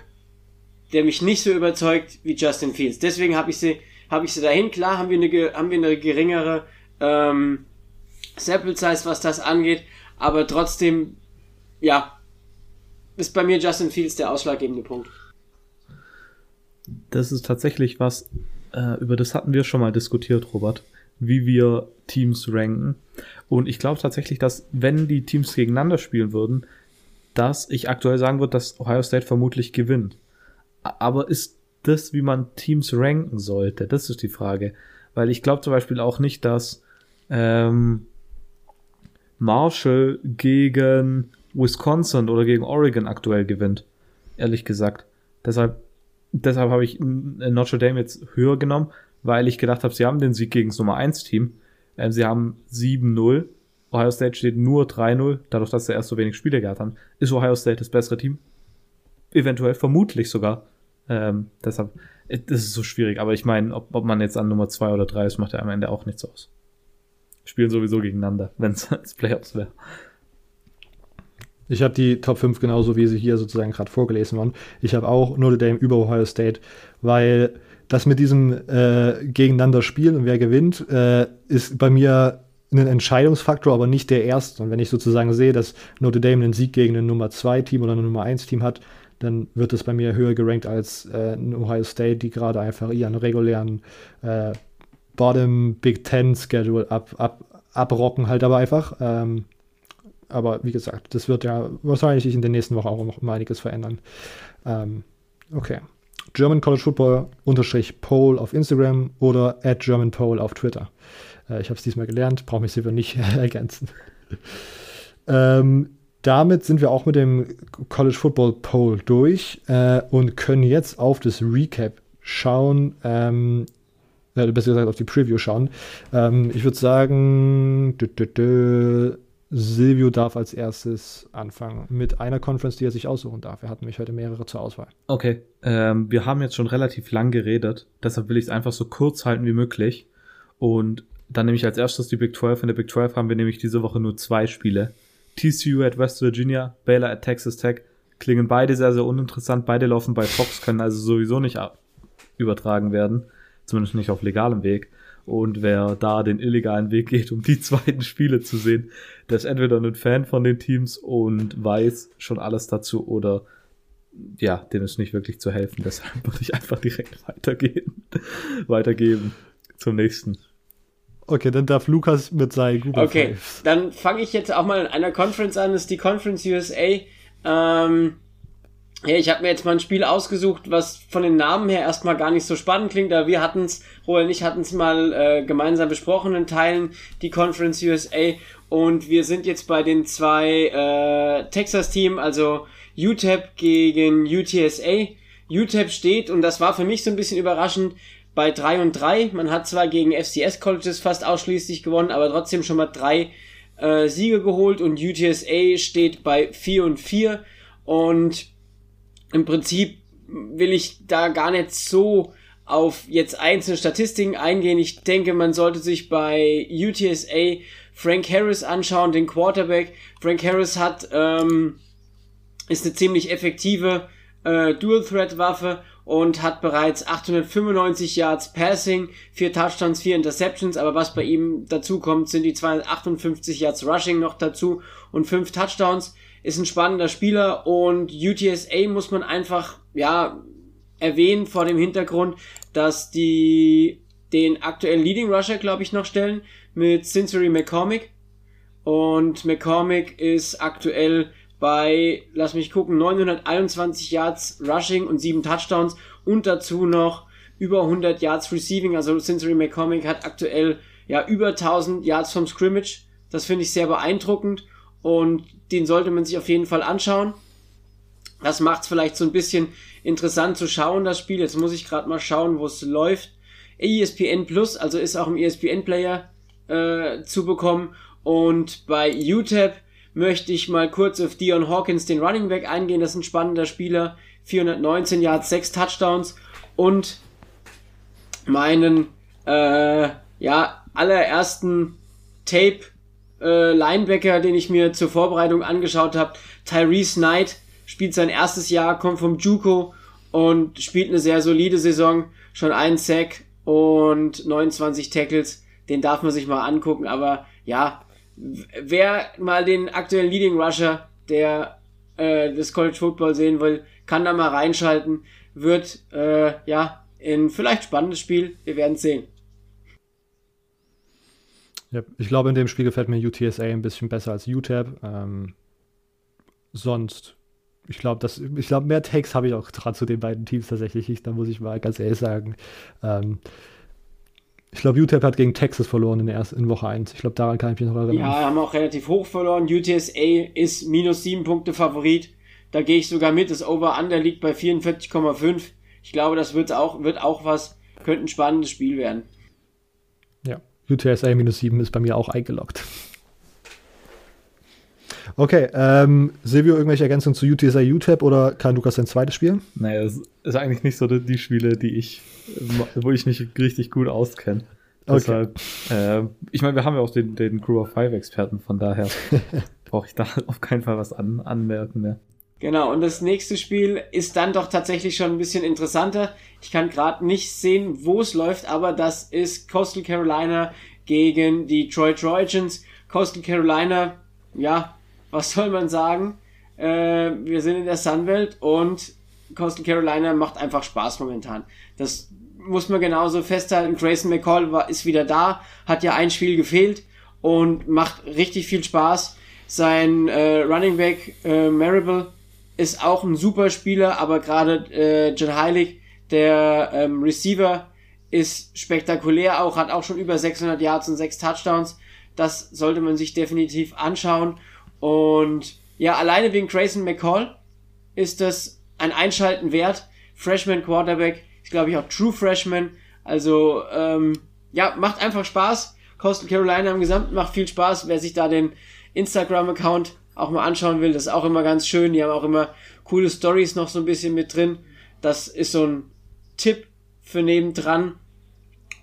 [0.94, 3.00] der mich nicht so überzeugt wie Justin Fields.
[3.00, 3.82] Deswegen habe ich sie,
[4.24, 4.72] ich sie dahin.
[4.72, 6.66] Klar haben wir eine, haben wir eine geringere
[7.02, 7.66] ähm,
[8.38, 9.84] Sample Size, was das angeht,
[10.16, 11.18] aber trotzdem,
[11.82, 12.18] ja,
[13.18, 15.10] ist bei mir Justin Fields der ausschlaggebende Punkt.
[17.10, 18.30] Das ist tatsächlich was,
[18.74, 20.84] äh, über das hatten wir schon mal diskutiert, Robert,
[21.20, 22.96] wie wir Teams ranken.
[23.50, 26.66] Und ich glaube tatsächlich, dass wenn die Teams gegeneinander spielen würden,
[27.34, 30.18] dass ich aktuell sagen würde, dass Ohio State vermutlich gewinnt.
[30.84, 33.88] Aber ist das, wie man Teams ranken sollte?
[33.88, 34.74] Das ist die Frage.
[35.14, 36.84] Weil ich glaube zum Beispiel auch nicht, dass
[37.30, 38.08] ähm,
[39.40, 43.86] Marshall gegen Wisconsin oder gegen Oregon aktuell gewinnt.
[44.38, 45.06] Ehrlich gesagt.
[45.46, 45.82] Deshalb
[46.46, 48.92] deshalb habe ich Notre Dame jetzt höher genommen,
[49.24, 51.54] weil ich gedacht habe, sie haben den Sieg gegen das Nummer 1 Team.
[51.98, 53.46] Ähm, sie haben 7-0.
[53.92, 56.96] Ohio State steht nur 3-0, dadurch, dass sie erst so wenig Spiele gehabt haben.
[57.20, 58.38] Ist Ohio State das bessere Team?
[59.32, 60.68] Eventuell, vermutlich sogar.
[61.10, 61.92] Ähm, deshalb,
[62.28, 63.20] äh, das ist so schwierig.
[63.20, 65.60] Aber ich meine, ob, ob man jetzt an Nummer 2 oder 3 ist, macht ja
[65.60, 66.52] am Ende auch nichts aus.
[67.46, 69.72] Spielen sowieso gegeneinander, wenn es Playoffs wäre.
[71.70, 74.54] Ich habe die Top 5 genauso, wie sie hier sozusagen gerade vorgelesen waren.
[74.82, 76.60] Ich habe auch Notre Dame über Ohio State,
[77.02, 77.56] weil
[77.88, 82.42] das mit diesem äh, Gegeneinander spielen und wer gewinnt, äh, ist bei mir
[82.72, 84.64] ein Entscheidungsfaktor, aber nicht der erste.
[84.64, 87.82] Und wenn ich sozusagen sehe, dass Notre Dame einen Sieg gegen ein Nummer 2 Team
[87.82, 88.82] oder ein Nummer 1 Team hat,
[89.20, 93.16] dann wird es bei mir höher gerankt als äh, Ohio State, die gerade einfach ihren
[93.16, 93.82] regulären
[94.22, 94.52] äh,
[95.16, 98.98] Bottom Big Ten Schedule ab, ab, abrocken halt aber einfach.
[99.00, 99.46] Ähm,
[100.30, 103.30] aber wie gesagt, das wird ja wahrscheinlich sich in den nächsten Wochen auch noch um
[103.30, 104.00] einiges verändern.
[104.66, 105.04] Ähm,
[105.54, 105.80] okay.
[106.34, 110.90] German College Football unterstrich Poll auf Instagram oder at German Poll auf Twitter.
[111.50, 113.90] Äh, ich habe es diesmal gelernt, brauche mich sicher nicht ergänzen.
[115.28, 115.90] ähm,
[116.22, 117.48] damit sind wir auch mit dem
[117.90, 122.96] College Football Poll durch äh, und können jetzt auf das Recap schauen.
[123.04, 123.66] Ähm,
[124.36, 125.70] äh, besser gesagt auf die Preview schauen.
[126.14, 129.18] Ähm, ich würde sagen, dü, dü, dü,
[129.50, 133.64] Silvio darf als erstes anfangen mit einer Conference, die er sich aussuchen darf.
[133.64, 134.88] Er hat nämlich heute mehrere zur Auswahl.
[135.08, 138.86] Okay, ähm, wir haben jetzt schon relativ lang geredet, deshalb will ich es einfach so
[138.86, 140.08] kurz halten wie möglich.
[140.60, 142.64] Und dann nehme ich als erstes die Big 12.
[142.64, 144.94] In der Big 12 haben wir nämlich diese Woche nur zwei Spiele.
[145.36, 147.82] TCU at West Virginia, Baylor at Texas Tech,
[148.20, 149.66] klingen beide sehr, sehr uninteressant.
[149.66, 151.60] Beide laufen bei Fox, können also sowieso nicht
[152.38, 153.24] übertragen werden.
[153.66, 154.90] Zumindest nicht auf legalem Weg.
[155.28, 158.92] Und wer da den illegalen Weg geht, um die zweiten Spiele zu sehen,
[159.30, 163.44] der ist entweder ein Fan von den Teams und weiß schon alles dazu oder
[164.40, 165.82] ja, dem ist nicht wirklich zu helfen.
[165.86, 167.94] Deshalb würde ich einfach direkt weitergehen.
[168.68, 169.34] weitergeben
[169.78, 170.38] zum nächsten.
[171.28, 173.62] Okay, dann darf Lukas mit seinen Google Okay, Fives.
[173.64, 175.74] dann fange ich jetzt auch mal in einer Conference an.
[175.74, 177.02] Das ist die Conference USA.
[177.44, 178.14] Ähm,
[179.08, 182.18] ja, ich habe mir jetzt mal ein Spiel ausgesucht, was von den Namen her erstmal
[182.18, 185.14] gar nicht so spannend klingt, aber wir hatten es, Roland und ich hatten es mal
[185.14, 188.34] äh, gemeinsam besprochen in Teilen, die Conference USA.
[188.70, 192.68] Und wir sind jetzt bei den zwei äh, Texas-Team, also
[192.98, 195.08] UTEP gegen UTSA.
[195.50, 197.94] UTEP steht, und das war für mich so ein bisschen überraschend,
[198.36, 199.32] bei 3 und 3.
[199.32, 203.32] Man hat zwar gegen FCS Colleges fast ausschließlich gewonnen, aber trotzdem schon mal drei
[203.78, 207.44] äh, Siege geholt und UTSA steht bei 4 und 4
[207.86, 208.57] und
[209.32, 209.98] im Prinzip
[210.28, 212.34] will ich da gar nicht so
[212.66, 214.78] auf jetzt einzelne Statistiken eingehen.
[214.78, 217.64] Ich denke, man sollte sich bei UTSA
[217.94, 219.94] Frank Harris anschauen, den Quarterback.
[220.22, 221.80] Frank Harris hat ähm,
[222.68, 224.10] ist eine ziemlich effektive
[224.44, 231.24] äh, Dual-Threat-Waffe und hat bereits 895 Yards Passing, 4 Touchdowns, 4 Interceptions, aber was bei
[231.24, 234.82] ihm dazu kommt, sind die 258 Yards Rushing noch dazu
[235.12, 236.16] und 5 Touchdowns.
[236.48, 240.42] Ist ein spannender Spieler und UTSA muss man einfach, ja,
[240.98, 242.38] erwähnen vor dem Hintergrund,
[242.72, 244.00] dass die
[244.32, 246.44] den aktuellen Leading Rusher, glaube ich, noch stellen
[246.74, 248.12] mit Cincinnati McCormick.
[248.86, 256.48] Und McCormick ist aktuell bei, lass mich gucken, 921 Yards Rushing und 7 Touchdowns und
[256.48, 257.26] dazu noch
[257.60, 258.96] über 100 Yards Receiving.
[258.96, 260.80] Also Cincinnati McCormick hat aktuell
[261.10, 263.02] ja über 1000 Yards vom Scrimmage.
[263.30, 264.66] Das finde ich sehr beeindruckend
[265.02, 267.34] und den sollte man sich auf jeden Fall anschauen.
[268.44, 269.70] Das macht es vielleicht so ein bisschen
[270.04, 271.40] interessant zu schauen, das Spiel.
[271.40, 273.32] Jetzt muss ich gerade mal schauen, wo es läuft.
[273.80, 276.30] ESPN Plus, also ist auch im ESPN Player
[276.68, 277.96] äh, zu bekommen.
[278.24, 279.76] Und bei UTEP
[280.14, 283.02] möchte ich mal kurz auf Dion Hawkins, den Running Back, eingehen.
[283.02, 284.18] Das ist ein spannender Spieler.
[284.46, 286.36] 419 Yards, 6 Touchdowns
[286.76, 287.20] und
[288.46, 289.08] meinen
[289.46, 290.10] äh,
[290.40, 291.98] ja allerersten
[292.46, 292.80] Tape
[293.42, 296.34] äh, Linebacker, den ich mir zur Vorbereitung angeschaut habe,
[296.66, 299.94] Tyrese Knight, spielt sein erstes Jahr, kommt vom JUCO
[300.32, 306.32] und spielt eine sehr solide Saison, schon einen Sack und 29 Tackles, den darf man
[306.32, 308.04] sich mal angucken, aber ja,
[308.36, 311.78] wer mal den aktuellen Leading Rusher der
[312.18, 315.24] äh, des College Football sehen will, kann da mal reinschalten.
[315.54, 318.58] Wird äh, ja ein vielleicht spannendes Spiel.
[318.64, 319.28] Wir werden sehen.
[321.92, 325.00] Ja, ich glaube, in dem Spiel gefällt mir UTSA ein bisschen besser als UTEP.
[325.04, 325.54] Ähm,
[326.74, 327.36] sonst,
[327.88, 330.68] ich glaube, dass ich glaube, mehr Takes habe ich auch gerade zu den beiden Teams
[330.68, 331.26] tatsächlich nicht.
[331.26, 332.56] Da muss ich mal ganz ehrlich sagen.
[333.02, 333.40] Ähm,
[334.72, 337.14] ich glaube, UTEP hat gegen Texas verloren in, der ersten, in Woche 1.
[337.14, 338.18] Ich glaube, daran kann ich mich noch erinnern.
[338.18, 339.64] Ja, haben auch relativ hoch verloren.
[339.64, 342.30] UTSA ist minus 7 Punkte Favorit.
[342.72, 343.50] Da gehe ich sogar mit.
[343.50, 345.72] Das Over-Under liegt bei 44,5.
[346.04, 347.80] Ich glaube, das wird auch, wird auch was.
[348.04, 349.24] Könnte ein spannendes Spiel werden.
[350.46, 352.84] Ja, UTSA minus 7 ist bei mir auch eingeloggt.
[355.36, 359.60] Okay, ähm, Silvio, irgendwelche Ergänzungen zu UTSA UTEP oder kann Lukas sein zweites Spiel?
[359.76, 362.22] Naja, das ist eigentlich nicht so die, die Spiele, die ich,
[362.96, 364.64] wo ich mich richtig gut auskenne.
[365.06, 365.20] Okay.
[365.20, 365.60] Deshalb,
[365.90, 369.08] äh, ich meine, wir haben ja auch den, den Crew of Five Experten, von daher
[369.86, 372.20] brauche ich da auf keinen Fall was an, anmerken mehr.
[372.60, 376.36] Genau, und das nächste Spiel ist dann doch tatsächlich schon ein bisschen interessanter.
[376.62, 380.74] Ich kann gerade nicht sehen, wo es läuft, aber das ist Coastal Carolina
[381.06, 382.84] gegen die Detroit Trojans.
[383.10, 384.16] Coastal Carolina,
[384.56, 384.98] ja,
[385.30, 386.40] was soll man sagen?
[386.78, 389.14] Äh, wir sind in der Sunwelt und
[389.56, 391.64] Coastal Carolina macht einfach Spaß momentan.
[391.98, 393.96] Das muss man genauso festhalten.
[393.96, 397.04] Grayson McCall war, ist wieder da, hat ja ein Spiel gefehlt
[397.42, 399.38] und macht richtig viel Spaß.
[399.68, 402.34] Sein äh, Running Back äh, Marable
[402.78, 406.00] ist auch ein super Spieler, aber gerade äh, John Heilig,
[406.30, 407.88] der ähm, Receiver,
[408.30, 411.98] ist spektakulär auch, hat auch schon über 600 Yards und 6 Touchdowns.
[412.36, 414.60] Das sollte man sich definitiv anschauen.
[415.00, 417.58] Und ja, alleine wegen Grayson McCall
[418.16, 420.08] ist das ein Einschalten wert.
[420.36, 422.92] Freshman Quarterback, ist glaube ich auch True Freshman.
[423.24, 424.34] Also ähm,
[424.72, 425.96] ja, macht einfach Spaß.
[426.18, 428.08] Coastal Carolina im Gesamten macht viel Spaß.
[428.08, 428.74] Wer sich da den
[429.14, 432.14] Instagram-Account auch mal anschauen will, das ist auch immer ganz schön.
[432.14, 432.74] Die haben auch immer
[433.04, 434.80] coole Stories noch so ein bisschen mit drin.
[435.22, 436.04] Das ist so ein
[436.58, 436.88] Tipp
[437.22, 438.16] für nebendran.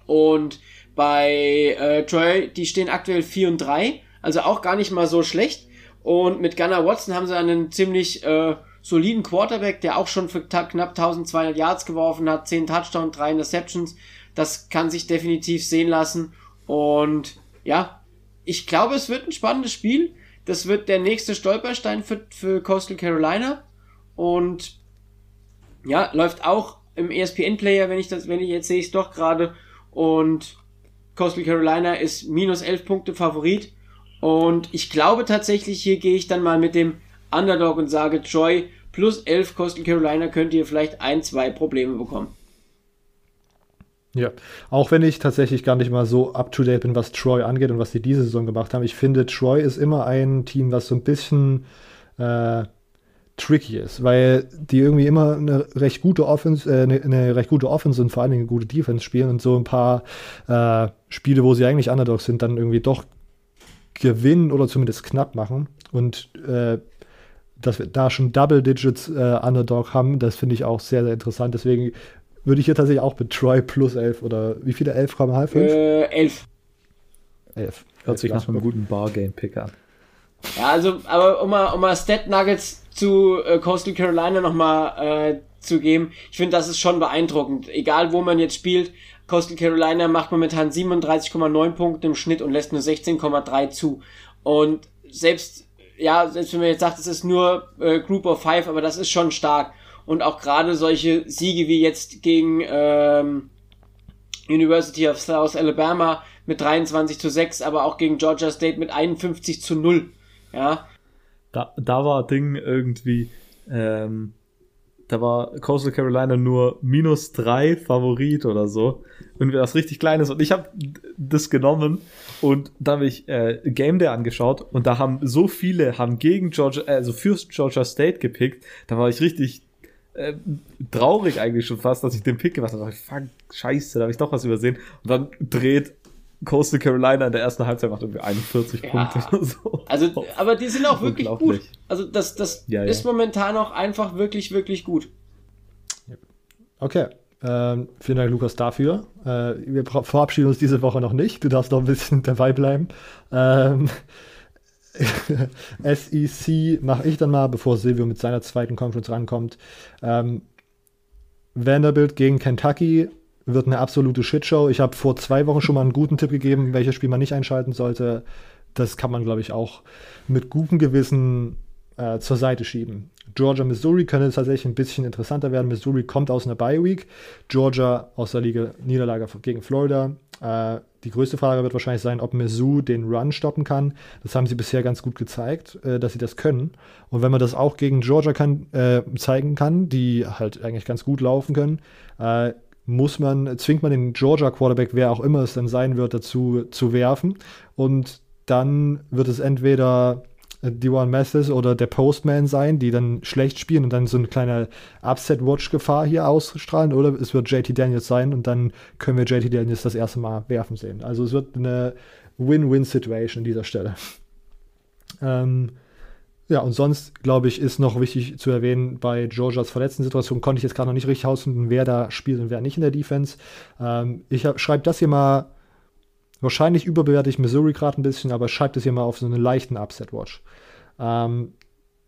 [0.07, 0.61] Und
[0.95, 5.23] bei äh, Troy, die stehen aktuell 4 und 3, also auch gar nicht mal so
[5.23, 5.67] schlecht.
[6.03, 10.43] Und mit Gunnar Watson haben sie einen ziemlich äh, soliden Quarterback, der auch schon für
[10.43, 13.97] knapp 1200 Yards geworfen hat, 10 Touchdowns, 3 Interceptions.
[14.35, 16.35] Das kann sich definitiv sehen lassen.
[16.67, 18.03] Und ja,
[18.45, 20.15] ich glaube, es wird ein spannendes Spiel.
[20.45, 23.63] Das wird der nächste Stolperstein für, für Coastal Carolina.
[24.17, 24.79] Und
[25.87, 29.13] ja, läuft auch im ESPN-Player, wenn ich das, wenn ich jetzt sehe ich es doch
[29.13, 29.55] gerade.
[29.91, 30.57] Und
[31.17, 33.73] Coastal Carolina ist minus 11 Punkte Favorit.
[34.21, 36.95] Und ich glaube tatsächlich, hier gehe ich dann mal mit dem
[37.31, 42.35] Underdog und sage, Troy plus 11 Coastal Carolina könnt ihr vielleicht ein, zwei Probleme bekommen.
[44.15, 44.31] Ja,
[44.71, 47.91] auch wenn ich tatsächlich gar nicht mal so up-to-date bin, was Troy angeht und was
[47.91, 48.85] sie diese Saison gemacht haben.
[48.85, 51.65] Ich finde, Troy ist immer ein Team, was so ein bisschen
[52.19, 52.63] äh,
[53.37, 57.69] tricky ist, weil die irgendwie immer eine recht gute Offense, äh, eine, eine, recht gute
[57.69, 60.05] Offense und vor allen Dingen eine gute Defense spielen und so ein paar
[60.47, 63.05] äh, Spiele, wo sie eigentlich Underdogs sind, dann irgendwie doch
[63.95, 65.69] gewinnen oder zumindest knapp machen.
[65.91, 66.79] Und äh,
[67.57, 71.15] dass wir da schon Double Digits äh, Underdog haben, das finde ich auch sehr, sehr
[71.15, 71.55] interessant.
[71.55, 71.93] Deswegen
[72.45, 75.57] würde ich hier tatsächlich auch mit Troy plus 11 oder wie viele 11,5?
[75.57, 76.45] Äh, 11.
[77.55, 77.85] 11.
[78.05, 79.71] Hört sich nach einem guten Bargain-Pick an.
[80.59, 85.41] Ja, also, aber um mal, um mal Stat Nuggets zu äh, Coastal Carolina nochmal äh,
[85.61, 87.69] zu geben, ich finde, das ist schon beeindruckend.
[87.71, 88.93] Egal, wo man jetzt spielt,
[89.27, 94.01] Coastal Carolina macht momentan 37,9 Punkte im Schnitt und lässt nur 16,3 zu.
[94.43, 95.67] Und selbst,
[95.97, 98.99] ja, selbst wenn man jetzt sagt, es ist nur äh, Group of Five, aber das
[98.99, 99.73] ist schon stark
[100.07, 103.51] und auch gerade solche Siege wie jetzt gegen ähm,
[104.49, 109.63] University of South Alabama mit 23 zu 6, aber auch gegen Georgia State mit 51
[109.63, 110.11] zu 0.
[110.53, 110.87] Ja.
[111.53, 113.31] Da, da war Ding irgendwie,
[113.71, 114.35] ähm,
[115.09, 119.05] da war Coastal Carolina nur minus drei Favorit oder so.
[119.39, 120.31] Irgendwie was richtig Kleines.
[120.31, 120.71] Und ich habe
[121.17, 121.99] das genommen
[122.41, 126.51] und da habe ich äh, Game Day angeschaut und da haben so viele haben gegen
[126.51, 128.65] Georgia, also für Georgia State gepickt.
[128.87, 129.63] Da war ich richtig
[130.15, 130.35] äh,
[130.91, 132.91] traurig eigentlich schon fast, dass ich den Pick gemacht habe.
[132.93, 134.79] Fuck, scheiße, da habe ich doch was übersehen.
[135.03, 135.93] Und dann dreht
[136.45, 138.91] Coastal Carolina in der ersten Halbzeit macht irgendwie 41 ja.
[138.91, 139.85] Punkte oder so.
[139.87, 141.61] Also, aber die sind auch wirklich gut.
[141.89, 143.13] Also das, das ja, ist ja.
[143.13, 145.09] momentan auch einfach wirklich, wirklich gut.
[146.79, 147.07] Okay.
[147.43, 149.07] Ähm, vielen Dank, Lukas, dafür.
[149.25, 151.45] Äh, wir verabschieden uns diese Woche noch nicht.
[151.45, 152.89] Du darfst noch ein bisschen dabei bleiben.
[153.31, 153.91] Ähm,
[155.83, 159.59] SEC mache ich dann mal, bevor Silvio mit seiner zweiten Conference rankommt.
[160.03, 160.43] Ähm,
[161.55, 163.09] Vanderbilt gegen Kentucky
[163.47, 164.69] wird eine absolute Shitshow.
[164.69, 167.35] Ich habe vor zwei Wochen schon mal einen guten Tipp gegeben, welches Spiel man nicht
[167.35, 168.25] einschalten sollte.
[168.75, 169.83] Das kann man, glaube ich, auch
[170.27, 171.57] mit gutem Gewissen
[171.97, 173.11] äh, zur Seite schieben.
[173.35, 175.69] Georgia, Missouri könnte tatsächlich ein bisschen interessanter werden.
[175.69, 177.07] Missouri kommt aus einer Bye Week.
[177.49, 180.13] Georgia aus der Liga Niederlage gegen Florida.
[180.41, 183.95] Äh, die größte Frage wird wahrscheinlich sein, ob Mizzou den Run stoppen kann.
[184.23, 186.73] Das haben sie bisher ganz gut gezeigt, äh, dass sie das können.
[187.11, 191.05] Und wenn man das auch gegen Georgia kann, äh, zeigen kann, die halt eigentlich ganz
[191.05, 191.81] gut laufen können,
[192.19, 192.53] äh,
[192.87, 196.65] muss man, zwingt man den Georgia Quarterback, wer auch immer es dann sein wird, dazu
[196.71, 197.39] zu werfen.
[197.77, 200.25] Und dann wird es entweder
[200.71, 204.69] Diwan Mathis oder der Postman sein, die dann schlecht spielen und dann so eine kleine
[205.03, 209.83] Upset-Watch-Gefahr hier ausstrahlen, oder es wird JT Daniels sein und dann können wir JT Daniels
[209.83, 211.03] das erste Mal werfen sehen.
[211.03, 211.95] Also es wird eine
[212.39, 213.95] Win-Win-Situation an dieser Stelle.
[215.23, 215.71] Ähm,
[216.49, 220.59] ja, und sonst, glaube ich, ist noch wichtig zu erwähnen, bei Georgias verletzten Situation konnte
[220.59, 222.91] ich jetzt gerade noch nicht richtig herausfinden, wer da spielt und wer nicht in der
[222.91, 223.39] Defense.
[223.81, 225.47] Ähm, ich schreibe das hier mal
[226.45, 229.41] Wahrscheinlich überbewerte ich Missouri gerade ein bisschen, aber schreibt es hier mal auf so einen
[229.41, 230.43] leichten Upset-Watch.
[230.99, 231.55] Ähm,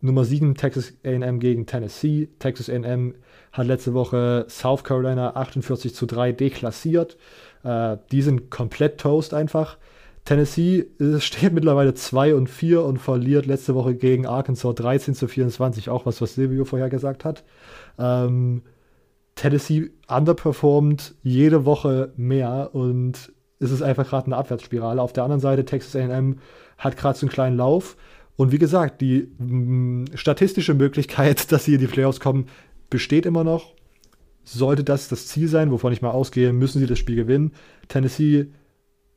[0.00, 2.28] Nummer 7 Texas AM gegen Tennessee.
[2.38, 3.14] Texas AM
[3.52, 7.16] hat letzte Woche South Carolina 48 zu 3 deklassiert.
[7.64, 9.78] Äh, die sind komplett toast einfach.
[10.26, 10.86] Tennessee
[11.18, 16.04] steht mittlerweile 2 und 4 und verliert letzte Woche gegen Arkansas 13 zu 24, auch
[16.04, 17.42] was, was Silvio vorher gesagt hat.
[17.98, 18.62] Ähm,
[19.34, 25.00] Tennessee underperformt jede Woche mehr und ist es einfach gerade eine Abwärtsspirale.
[25.00, 26.38] Auf der anderen Seite, Texas AM
[26.78, 27.96] hat gerade so einen kleinen Lauf.
[28.36, 32.48] Und wie gesagt, die mh, mm, statistische Möglichkeit, dass sie in die Playoffs kommen,
[32.90, 33.74] besteht immer noch.
[34.44, 37.52] Sollte das das Ziel sein, wovon ich mal ausgehe, müssen sie das Spiel gewinnen.
[37.88, 38.46] Tennessee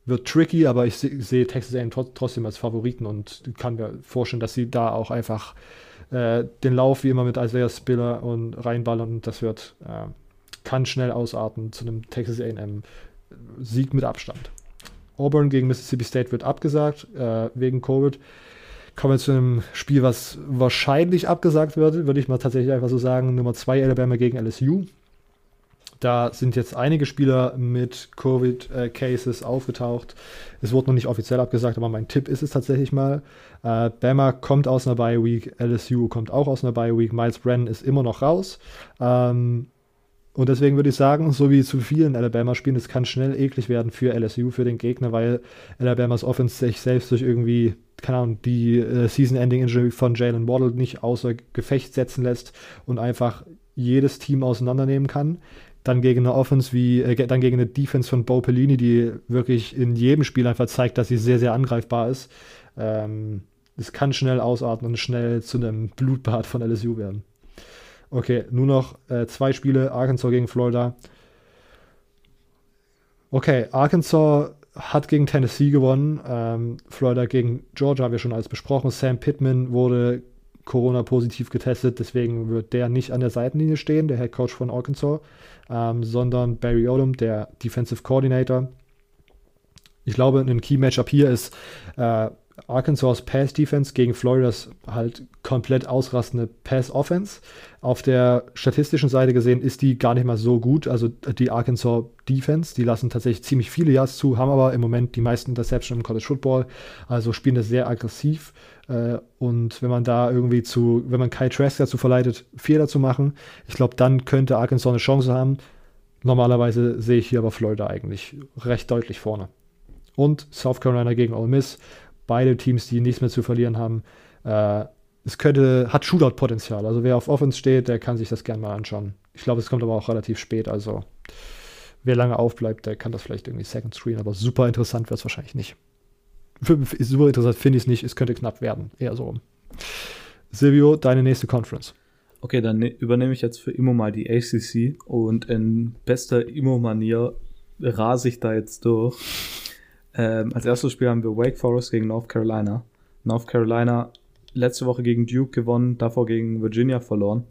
[0.06, 4.40] wird tricky, aber ich sehe seh Texas AM trotzdem als Favoriten und kann mir vorstellen,
[4.40, 5.54] dass sie da auch einfach
[6.10, 10.08] äh, den Lauf wie immer mit Isaiah Spiller und reinballern und das wird, äh,
[10.64, 12.82] kann schnell ausarten zu einem Texas AM
[13.58, 14.50] Sieg mit Abstand.
[15.16, 18.18] Auburn gegen Mississippi State wird abgesagt äh, wegen Covid.
[18.96, 22.98] Kommen wir zu einem Spiel, was wahrscheinlich abgesagt wird, würde ich mal tatsächlich einfach so
[22.98, 23.34] sagen.
[23.34, 24.84] Nummer 2 Alabama gegen LSU.
[26.00, 30.14] Da sind jetzt einige Spieler mit Covid-Cases aufgetaucht.
[30.62, 33.22] Es wurde noch nicht offiziell abgesagt, aber mein Tipp ist es tatsächlich mal.
[33.62, 37.38] Äh, Bama kommt aus einer Bye Week, LSU kommt auch aus einer Bye Week, Miles
[37.38, 38.58] Brennan ist immer noch raus.
[38.98, 39.66] Ähm,
[40.32, 43.90] und deswegen würde ich sagen, so wie zu vielen Alabama-Spielen, es kann schnell eklig werden
[43.90, 45.40] für LSU, für den Gegner, weil
[45.78, 51.02] Alabamas Offense sich selbst durch irgendwie, keine Ahnung, die äh, Season-Ending-Injury von Jalen Waddle nicht
[51.02, 52.52] außer Gefecht setzen lässt
[52.86, 53.44] und einfach
[53.74, 55.38] jedes Team auseinandernehmen kann.
[55.82, 59.76] Dann gegen eine Offense wie, äh, dann gegen eine Defense von Bo Pellini, die wirklich
[59.76, 62.30] in jedem Spiel einfach zeigt, dass sie sehr, sehr angreifbar ist.
[62.76, 63.42] Ähm,
[63.76, 67.24] es kann schnell ausarten und schnell zu einem Blutbad von LSU werden.
[68.10, 70.96] Okay, nur noch äh, zwei Spiele, Arkansas gegen Florida.
[73.30, 78.90] Okay, Arkansas hat gegen Tennessee gewonnen, ähm, Florida gegen Georgia haben wir schon alles besprochen.
[78.90, 80.22] Sam Pittman wurde
[80.64, 85.20] Corona-positiv getestet, deswegen wird der nicht an der Seitenlinie stehen, der Head Coach von Arkansas,
[85.68, 88.68] ähm, sondern Barry Odom, der Defensive Coordinator.
[90.04, 91.56] Ich glaube, ein Key-Matchup hier ist
[91.96, 92.30] äh,
[92.66, 97.40] Arkansas Pass Defense gegen Floridas halt komplett ausrastende Pass Offense.
[97.80, 100.86] Auf der statistischen Seite gesehen ist die gar nicht mal so gut.
[100.86, 105.16] Also die Arkansas Defense, die lassen tatsächlich ziemlich viele Yards zu, haben aber im Moment
[105.16, 106.66] die meisten Interceptions im College Football.
[107.08, 108.52] Also spielen das sehr aggressiv.
[108.88, 112.98] Äh, und wenn man da irgendwie zu, wenn man Kai Trask dazu verleitet, Fehler zu
[112.98, 113.34] machen,
[113.66, 115.58] ich glaube, dann könnte Arkansas eine Chance haben.
[116.22, 119.48] Normalerweise sehe ich hier aber Florida eigentlich recht deutlich vorne.
[120.16, 121.78] Und South Carolina gegen Ole Miss
[122.30, 124.04] beide Teams, die nichts mehr zu verlieren haben.
[124.44, 124.84] Äh,
[125.24, 126.86] es könnte, hat Shootout-Potenzial.
[126.86, 129.14] Also wer auf Offense steht, der kann sich das gerne mal anschauen.
[129.34, 130.68] Ich glaube, es kommt aber auch relativ spät.
[130.68, 131.02] Also
[132.04, 135.24] wer lange aufbleibt, der kann das vielleicht irgendwie Second Screen, aber super interessant wird es
[135.24, 135.74] wahrscheinlich nicht.
[137.00, 138.04] Super interessant finde ich es nicht.
[138.04, 138.92] Es könnte knapp werden.
[139.00, 139.34] Eher so.
[140.52, 141.94] Silvio, deine nächste Conference.
[142.42, 147.34] Okay, dann ne übernehme ich jetzt für Immo mal die ACC und in bester Immo-Manier
[147.80, 149.16] rase ich da jetzt durch.
[150.20, 152.84] Ähm, als erstes Spiel haben wir Wake Forest gegen North Carolina.
[153.24, 154.12] North Carolina
[154.52, 157.44] letzte Woche gegen Duke gewonnen, davor gegen Virginia verloren.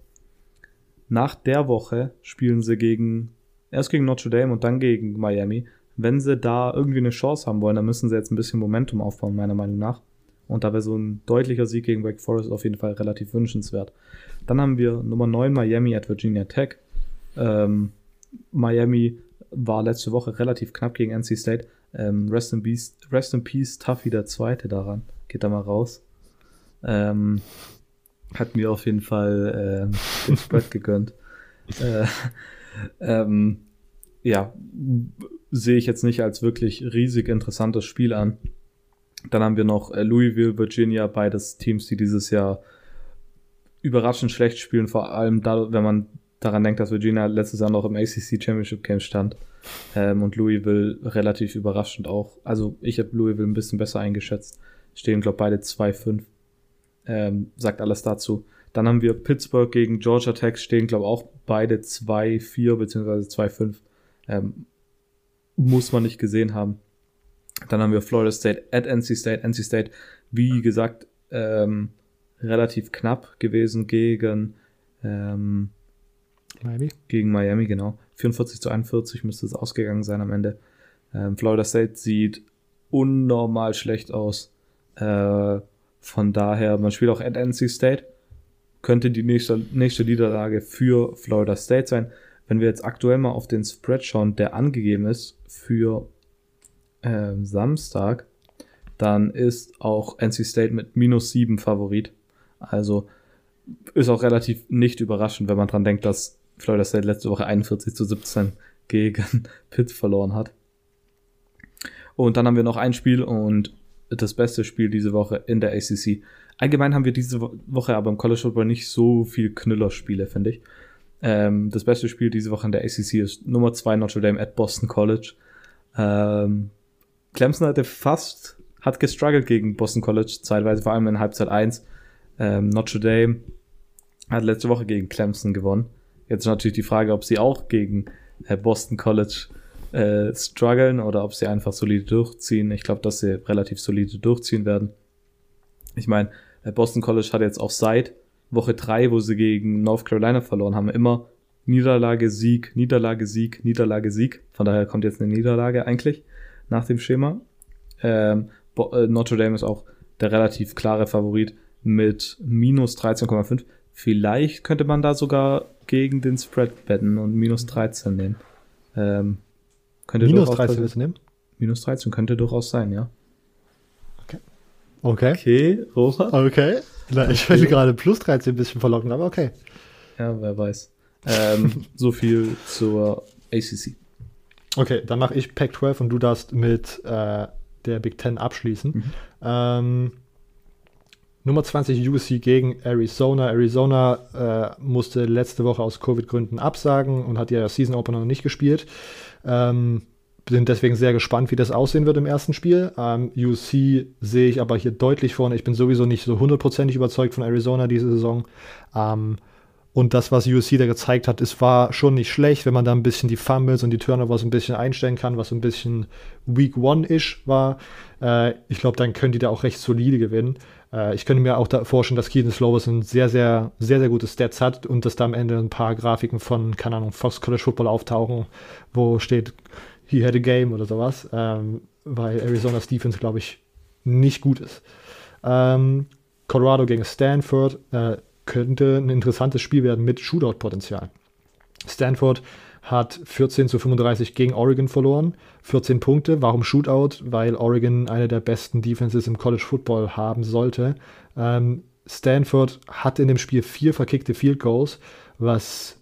[1.07, 3.31] Nach der Woche spielen sie gegen,
[3.71, 5.65] erst gegen Notre Dame und dann gegen Miami.
[5.97, 9.01] Wenn sie da irgendwie eine Chance haben wollen, dann müssen sie jetzt ein bisschen Momentum
[9.01, 10.01] aufbauen, meiner Meinung nach.
[10.47, 13.93] Und da wäre so ein deutlicher Sieg gegen Wake Forest auf jeden Fall relativ wünschenswert.
[14.45, 16.75] Dann haben wir Nummer 9 Miami at Virginia Tech.
[17.35, 17.93] Ähm,
[18.51, 19.17] Miami
[19.49, 21.65] war letzte Woche relativ knapp gegen NC State.
[21.93, 25.03] Ähm, Rest, in Peace, Rest in Peace, Tuffy der Zweite daran.
[25.27, 26.03] Geht da mal raus.
[26.83, 27.41] Ähm,
[28.35, 31.13] hat mir auf jeden Fall äh, den Spread gegönnt.
[31.81, 32.05] Äh,
[32.99, 33.61] ähm,
[34.21, 34.53] ja,
[35.51, 38.37] sehe ich jetzt nicht als wirklich riesig interessantes Spiel an.
[39.31, 42.61] Dann haben wir noch äh, Louisville, Virginia, beides Teams, die dieses Jahr
[43.81, 46.05] überraschend schlecht spielen, vor allem da, wenn man
[46.39, 49.35] daran denkt, dass Virginia letztes Jahr noch im ACC Championship Game stand.
[49.95, 52.37] Ähm, und Louisville relativ überraschend auch.
[52.43, 54.59] Also ich habe Louisville ein bisschen besser eingeschätzt.
[54.93, 56.23] Stehen, glaube beide 2-5.
[57.05, 58.45] Ähm, sagt alles dazu.
[58.73, 63.27] Dann haben wir Pittsburgh gegen Georgia Tech, stehen, glaube auch beide 2-4 bzw.
[63.27, 63.75] 2-5.
[64.27, 64.65] Ähm,
[65.55, 66.79] muss man nicht gesehen haben.
[67.67, 69.43] Dann haben wir Florida State at NC State.
[69.43, 69.91] NC State,
[70.31, 71.89] wie gesagt, ähm,
[72.41, 74.53] relativ knapp gewesen gegen
[75.03, 75.71] ähm,
[76.61, 76.89] Miami.
[77.07, 77.97] Gegen Miami, genau.
[78.19, 80.57] 44 zu 41 müsste es ausgegangen sein am Ende.
[81.13, 82.43] Ähm, Florida State sieht
[82.91, 84.51] unnormal schlecht aus.
[84.95, 85.59] Äh,
[86.01, 88.03] von daher, man spielt auch at NC State.
[88.81, 92.11] Könnte die nächste, nächste Niederlage für Florida State sein.
[92.47, 96.07] Wenn wir jetzt aktuell mal auf den Spread schauen, der angegeben ist für
[97.01, 98.25] äh, Samstag,
[98.97, 102.11] dann ist auch NC State mit minus 7 Favorit.
[102.59, 103.07] Also
[103.93, 107.95] ist auch relativ nicht überraschend, wenn man dran denkt, dass Florida State letzte Woche 41
[107.95, 108.53] zu 17
[108.88, 110.52] gegen Pitt verloren hat.
[112.15, 113.73] Und dann haben wir noch ein Spiel und
[114.10, 116.22] das beste Spiel diese Woche in der ACC.
[116.57, 120.61] Allgemein haben wir diese Woche aber im College Football nicht so viel Knüllerspiele, finde ich.
[121.22, 124.56] Ähm, das beste Spiel diese Woche in der ACC ist Nummer 2 Notre Dame at
[124.56, 125.34] Boston College.
[125.98, 126.72] Ähm,
[127.34, 131.86] Clemson hatte fast, hat gestruggelt gegen Boston College, zeitweise vor allem in Halbzeit 1.
[132.40, 133.38] Ähm, Notre Dame
[134.30, 135.86] hat letzte Woche gegen Clemson gewonnen.
[136.30, 138.06] Jetzt natürlich die Frage, ob sie auch gegen
[138.47, 139.47] äh, Boston College
[139.91, 142.72] äh, strugglen oder ob sie einfach solide durchziehen.
[142.72, 144.89] Ich glaube, dass sie relativ solide durchziehen werden.
[145.95, 146.30] Ich meine,
[146.64, 148.14] äh, Boston College hat jetzt auch seit
[148.51, 151.27] Woche drei, wo sie gegen North Carolina verloren haben, immer
[151.65, 154.43] Niederlage, Sieg, Niederlage, Sieg, Niederlage, Sieg.
[154.53, 156.23] Von daher kommt jetzt eine Niederlage eigentlich
[156.69, 157.41] nach dem Schema.
[158.01, 159.84] Ähm, äh, Notre Dame ist auch
[160.19, 163.64] der relativ klare Favorit mit minus 13,5.
[163.91, 168.35] Vielleicht könnte man da sogar gegen den Spread wetten und minus 13 nehmen.
[168.95, 169.39] Ähm,
[170.05, 170.83] könnte Minus durchaus 13 passieren.
[170.83, 171.13] willst du nehmen?
[171.57, 173.09] Minus 13 könnte durchaus sein, ja.
[174.23, 174.37] Okay.
[175.01, 176.31] Okay, Robert?
[176.31, 176.77] Okay.
[177.09, 179.49] Na, ich will gerade plus 13 ein bisschen verlocken, aber okay.
[180.19, 180.91] Ja, wer weiß.
[181.25, 183.95] Ähm, so viel zur ACC.
[184.77, 187.47] Okay, dann mache ich Pac 12 und du darfst mit äh,
[187.85, 189.11] der Big Ten abschließen.
[189.41, 190.11] Ähm,
[191.43, 193.49] Nummer 20 USC gegen Arizona.
[193.49, 198.43] Arizona äh, musste letzte Woche aus Covid-Gründen absagen und hat ihr Season Opener noch nicht
[198.43, 198.85] gespielt.
[199.45, 200.03] Ähm,
[200.45, 202.91] bin deswegen sehr gespannt, wie das aussehen wird im ersten Spiel.
[202.97, 205.55] Ähm, USC sehe ich aber hier deutlich vorne.
[205.55, 208.45] Ich bin sowieso nicht so hundertprozentig überzeugt von Arizona diese Saison.
[208.95, 209.37] Ähm,
[209.91, 212.91] und das, was USC da gezeigt hat, es war schon nicht schlecht, wenn man da
[212.91, 216.05] ein bisschen die Fumbles und die Turnovers ein bisschen einstellen kann, was so ein bisschen
[216.45, 217.79] Week One-ish war.
[218.21, 220.57] Äh, ich glaube, dann können die da auch recht solide gewinnen.
[220.93, 224.27] Äh, ich könnte mir auch da vorstellen, dass Keaton Slovis sehr, sehr, sehr, sehr gute
[224.27, 227.63] Stats hat und dass da am Ende ein paar Grafiken von, keine Ahnung, Fox College
[227.63, 228.45] Football auftauchen,
[228.93, 229.53] wo steht,
[230.05, 233.59] he had a game oder sowas, ähm, weil Arizona's Defense, glaube ich,
[234.03, 234.81] nicht gut ist.
[235.43, 236.07] Ähm,
[236.47, 241.11] Colorado gegen Stanford äh, könnte ein interessantes Spiel werden mit Shootout-Potenzial.
[241.87, 242.41] Stanford
[242.81, 245.35] hat 14 zu 35 gegen Oregon verloren.
[245.64, 246.41] 14 Punkte.
[246.41, 247.23] Warum Shootout?
[247.23, 250.95] Weil Oregon eine der besten Defenses im College Football haben sollte.
[251.38, 254.99] Ähm, Stanford hat in dem Spiel vier verkickte Field Goals,
[255.38, 255.97] was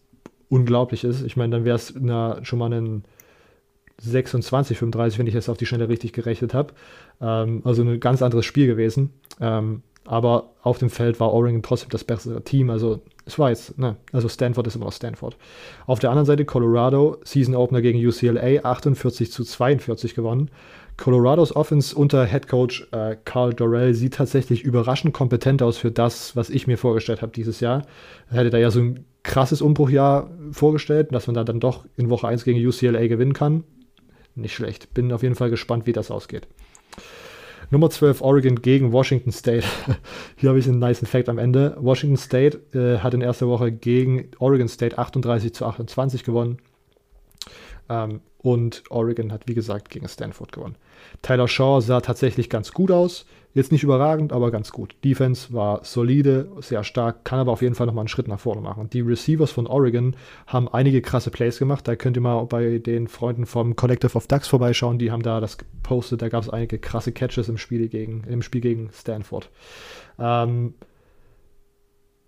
[0.50, 1.22] unglaublich ist.
[1.24, 1.94] Ich meine, dann wäre es
[2.48, 3.04] schon mal ein
[4.00, 6.74] 26, 35, wenn ich jetzt auf die Schnelle richtig gerechnet habe.
[7.20, 9.12] Ähm, also ein ganz anderes Spiel gewesen.
[9.42, 12.70] Ähm, aber auf dem Feld war Oregon trotzdem das bessere Team.
[12.70, 15.38] Also es war jetzt, ne, also Stanford ist immer noch Stanford.
[15.86, 20.50] Auf der anderen Seite Colorado, Season Opener gegen UCLA, 48 zu 42 gewonnen.
[20.96, 26.36] Colorados Offense unter Head Coach äh, Carl Dorrell sieht tatsächlich überraschend kompetent aus für das,
[26.36, 27.84] was ich mir vorgestellt habe dieses Jahr.
[28.32, 32.10] Er hätte da ja so ein krasses Umbruchjahr vorgestellt, dass man da dann doch in
[32.10, 33.66] Woche 1 gegen UCLA gewinnen kann.
[34.36, 34.94] Nicht schlecht.
[34.94, 36.48] Bin auf jeden Fall gespannt, wie das ausgeht.
[37.70, 39.66] Nummer 12 Oregon gegen Washington State.
[40.38, 41.76] Hier habe ich einen nice Fact am Ende.
[41.80, 46.60] Washington State äh, hat in erster Woche gegen Oregon State 38 zu 28 gewonnen.
[47.90, 50.76] Ähm, und Oregon hat, wie gesagt, gegen Stanford gewonnen.
[51.22, 53.26] Tyler Shaw sah tatsächlich ganz gut aus.
[53.58, 54.96] Jetzt nicht überragend, aber ganz gut.
[55.04, 58.62] Defense war solide, sehr stark, kann aber auf jeden Fall nochmal einen Schritt nach vorne
[58.62, 58.88] machen.
[58.92, 60.16] Die Receivers von Oregon
[60.46, 61.88] haben einige krasse Plays gemacht.
[61.88, 65.00] Da könnt ihr mal bei den Freunden vom Collective of Ducks vorbeischauen.
[65.00, 66.22] Die haben da das gepostet.
[66.22, 69.50] Da gab es einige krasse Catches im Spiel gegen, im Spiel gegen Stanford.
[70.20, 70.76] Ähm,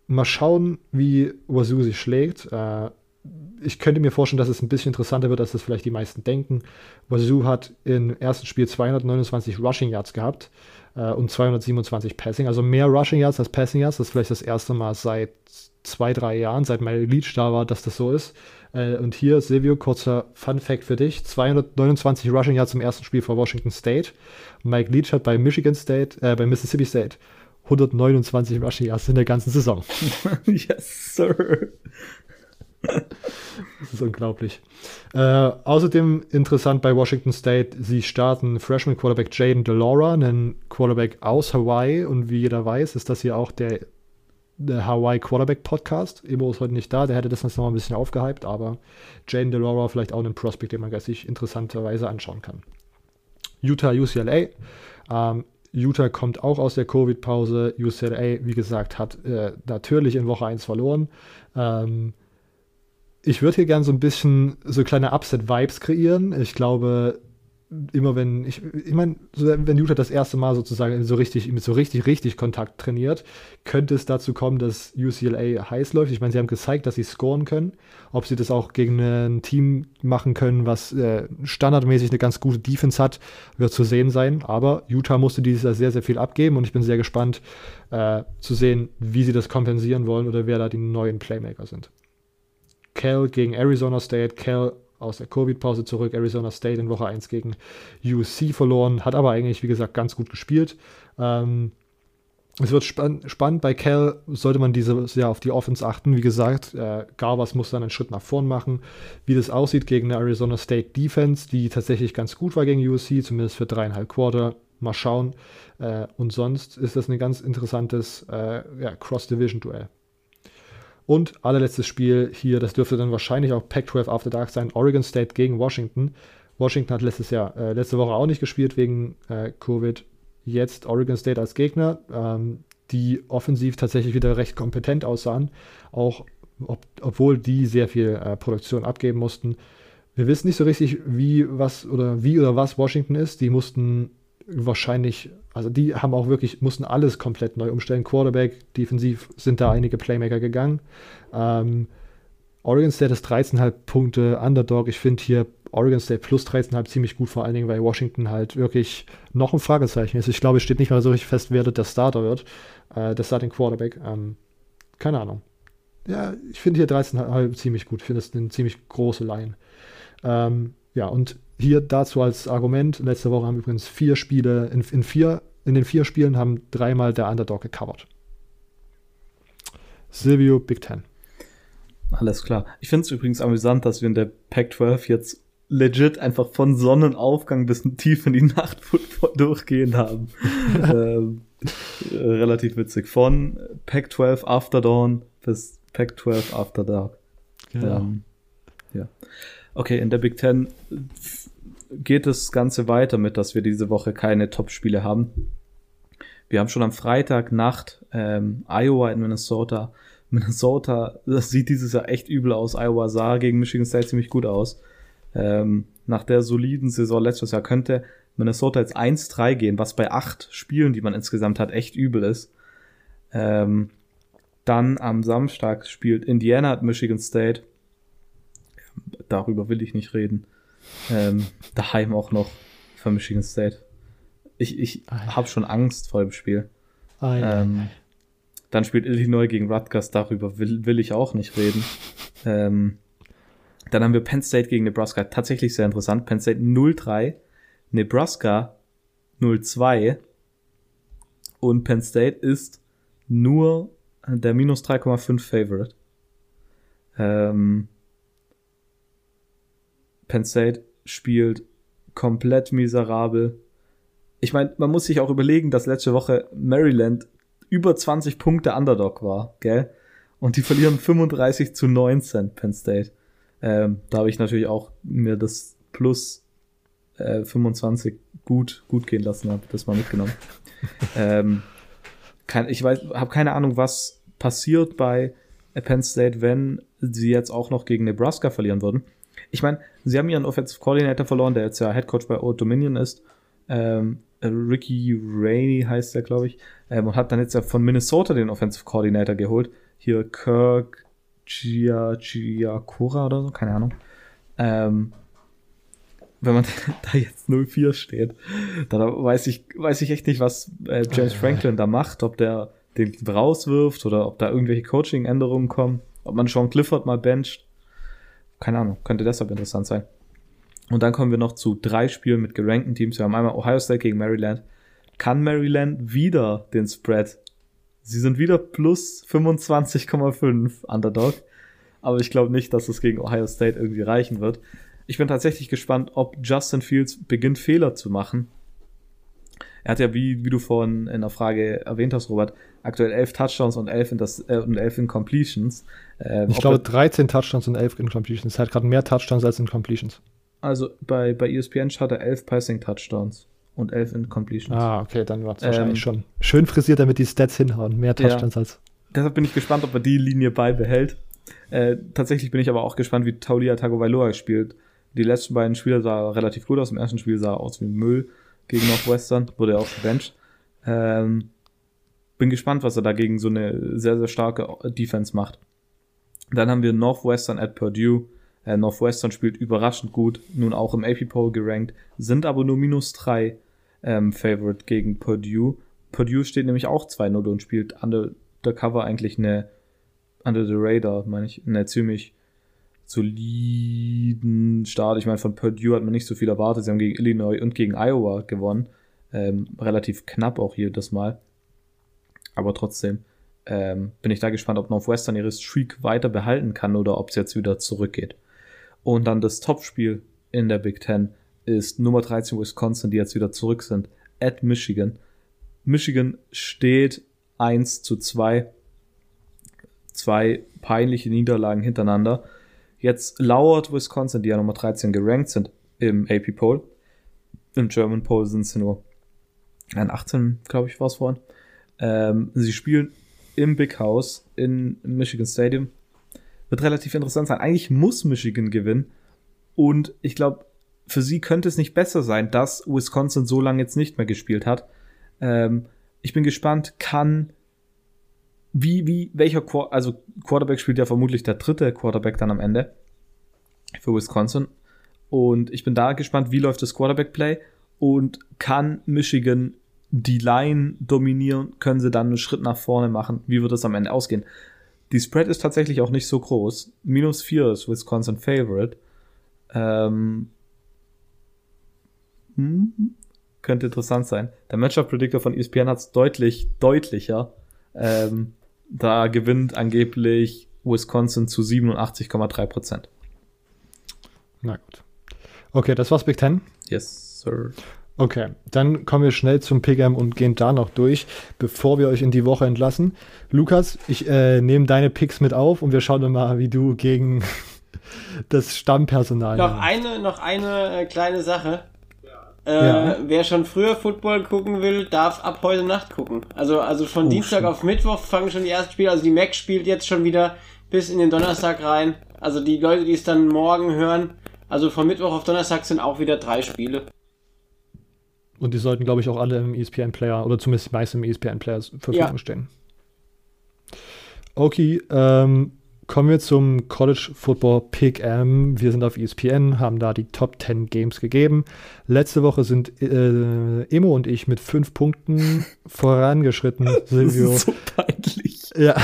[0.07, 2.51] mal schauen, wie Wazoo sich schlägt.
[2.51, 2.89] Äh,
[3.61, 6.23] ich könnte mir vorstellen, dass es ein bisschen interessanter wird, als das vielleicht die meisten
[6.23, 6.63] denken.
[7.07, 10.49] Wazoo hat im ersten Spiel 229 Rushing Yards gehabt
[10.99, 13.97] äh, und 227 Passing, also mehr Rushing Yards als Passing Yards.
[13.97, 15.31] Das ist vielleicht das erste Mal seit
[15.83, 18.35] zwei, drei Jahren, seit Mike Leach da war, dass das so ist.
[18.73, 23.21] Äh, und hier, Silvio, kurzer Fun Fact für dich: 229 Rushing Yards im ersten Spiel
[23.21, 24.11] vor Washington State.
[24.63, 27.17] Mike Leach hat bei Michigan State, äh, bei Mississippi State
[27.63, 29.83] 129 Rushing Yards in der ganzen Saison.
[30.45, 31.69] yes, sir.
[32.81, 34.61] Das ist unglaublich.
[35.13, 41.53] Äh, außerdem interessant bei Washington State, sie starten Freshman Quarterback Jaden DeLaura, einen Quarterback aus
[41.53, 42.05] Hawaii.
[42.05, 43.79] Und wie jeder weiß, ist das hier auch der,
[44.57, 46.23] der Hawaii Quarterback Podcast.
[46.27, 48.77] Emo ist heute nicht da, der hätte das noch ein bisschen aufgehypt, aber
[49.27, 52.61] Jaden DeLaura vielleicht auch ein Prospect, den man sich interessanterweise anschauen kann.
[53.61, 54.47] Utah, UCLA.
[55.11, 57.75] Ähm, Utah kommt auch aus der Covid-Pause.
[57.77, 61.09] UCLA, wie gesagt, hat äh, natürlich in Woche 1 verloren.
[61.55, 62.13] Ähm,
[63.23, 66.39] ich würde hier gerne so ein bisschen so kleine Upset-Vibes kreieren.
[66.39, 67.19] Ich glaube,
[67.93, 71.63] immer wenn ich, ich meine, so wenn Utah das erste Mal sozusagen so richtig, mit
[71.63, 73.23] so richtig, richtig Kontakt trainiert,
[73.63, 76.11] könnte es dazu kommen, dass UCLA heiß läuft.
[76.11, 77.73] Ich meine, sie haben gezeigt, dass sie scoren können.
[78.11, 82.57] Ob sie das auch gegen ein Team machen können, was äh, standardmäßig eine ganz gute
[82.57, 83.19] Defense hat,
[83.57, 84.43] wird zu sehen sein.
[84.43, 87.41] Aber Utah musste dieses Jahr sehr, sehr viel abgeben und ich bin sehr gespannt
[87.91, 91.91] äh, zu sehen, wie sie das kompensieren wollen oder wer da die neuen Playmaker sind.
[92.99, 94.35] Cal gegen Arizona State.
[94.35, 96.13] Cal aus der Covid-Pause zurück.
[96.13, 97.55] Arizona State in Woche 1 gegen
[98.03, 99.05] USC verloren.
[99.05, 100.75] Hat aber eigentlich, wie gesagt, ganz gut gespielt.
[101.17, 101.71] Ähm,
[102.61, 103.61] es wird spann spannend.
[103.61, 106.17] Bei Cal sollte man dieses Jahr auf die Offense achten.
[106.17, 108.81] Wie gesagt, äh, Garvas muss dann einen Schritt nach vorn machen.
[109.25, 113.23] Wie das aussieht gegen eine Arizona State Defense, die tatsächlich ganz gut war gegen USC,
[113.23, 114.55] zumindest für dreieinhalb Quarter.
[114.81, 115.35] Mal schauen.
[115.77, 119.87] Äh, und sonst ist das ein ganz interessantes äh, ja, Cross-Division-Duell.
[121.09, 125.33] Und allerletztes Spiel hier, das dürfte dann wahrscheinlich auch Pac-12 After Dark sein, Oregon State
[125.33, 126.13] gegen Washington.
[126.59, 130.05] Washington hat letztes Jahr, äh, letzte Woche auch nicht gespielt wegen äh, Covid.
[130.45, 132.59] Jetzt Oregon State als Gegner, ähm,
[132.91, 135.49] die offensiv tatsächlich wieder recht kompetent aussahen.
[135.91, 136.25] Auch
[136.63, 139.55] ob, obwohl die sehr viel äh, Produktion abgeben mussten.
[140.13, 143.41] Wir wissen nicht so richtig, wie was oder wie oder was Washington ist.
[143.41, 144.11] Die mussten
[144.45, 148.03] wahrscheinlich, also die haben auch wirklich, mussten alles komplett neu umstellen.
[148.03, 150.79] Quarterback, defensiv sind da einige Playmaker gegangen.
[151.33, 151.87] Ähm,
[152.63, 154.87] Oregon State ist 13,5 Punkte Underdog.
[154.87, 158.55] Ich finde hier Oregon State plus 13,5 ziemlich gut, vor allen Dingen, weil Washington halt
[158.55, 160.27] wirklich noch ein Fragezeichen ist.
[160.27, 162.45] Ich glaube, es steht nicht mal so richtig fest, wer der Starter wird,
[162.95, 163.99] äh, der Starting Quarterback.
[164.05, 164.35] Ähm,
[164.97, 165.41] keine Ahnung.
[166.07, 168.01] Ja, ich finde hier 13,5 ziemlich gut.
[168.01, 169.55] Ich finde das eine ziemlich große Line.
[170.23, 175.03] Ähm, ja, und hier dazu als Argument, letzte Woche haben übrigens vier Spiele, in, in,
[175.03, 178.07] vier, in den vier Spielen haben dreimal der Underdog gecovert.
[180.09, 181.03] Silvio, Big Ten.
[182.11, 182.65] Alles klar.
[182.79, 187.67] Ich finde es übrigens amüsant, dass wir in der Pac-12 jetzt legit einfach von Sonnenaufgang
[187.67, 190.29] bis tief in die Nacht Football durchgehend haben.
[190.75, 191.41] ähm,
[192.11, 193.07] äh, relativ witzig.
[193.07, 197.17] Von Pac-12 After Dawn bis Pac-12 After Dark.
[197.71, 197.97] Genau.
[197.97, 198.23] Ähm,
[198.93, 199.07] ja.
[199.75, 200.67] Okay, in der Big Ten
[201.91, 205.51] geht das Ganze weiter mit, dass wir diese Woche keine Top-Spiele haben.
[206.47, 209.91] Wir haben schon am Freitagnacht ähm, Iowa in Minnesota.
[210.31, 212.75] Minnesota, das sieht dieses Jahr echt übel aus.
[212.75, 214.81] Iowa sah gegen Michigan State ziemlich gut aus.
[215.33, 218.03] Ähm, nach der soliden Saison letztes Jahr könnte
[218.37, 222.51] Minnesota jetzt 1-3 gehen, was bei acht Spielen, die man insgesamt hat, echt übel ist.
[223.31, 223.89] Ähm,
[224.65, 227.63] dann am Samstag spielt Indiana at Michigan State.
[229.27, 230.45] Darüber will ich nicht reden.
[231.11, 232.49] Ähm, daheim auch noch
[232.95, 233.83] für Michigan State.
[234.57, 236.69] Ich, ich habe schon Angst vor dem Spiel.
[237.21, 237.89] Ähm,
[238.71, 241.83] dann spielt Illinois gegen Rutgers, darüber will, will ich auch nicht reden.
[242.45, 242.97] Ähm,
[243.91, 246.25] dann haben wir Penn State gegen Nebraska, tatsächlich sehr interessant.
[246.25, 247.33] Penn State 0-3,
[247.91, 248.75] Nebraska
[249.41, 250.17] 0-2
[251.59, 252.81] und Penn State ist
[253.27, 253.89] nur
[254.27, 255.95] der minus 3,5 Favorite.
[257.17, 257.87] Ähm,
[260.29, 261.63] Penn State spielt
[262.13, 263.59] komplett miserabel.
[264.39, 267.27] Ich meine, man muss sich auch überlegen, dass letzte Woche Maryland
[267.69, 269.89] über 20 Punkte Underdog war, gell?
[270.39, 273.11] Und die verlieren 35 zu 19, Penn State.
[273.61, 276.45] Ähm, da habe ich natürlich auch mir das Plus
[277.17, 278.15] äh, 25
[278.45, 280.31] gut, gut gehen lassen, habe das mal mitgenommen.
[281.17, 281.63] ähm,
[282.47, 285.33] kein, ich weiß, habe keine Ahnung, was passiert bei
[285.73, 289.03] Penn State, wenn sie jetzt auch noch gegen Nebraska verlieren würden.
[289.51, 292.61] Ich meine, sie haben ihren Offensive Coordinator verloren, der jetzt ja Head Coach bei Old
[292.61, 293.23] Dominion ist.
[293.67, 296.57] Ähm, Ricky Rainey heißt der, glaube ich.
[296.89, 299.69] Ähm, und hat dann jetzt ja von Minnesota den Offensive Coordinator geholt.
[299.97, 301.05] Hier Kirk
[301.45, 303.93] Gia, Giacora oder so, keine Ahnung.
[304.57, 305.13] Ähm,
[306.41, 306.65] wenn man
[307.11, 308.35] da jetzt 0-4 steht,
[308.89, 312.69] dann weiß ich, weiß ich echt nicht, was äh, James Franklin da macht, ob der
[312.97, 317.65] den rauswirft oder ob da irgendwelche Coaching-Änderungen kommen, ob man Sean Clifford mal bencht.
[318.59, 320.03] Keine Ahnung, könnte deshalb interessant sein.
[320.89, 323.17] Und dann kommen wir noch zu drei Spielen mit gerankten Teams.
[323.19, 324.63] Wir haben einmal Ohio State gegen Maryland.
[325.17, 327.37] Kann Maryland wieder den Spread
[328.09, 331.35] Sie sind wieder plus 25,5 Underdog.
[332.01, 334.59] Aber ich glaube nicht, dass es gegen Ohio State irgendwie reichen wird.
[335.05, 338.47] Ich bin tatsächlich gespannt, ob Justin Fields beginnt, Fehler zu machen.
[339.83, 343.33] Er hat ja, wie, wie du vorhin in der Frage erwähnt hast, Robert, aktuell 11
[343.33, 345.85] Touchdowns und 11, in das, äh, und 11 Incompletions.
[346.19, 348.57] Ähm, ich glaube, 13 Touchdowns und 11 Incompletions.
[348.57, 350.21] Er hat gerade mehr Touchdowns als Incompletions.
[350.61, 354.75] Also bei, bei ESPN hat er 11 Passing Touchdowns und 11 Incompletions.
[354.75, 357.97] Ah, okay, dann war es ähm, wahrscheinlich schon schön frisiert, damit die Stats hinhauen.
[357.99, 358.61] Mehr Touchdowns ja.
[358.61, 358.79] als.
[359.15, 361.17] Deshalb bin ich gespannt, ob er die Linie beibehält.
[361.71, 364.75] Äh, tatsächlich bin ich aber auch gespannt, wie Taulia Tagovailoa spielt.
[365.13, 366.91] Die letzten beiden Spiele sah relativ gut aus.
[366.91, 368.29] Im ersten Spiel sah er aus wie Müll
[368.67, 370.35] gegen Northwestern, wurde er auch gebencht.
[370.85, 371.49] Ähm,
[372.39, 375.59] bin gespannt, was er dagegen so eine sehr, sehr starke Defense macht.
[376.51, 378.25] Dann haben wir Northwestern at Purdue.
[378.65, 383.13] Äh, Northwestern spielt überraschend gut, nun auch im AP Poll gerankt, sind aber nur minus
[383.13, 383.57] drei
[384.01, 385.77] ähm, Favorite gegen Purdue.
[386.11, 388.31] Purdue steht nämlich auch 2-0 und spielt under
[388.65, 389.69] the cover eigentlich eine
[390.43, 392.33] under the radar, meine ich, eine ziemlich
[393.05, 395.17] soliden Start.
[395.17, 396.85] Ich meine, von Purdue hat man nicht so viel erwartet.
[396.85, 398.87] Sie haben gegen Illinois und gegen Iowa gewonnen.
[399.33, 401.39] Ähm, relativ knapp auch das Mal.
[402.59, 403.19] Aber trotzdem
[403.65, 407.35] ähm, bin ich da gespannt, ob Northwestern ihre Streak weiter behalten kann oder ob es
[407.35, 408.35] jetzt wieder zurückgeht.
[409.01, 411.29] Und dann das Topspiel in der Big Ten
[411.63, 414.09] ist Nummer 13 Wisconsin, die jetzt wieder zurück sind,
[414.41, 415.19] at Michigan.
[415.85, 417.21] Michigan steht
[417.59, 418.67] 1 zu 2.
[420.11, 422.43] Zwei peinliche Niederlagen hintereinander.
[422.99, 426.81] Jetzt lauert Wisconsin, die ja Nummer 13 gerankt sind im AP Poll.
[427.75, 429.01] Im German Poll sind sie nur
[429.95, 431.39] ein 18, glaube ich, war es vorhin.
[431.99, 433.11] Ähm, sie spielen
[433.55, 435.89] im Big House in Michigan Stadium.
[436.69, 437.59] wird relativ interessant sein.
[437.59, 439.11] Eigentlich muss Michigan gewinnen.
[439.75, 440.65] Und ich glaube,
[441.07, 444.65] für sie könnte es nicht besser sein, dass Wisconsin so lange jetzt nicht mehr gespielt
[444.65, 444.87] hat.
[445.41, 445.87] Ähm,
[446.21, 447.51] ich bin gespannt, kann
[448.71, 452.93] wie, wie, welcher, Qu also Quarterback spielt ja vermutlich der dritte Quarterback dann am Ende
[453.99, 454.67] für Wisconsin.
[455.29, 457.59] Und ich bin da gespannt, wie läuft das Quarterback-Play
[457.97, 459.73] und kann Michigan
[460.11, 463.41] die Line dominieren, können sie dann einen Schritt nach vorne machen.
[463.47, 464.45] Wie wird es am Ende ausgehen?
[465.11, 466.91] Die Spread ist tatsächlich auch nicht so groß.
[467.03, 468.97] Minus 4 ist Wisconsin Favorite.
[469.73, 470.49] Ähm,
[472.55, 473.15] hm,
[473.61, 474.49] könnte interessant sein.
[474.71, 477.53] Der Matchup Predictor von ESPN hat es deutlich deutlicher.
[477.95, 478.53] Ähm,
[478.89, 483.09] da gewinnt angeblich Wisconsin zu 87,3 Prozent.
[484.61, 485.03] Na gut.
[485.71, 486.61] Okay, das war's Big Ten.
[486.87, 487.71] Yes, sir.
[488.19, 491.25] Okay, dann kommen wir schnell zum PGM und gehen da noch durch,
[491.57, 493.15] bevor wir euch in die Woche entlassen.
[493.49, 496.95] Lukas, ich äh, nehme deine Picks mit auf und wir schauen dann mal, wie du
[496.95, 497.41] gegen
[498.49, 499.55] das Stammpersonal.
[499.55, 501.85] Noch eine, noch eine äh, kleine Sache.
[502.65, 503.15] Äh, ja.
[503.25, 506.41] Wer schon früher Football gucken will, darf ab heute Nacht gucken.
[506.55, 507.71] Also, also von oh, Dienstag stimmt.
[507.71, 509.11] auf Mittwoch fangen schon die ersten Spiele.
[509.11, 510.57] Also die Mac spielt jetzt schon wieder
[510.89, 512.15] bis in den Donnerstag rein.
[512.41, 514.31] Also die Leute, die es dann morgen hören,
[514.67, 517.03] also von Mittwoch auf Donnerstag sind auch wieder drei Spiele.
[518.59, 521.79] Und die sollten, glaube ich, auch alle im ESPN-Player oder zumindest die meisten im ESPN-Player
[521.81, 522.37] zur Verfügung ja.
[522.37, 522.67] stehen.
[524.55, 525.71] Okay, ähm,
[526.07, 528.79] kommen wir zum College Football Pick M.
[528.81, 531.63] Wir sind auf ESPN, haben da die Top 10 Games gegeben.
[532.07, 536.89] Letzte Woche sind äh, Emo und ich mit fünf Punkten vorangeschritten.
[537.05, 537.51] Silvio.
[537.51, 538.69] Das ist so peinlich.
[538.75, 538.95] Ja.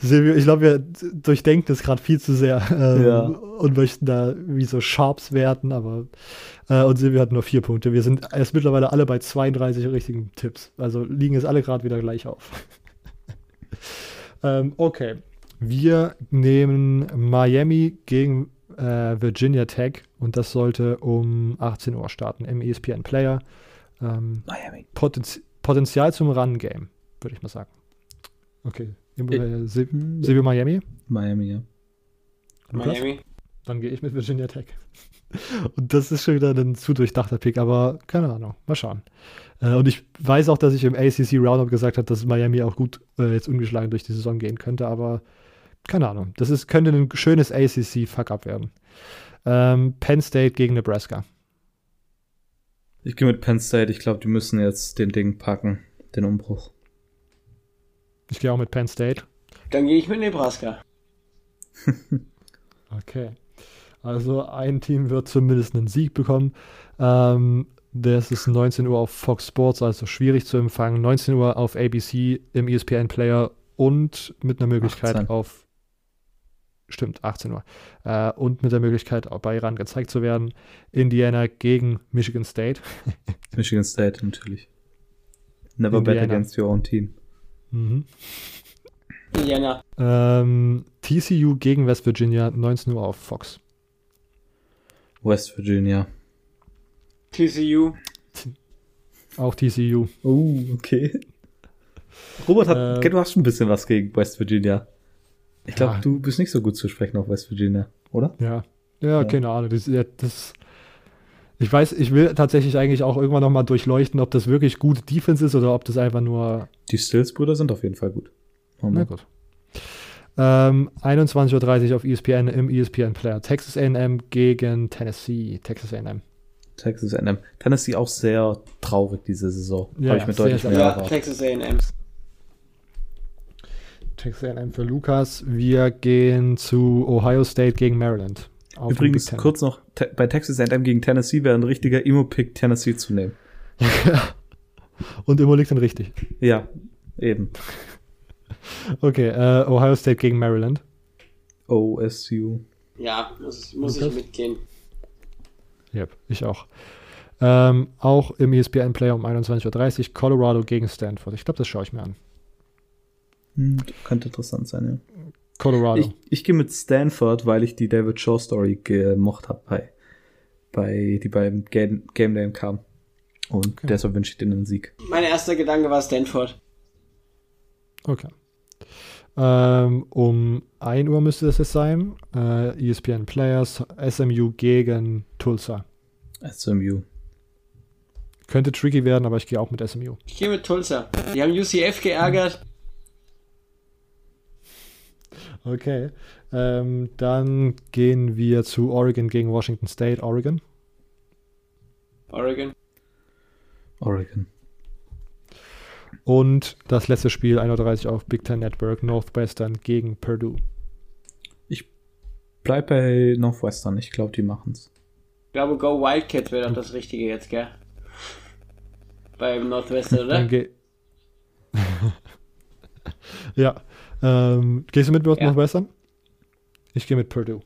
[0.00, 0.78] Silvio, ich glaube, wir
[1.12, 3.20] durchdenken das gerade viel zu sehr ähm, ja.
[3.20, 6.06] und möchten da wie so Sharps werten, aber
[6.68, 7.92] äh, und Silvio hat nur vier Punkte.
[7.92, 10.72] Wir sind erst mittlerweile alle bei 32 richtigen Tipps.
[10.76, 12.50] Also liegen es alle gerade wieder gleich auf.
[14.42, 15.16] ähm, okay.
[15.60, 22.60] Wir nehmen Miami gegen äh, Virginia Tech und das sollte um 18 Uhr starten im
[22.60, 23.40] ESPN Player.
[24.00, 24.86] Ähm, Miami.
[24.94, 26.88] Potenz Potenzial zum Run-Game,
[27.20, 27.68] würde ich mal sagen.
[28.64, 28.94] Okay.
[29.18, 30.80] Äh, Silvio Miami?
[31.08, 31.62] Miami, ja.
[32.70, 33.00] Lukas?
[33.00, 33.20] Miami.
[33.64, 34.66] Dann gehe ich mit Virginia Tech.
[35.76, 38.54] Und das ist schon wieder ein zu durchdachter Pick, aber keine Ahnung.
[38.66, 39.02] Mal schauen.
[39.60, 42.76] Äh, und ich weiß auch, dass ich im ACC Roundup gesagt habe, dass Miami auch
[42.76, 45.22] gut äh, jetzt ungeschlagen durch die Saison gehen könnte, aber
[45.86, 46.32] keine Ahnung.
[46.36, 48.70] Das ist, könnte ein schönes ACC-Fuck-Up werden.
[49.44, 51.24] Ähm, Penn State gegen Nebraska.
[53.04, 53.90] Ich gehe mit Penn State.
[53.90, 55.80] Ich glaube, die müssen jetzt den Ding packen,
[56.14, 56.72] den Umbruch.
[58.30, 59.22] Ich gehe auch mit Penn State.
[59.70, 60.80] Dann gehe ich mit Nebraska.
[62.90, 63.30] okay.
[64.02, 66.54] Also ein Team wird zumindest einen Sieg bekommen.
[66.98, 71.00] Ähm, das ist 19 Uhr auf Fox Sports, also schwierig zu empfangen.
[71.00, 75.28] 19 Uhr auf ABC im ESPN Player und mit einer Möglichkeit 18.
[75.28, 75.66] auf
[76.88, 77.64] stimmt, 18 Uhr.
[78.04, 80.52] Äh, und mit der Möglichkeit, auch bei Iran gezeigt zu werden.
[80.90, 82.80] Indiana gegen Michigan State.
[83.56, 84.68] Michigan State, natürlich.
[85.76, 86.20] Never Indiana.
[86.20, 87.14] bet against your own team.
[87.70, 88.04] Mhm.
[89.36, 89.84] Indiana.
[89.98, 93.60] Ähm, TCU gegen West Virginia, 19 Uhr auf Fox.
[95.22, 96.06] West Virginia.
[97.32, 97.92] TCU.
[99.36, 100.08] Auch TCU.
[100.22, 101.20] Oh, okay.
[102.48, 104.86] Robert hat, äh, du hast schon ein bisschen was gegen West Virginia.
[105.66, 106.00] Ich glaube, ja.
[106.00, 108.34] du bist nicht so gut zu sprechen auf West Virginia, oder?
[108.40, 108.64] Ja.
[109.00, 109.24] Ja, ja.
[109.24, 109.70] keine Ahnung.
[109.70, 110.52] Das, das,
[111.58, 115.44] ich weiß, ich will tatsächlich eigentlich auch irgendwann nochmal durchleuchten, ob das wirklich gut Defense
[115.44, 116.68] ist oder ob das einfach nur.
[116.90, 118.30] Die Stills-Brüder sind auf jeden Fall gut.
[118.80, 119.26] Oh, Na gut.
[120.36, 123.42] Ähm, 21.30 Uhr auf ESPN im ESPN Player.
[123.42, 125.58] Texas AM gegen Tennessee.
[125.62, 126.22] Texas AM.
[126.76, 127.38] Texas AM.
[127.58, 129.88] Tennessee auch sehr traurig diese Saison.
[129.98, 131.78] Ja, Habe ich mir deutlich mehr ja, Texas AM.
[134.18, 135.44] Texas A&M für Lukas.
[135.46, 138.50] Wir gehen zu Ohio State gegen Maryland.
[138.88, 139.80] Übrigens kurz noch,
[140.16, 143.32] bei Texas A&M gegen Tennessee wäre ein richtiger Immo-Pick, Tennessee zu nehmen.
[145.24, 146.12] Und Immo liegt dann richtig.
[146.40, 146.68] Ja,
[147.18, 147.50] eben.
[149.00, 150.82] Okay, äh, Ohio State gegen Maryland.
[151.68, 152.60] OSU.
[152.96, 154.56] Ja, muss, muss ich mitgehen.
[155.94, 156.66] Yep, ich auch.
[157.40, 161.34] Ähm, auch im ESPN-Player um 21.30 Uhr Colorado gegen Stanford.
[161.34, 162.16] Ich glaube, das schaue ich mir an.
[163.54, 165.17] Hm, könnte interessant sein, ja.
[165.58, 166.00] Colorado.
[166.00, 169.92] Ich, ich gehe mit Stanford, weil ich die David Shaw Story gemocht habe, bei,
[170.72, 172.80] bei, die beim Game, Game Day kam.
[173.48, 173.86] Und okay.
[173.88, 174.94] deshalb wünsche ich denen einen Sieg.
[175.08, 176.60] Mein erster Gedanke war Stanford.
[178.04, 178.28] Okay.
[179.36, 182.14] Ähm, um 1 Uhr müsste das jetzt sein.
[182.34, 185.84] Äh, ESPN Players, SMU gegen Tulsa.
[186.42, 187.02] SMU.
[188.46, 190.16] Könnte tricky werden, aber ich gehe auch mit SMU.
[190.24, 191.10] Ich gehe mit Tulsa.
[191.34, 192.64] Die haben UCF geärgert.
[195.64, 196.10] Okay.
[196.52, 200.22] Ähm, dann gehen wir zu Oregon gegen Washington State.
[200.22, 200.60] Oregon.
[202.30, 202.72] Oregon.
[204.00, 204.46] Oregon.
[206.24, 210.56] Und das letzte Spiel 1.30 Uhr auf Big Ten Network Northwestern gegen Purdue.
[212.68, 213.96] Bleib bei Northwestern.
[213.96, 214.92] Ich glaube, die machen's.
[215.46, 217.68] Ich glaube, Go Wildcats wäre doch das Richtige jetzt, gell?
[219.38, 220.46] Beim Northwestern, oder?
[223.54, 223.80] Ja.
[224.22, 225.46] Ähm, gehst du mit North Ja.
[225.46, 225.88] Northwestern?
[226.94, 227.60] Ich gehe mit Purdue.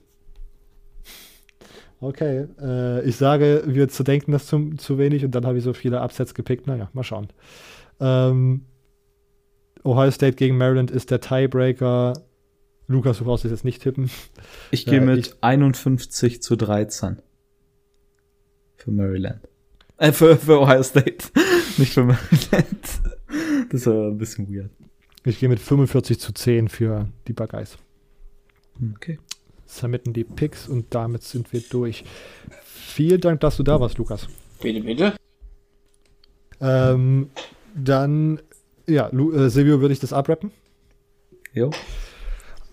[2.00, 2.46] Okay.
[2.60, 5.72] Äh, ich sage, wir zu denken, das zu, zu wenig und dann habe ich so
[5.72, 6.66] viele Upsets gepickt.
[6.66, 7.28] Naja, mal schauen.
[8.00, 8.66] Ähm,
[9.84, 12.14] Ohio State gegen Maryland ist der Tiebreaker.
[12.88, 14.10] Lukas, du brauchst es jetzt nicht tippen.
[14.72, 17.18] Ich gehe mit ich- 51 zu 13.
[18.76, 19.40] Für Maryland.
[19.98, 21.28] Äh, für, für Ohio State.
[21.78, 23.00] Nicht für Maryland.
[23.70, 24.70] Das war ein bisschen weird.
[25.24, 27.78] Ich gehe mit 45 zu 10 für die Buckeyes.
[28.94, 29.18] Okay.
[29.66, 32.04] Submitten die Picks und damit sind wir durch.
[32.64, 34.26] Vielen Dank, dass du da warst, Lukas.
[34.60, 35.14] Bitte, bitte.
[36.60, 37.30] Ähm,
[37.74, 38.40] dann,
[38.86, 40.50] ja, Lu äh, Silvio, würde ich das abrappen?
[41.54, 41.70] Jo.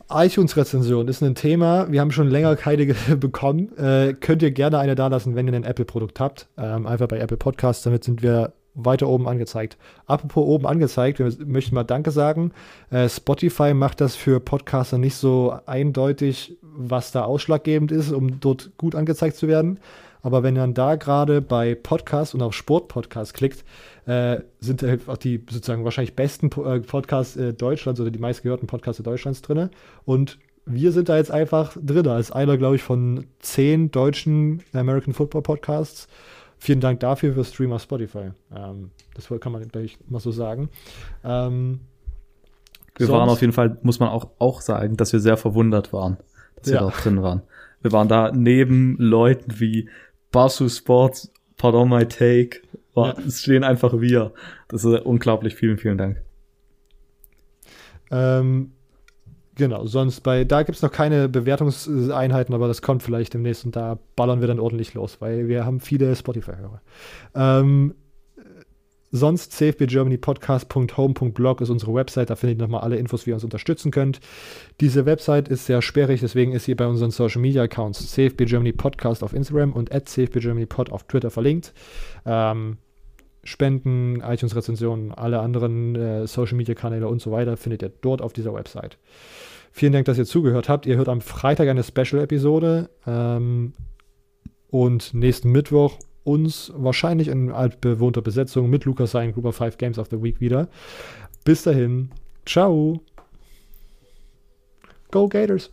[0.10, 1.92] iTunes-Rezension ist ein Thema.
[1.92, 3.78] Wir haben schon länger keine bekommen.
[3.78, 6.48] Äh, könnt ihr gerne eine da lassen, wenn ihr ein Apple-Produkt habt.
[6.58, 9.78] Ähm, einfach bei Apple Podcasts, damit sind wir weiter oben angezeigt.
[10.06, 12.52] Apropos oben angezeigt, wir möchten mal Danke sagen.
[12.90, 18.72] Äh, Spotify macht das für Podcaster nicht so eindeutig, was da ausschlaggebend ist, um dort
[18.78, 19.80] gut angezeigt zu werden.
[20.22, 23.64] Aber wenn man da gerade bei Podcasts und auf Sportpodcasts klickt,
[24.06, 28.20] äh, sind halt auch die sozusagen wahrscheinlich besten Po- äh, Podcasts äh, Deutschlands oder die
[28.20, 29.70] meistgehörten Podcasts Deutschlands drin.
[30.04, 35.14] Und wir sind da jetzt einfach drin, als einer, glaube ich, von zehn deutschen American
[35.14, 36.08] Football Podcasts.
[36.60, 38.32] Vielen Dank dafür für Stream auf Spotify.
[38.56, 40.70] Ähm, das kann man, glaube ich, mal so sagen.
[41.24, 41.80] Ähm,
[42.98, 45.94] Wir sonst- waren auf jeden Fall, muss man auch, auch sagen, dass wir sehr verwundert
[45.94, 46.18] waren,
[46.58, 46.82] dass wir Ja.
[46.82, 47.42] da drin waren.
[47.82, 49.90] Wir waren da neben Leuten wie
[50.32, 52.60] Basu Sports, Pardon My Take.
[52.94, 53.24] War, Ja.
[53.26, 54.34] Es stehen einfach wir.
[54.68, 55.56] Das ist unglaublich.
[55.56, 56.22] Vielen, vielen Dank.
[58.12, 58.72] Ähm,
[59.60, 63.76] genau, sonst bei, da gibt es noch keine Bewertungseinheiten, aber das kommt vielleicht demnächst und
[63.76, 66.82] da ballern wir dann ordentlich los, weil wir haben viele Spotify-Hörer.
[67.36, 67.94] Ähm,
[69.12, 73.92] sonst cfbgermanypodcast.home.blog ist unsere Website, da findet ihr nochmal alle Infos, wie ihr uns unterstützen
[73.92, 74.20] könnt.
[74.80, 78.72] Diese Website ist sehr sperrig, deswegen ist sie bei unseren Social Media Accounts CFB Germany
[78.72, 81.74] Podcast auf Instagram und at CFB Germany Pod auf Twitter verlinkt.
[82.26, 82.78] Ähm,
[83.44, 88.98] Spenden, iTunes-Rezensionen, alle anderen äh, Social-Media-Kanäle und so weiter findet ihr dort auf dieser Website.
[89.72, 90.86] Vielen Dank, dass ihr zugehört habt.
[90.86, 93.74] Ihr hört am Freitag eine Special-Episode ähm,
[94.70, 100.08] und nächsten Mittwoch uns wahrscheinlich in altbewohnter Besetzung mit Lukas sein of Five Games of
[100.12, 100.68] the Week wieder.
[101.44, 102.12] Bis dahin,
[102.46, 103.02] ciao.
[105.12, 105.72] Go Gators!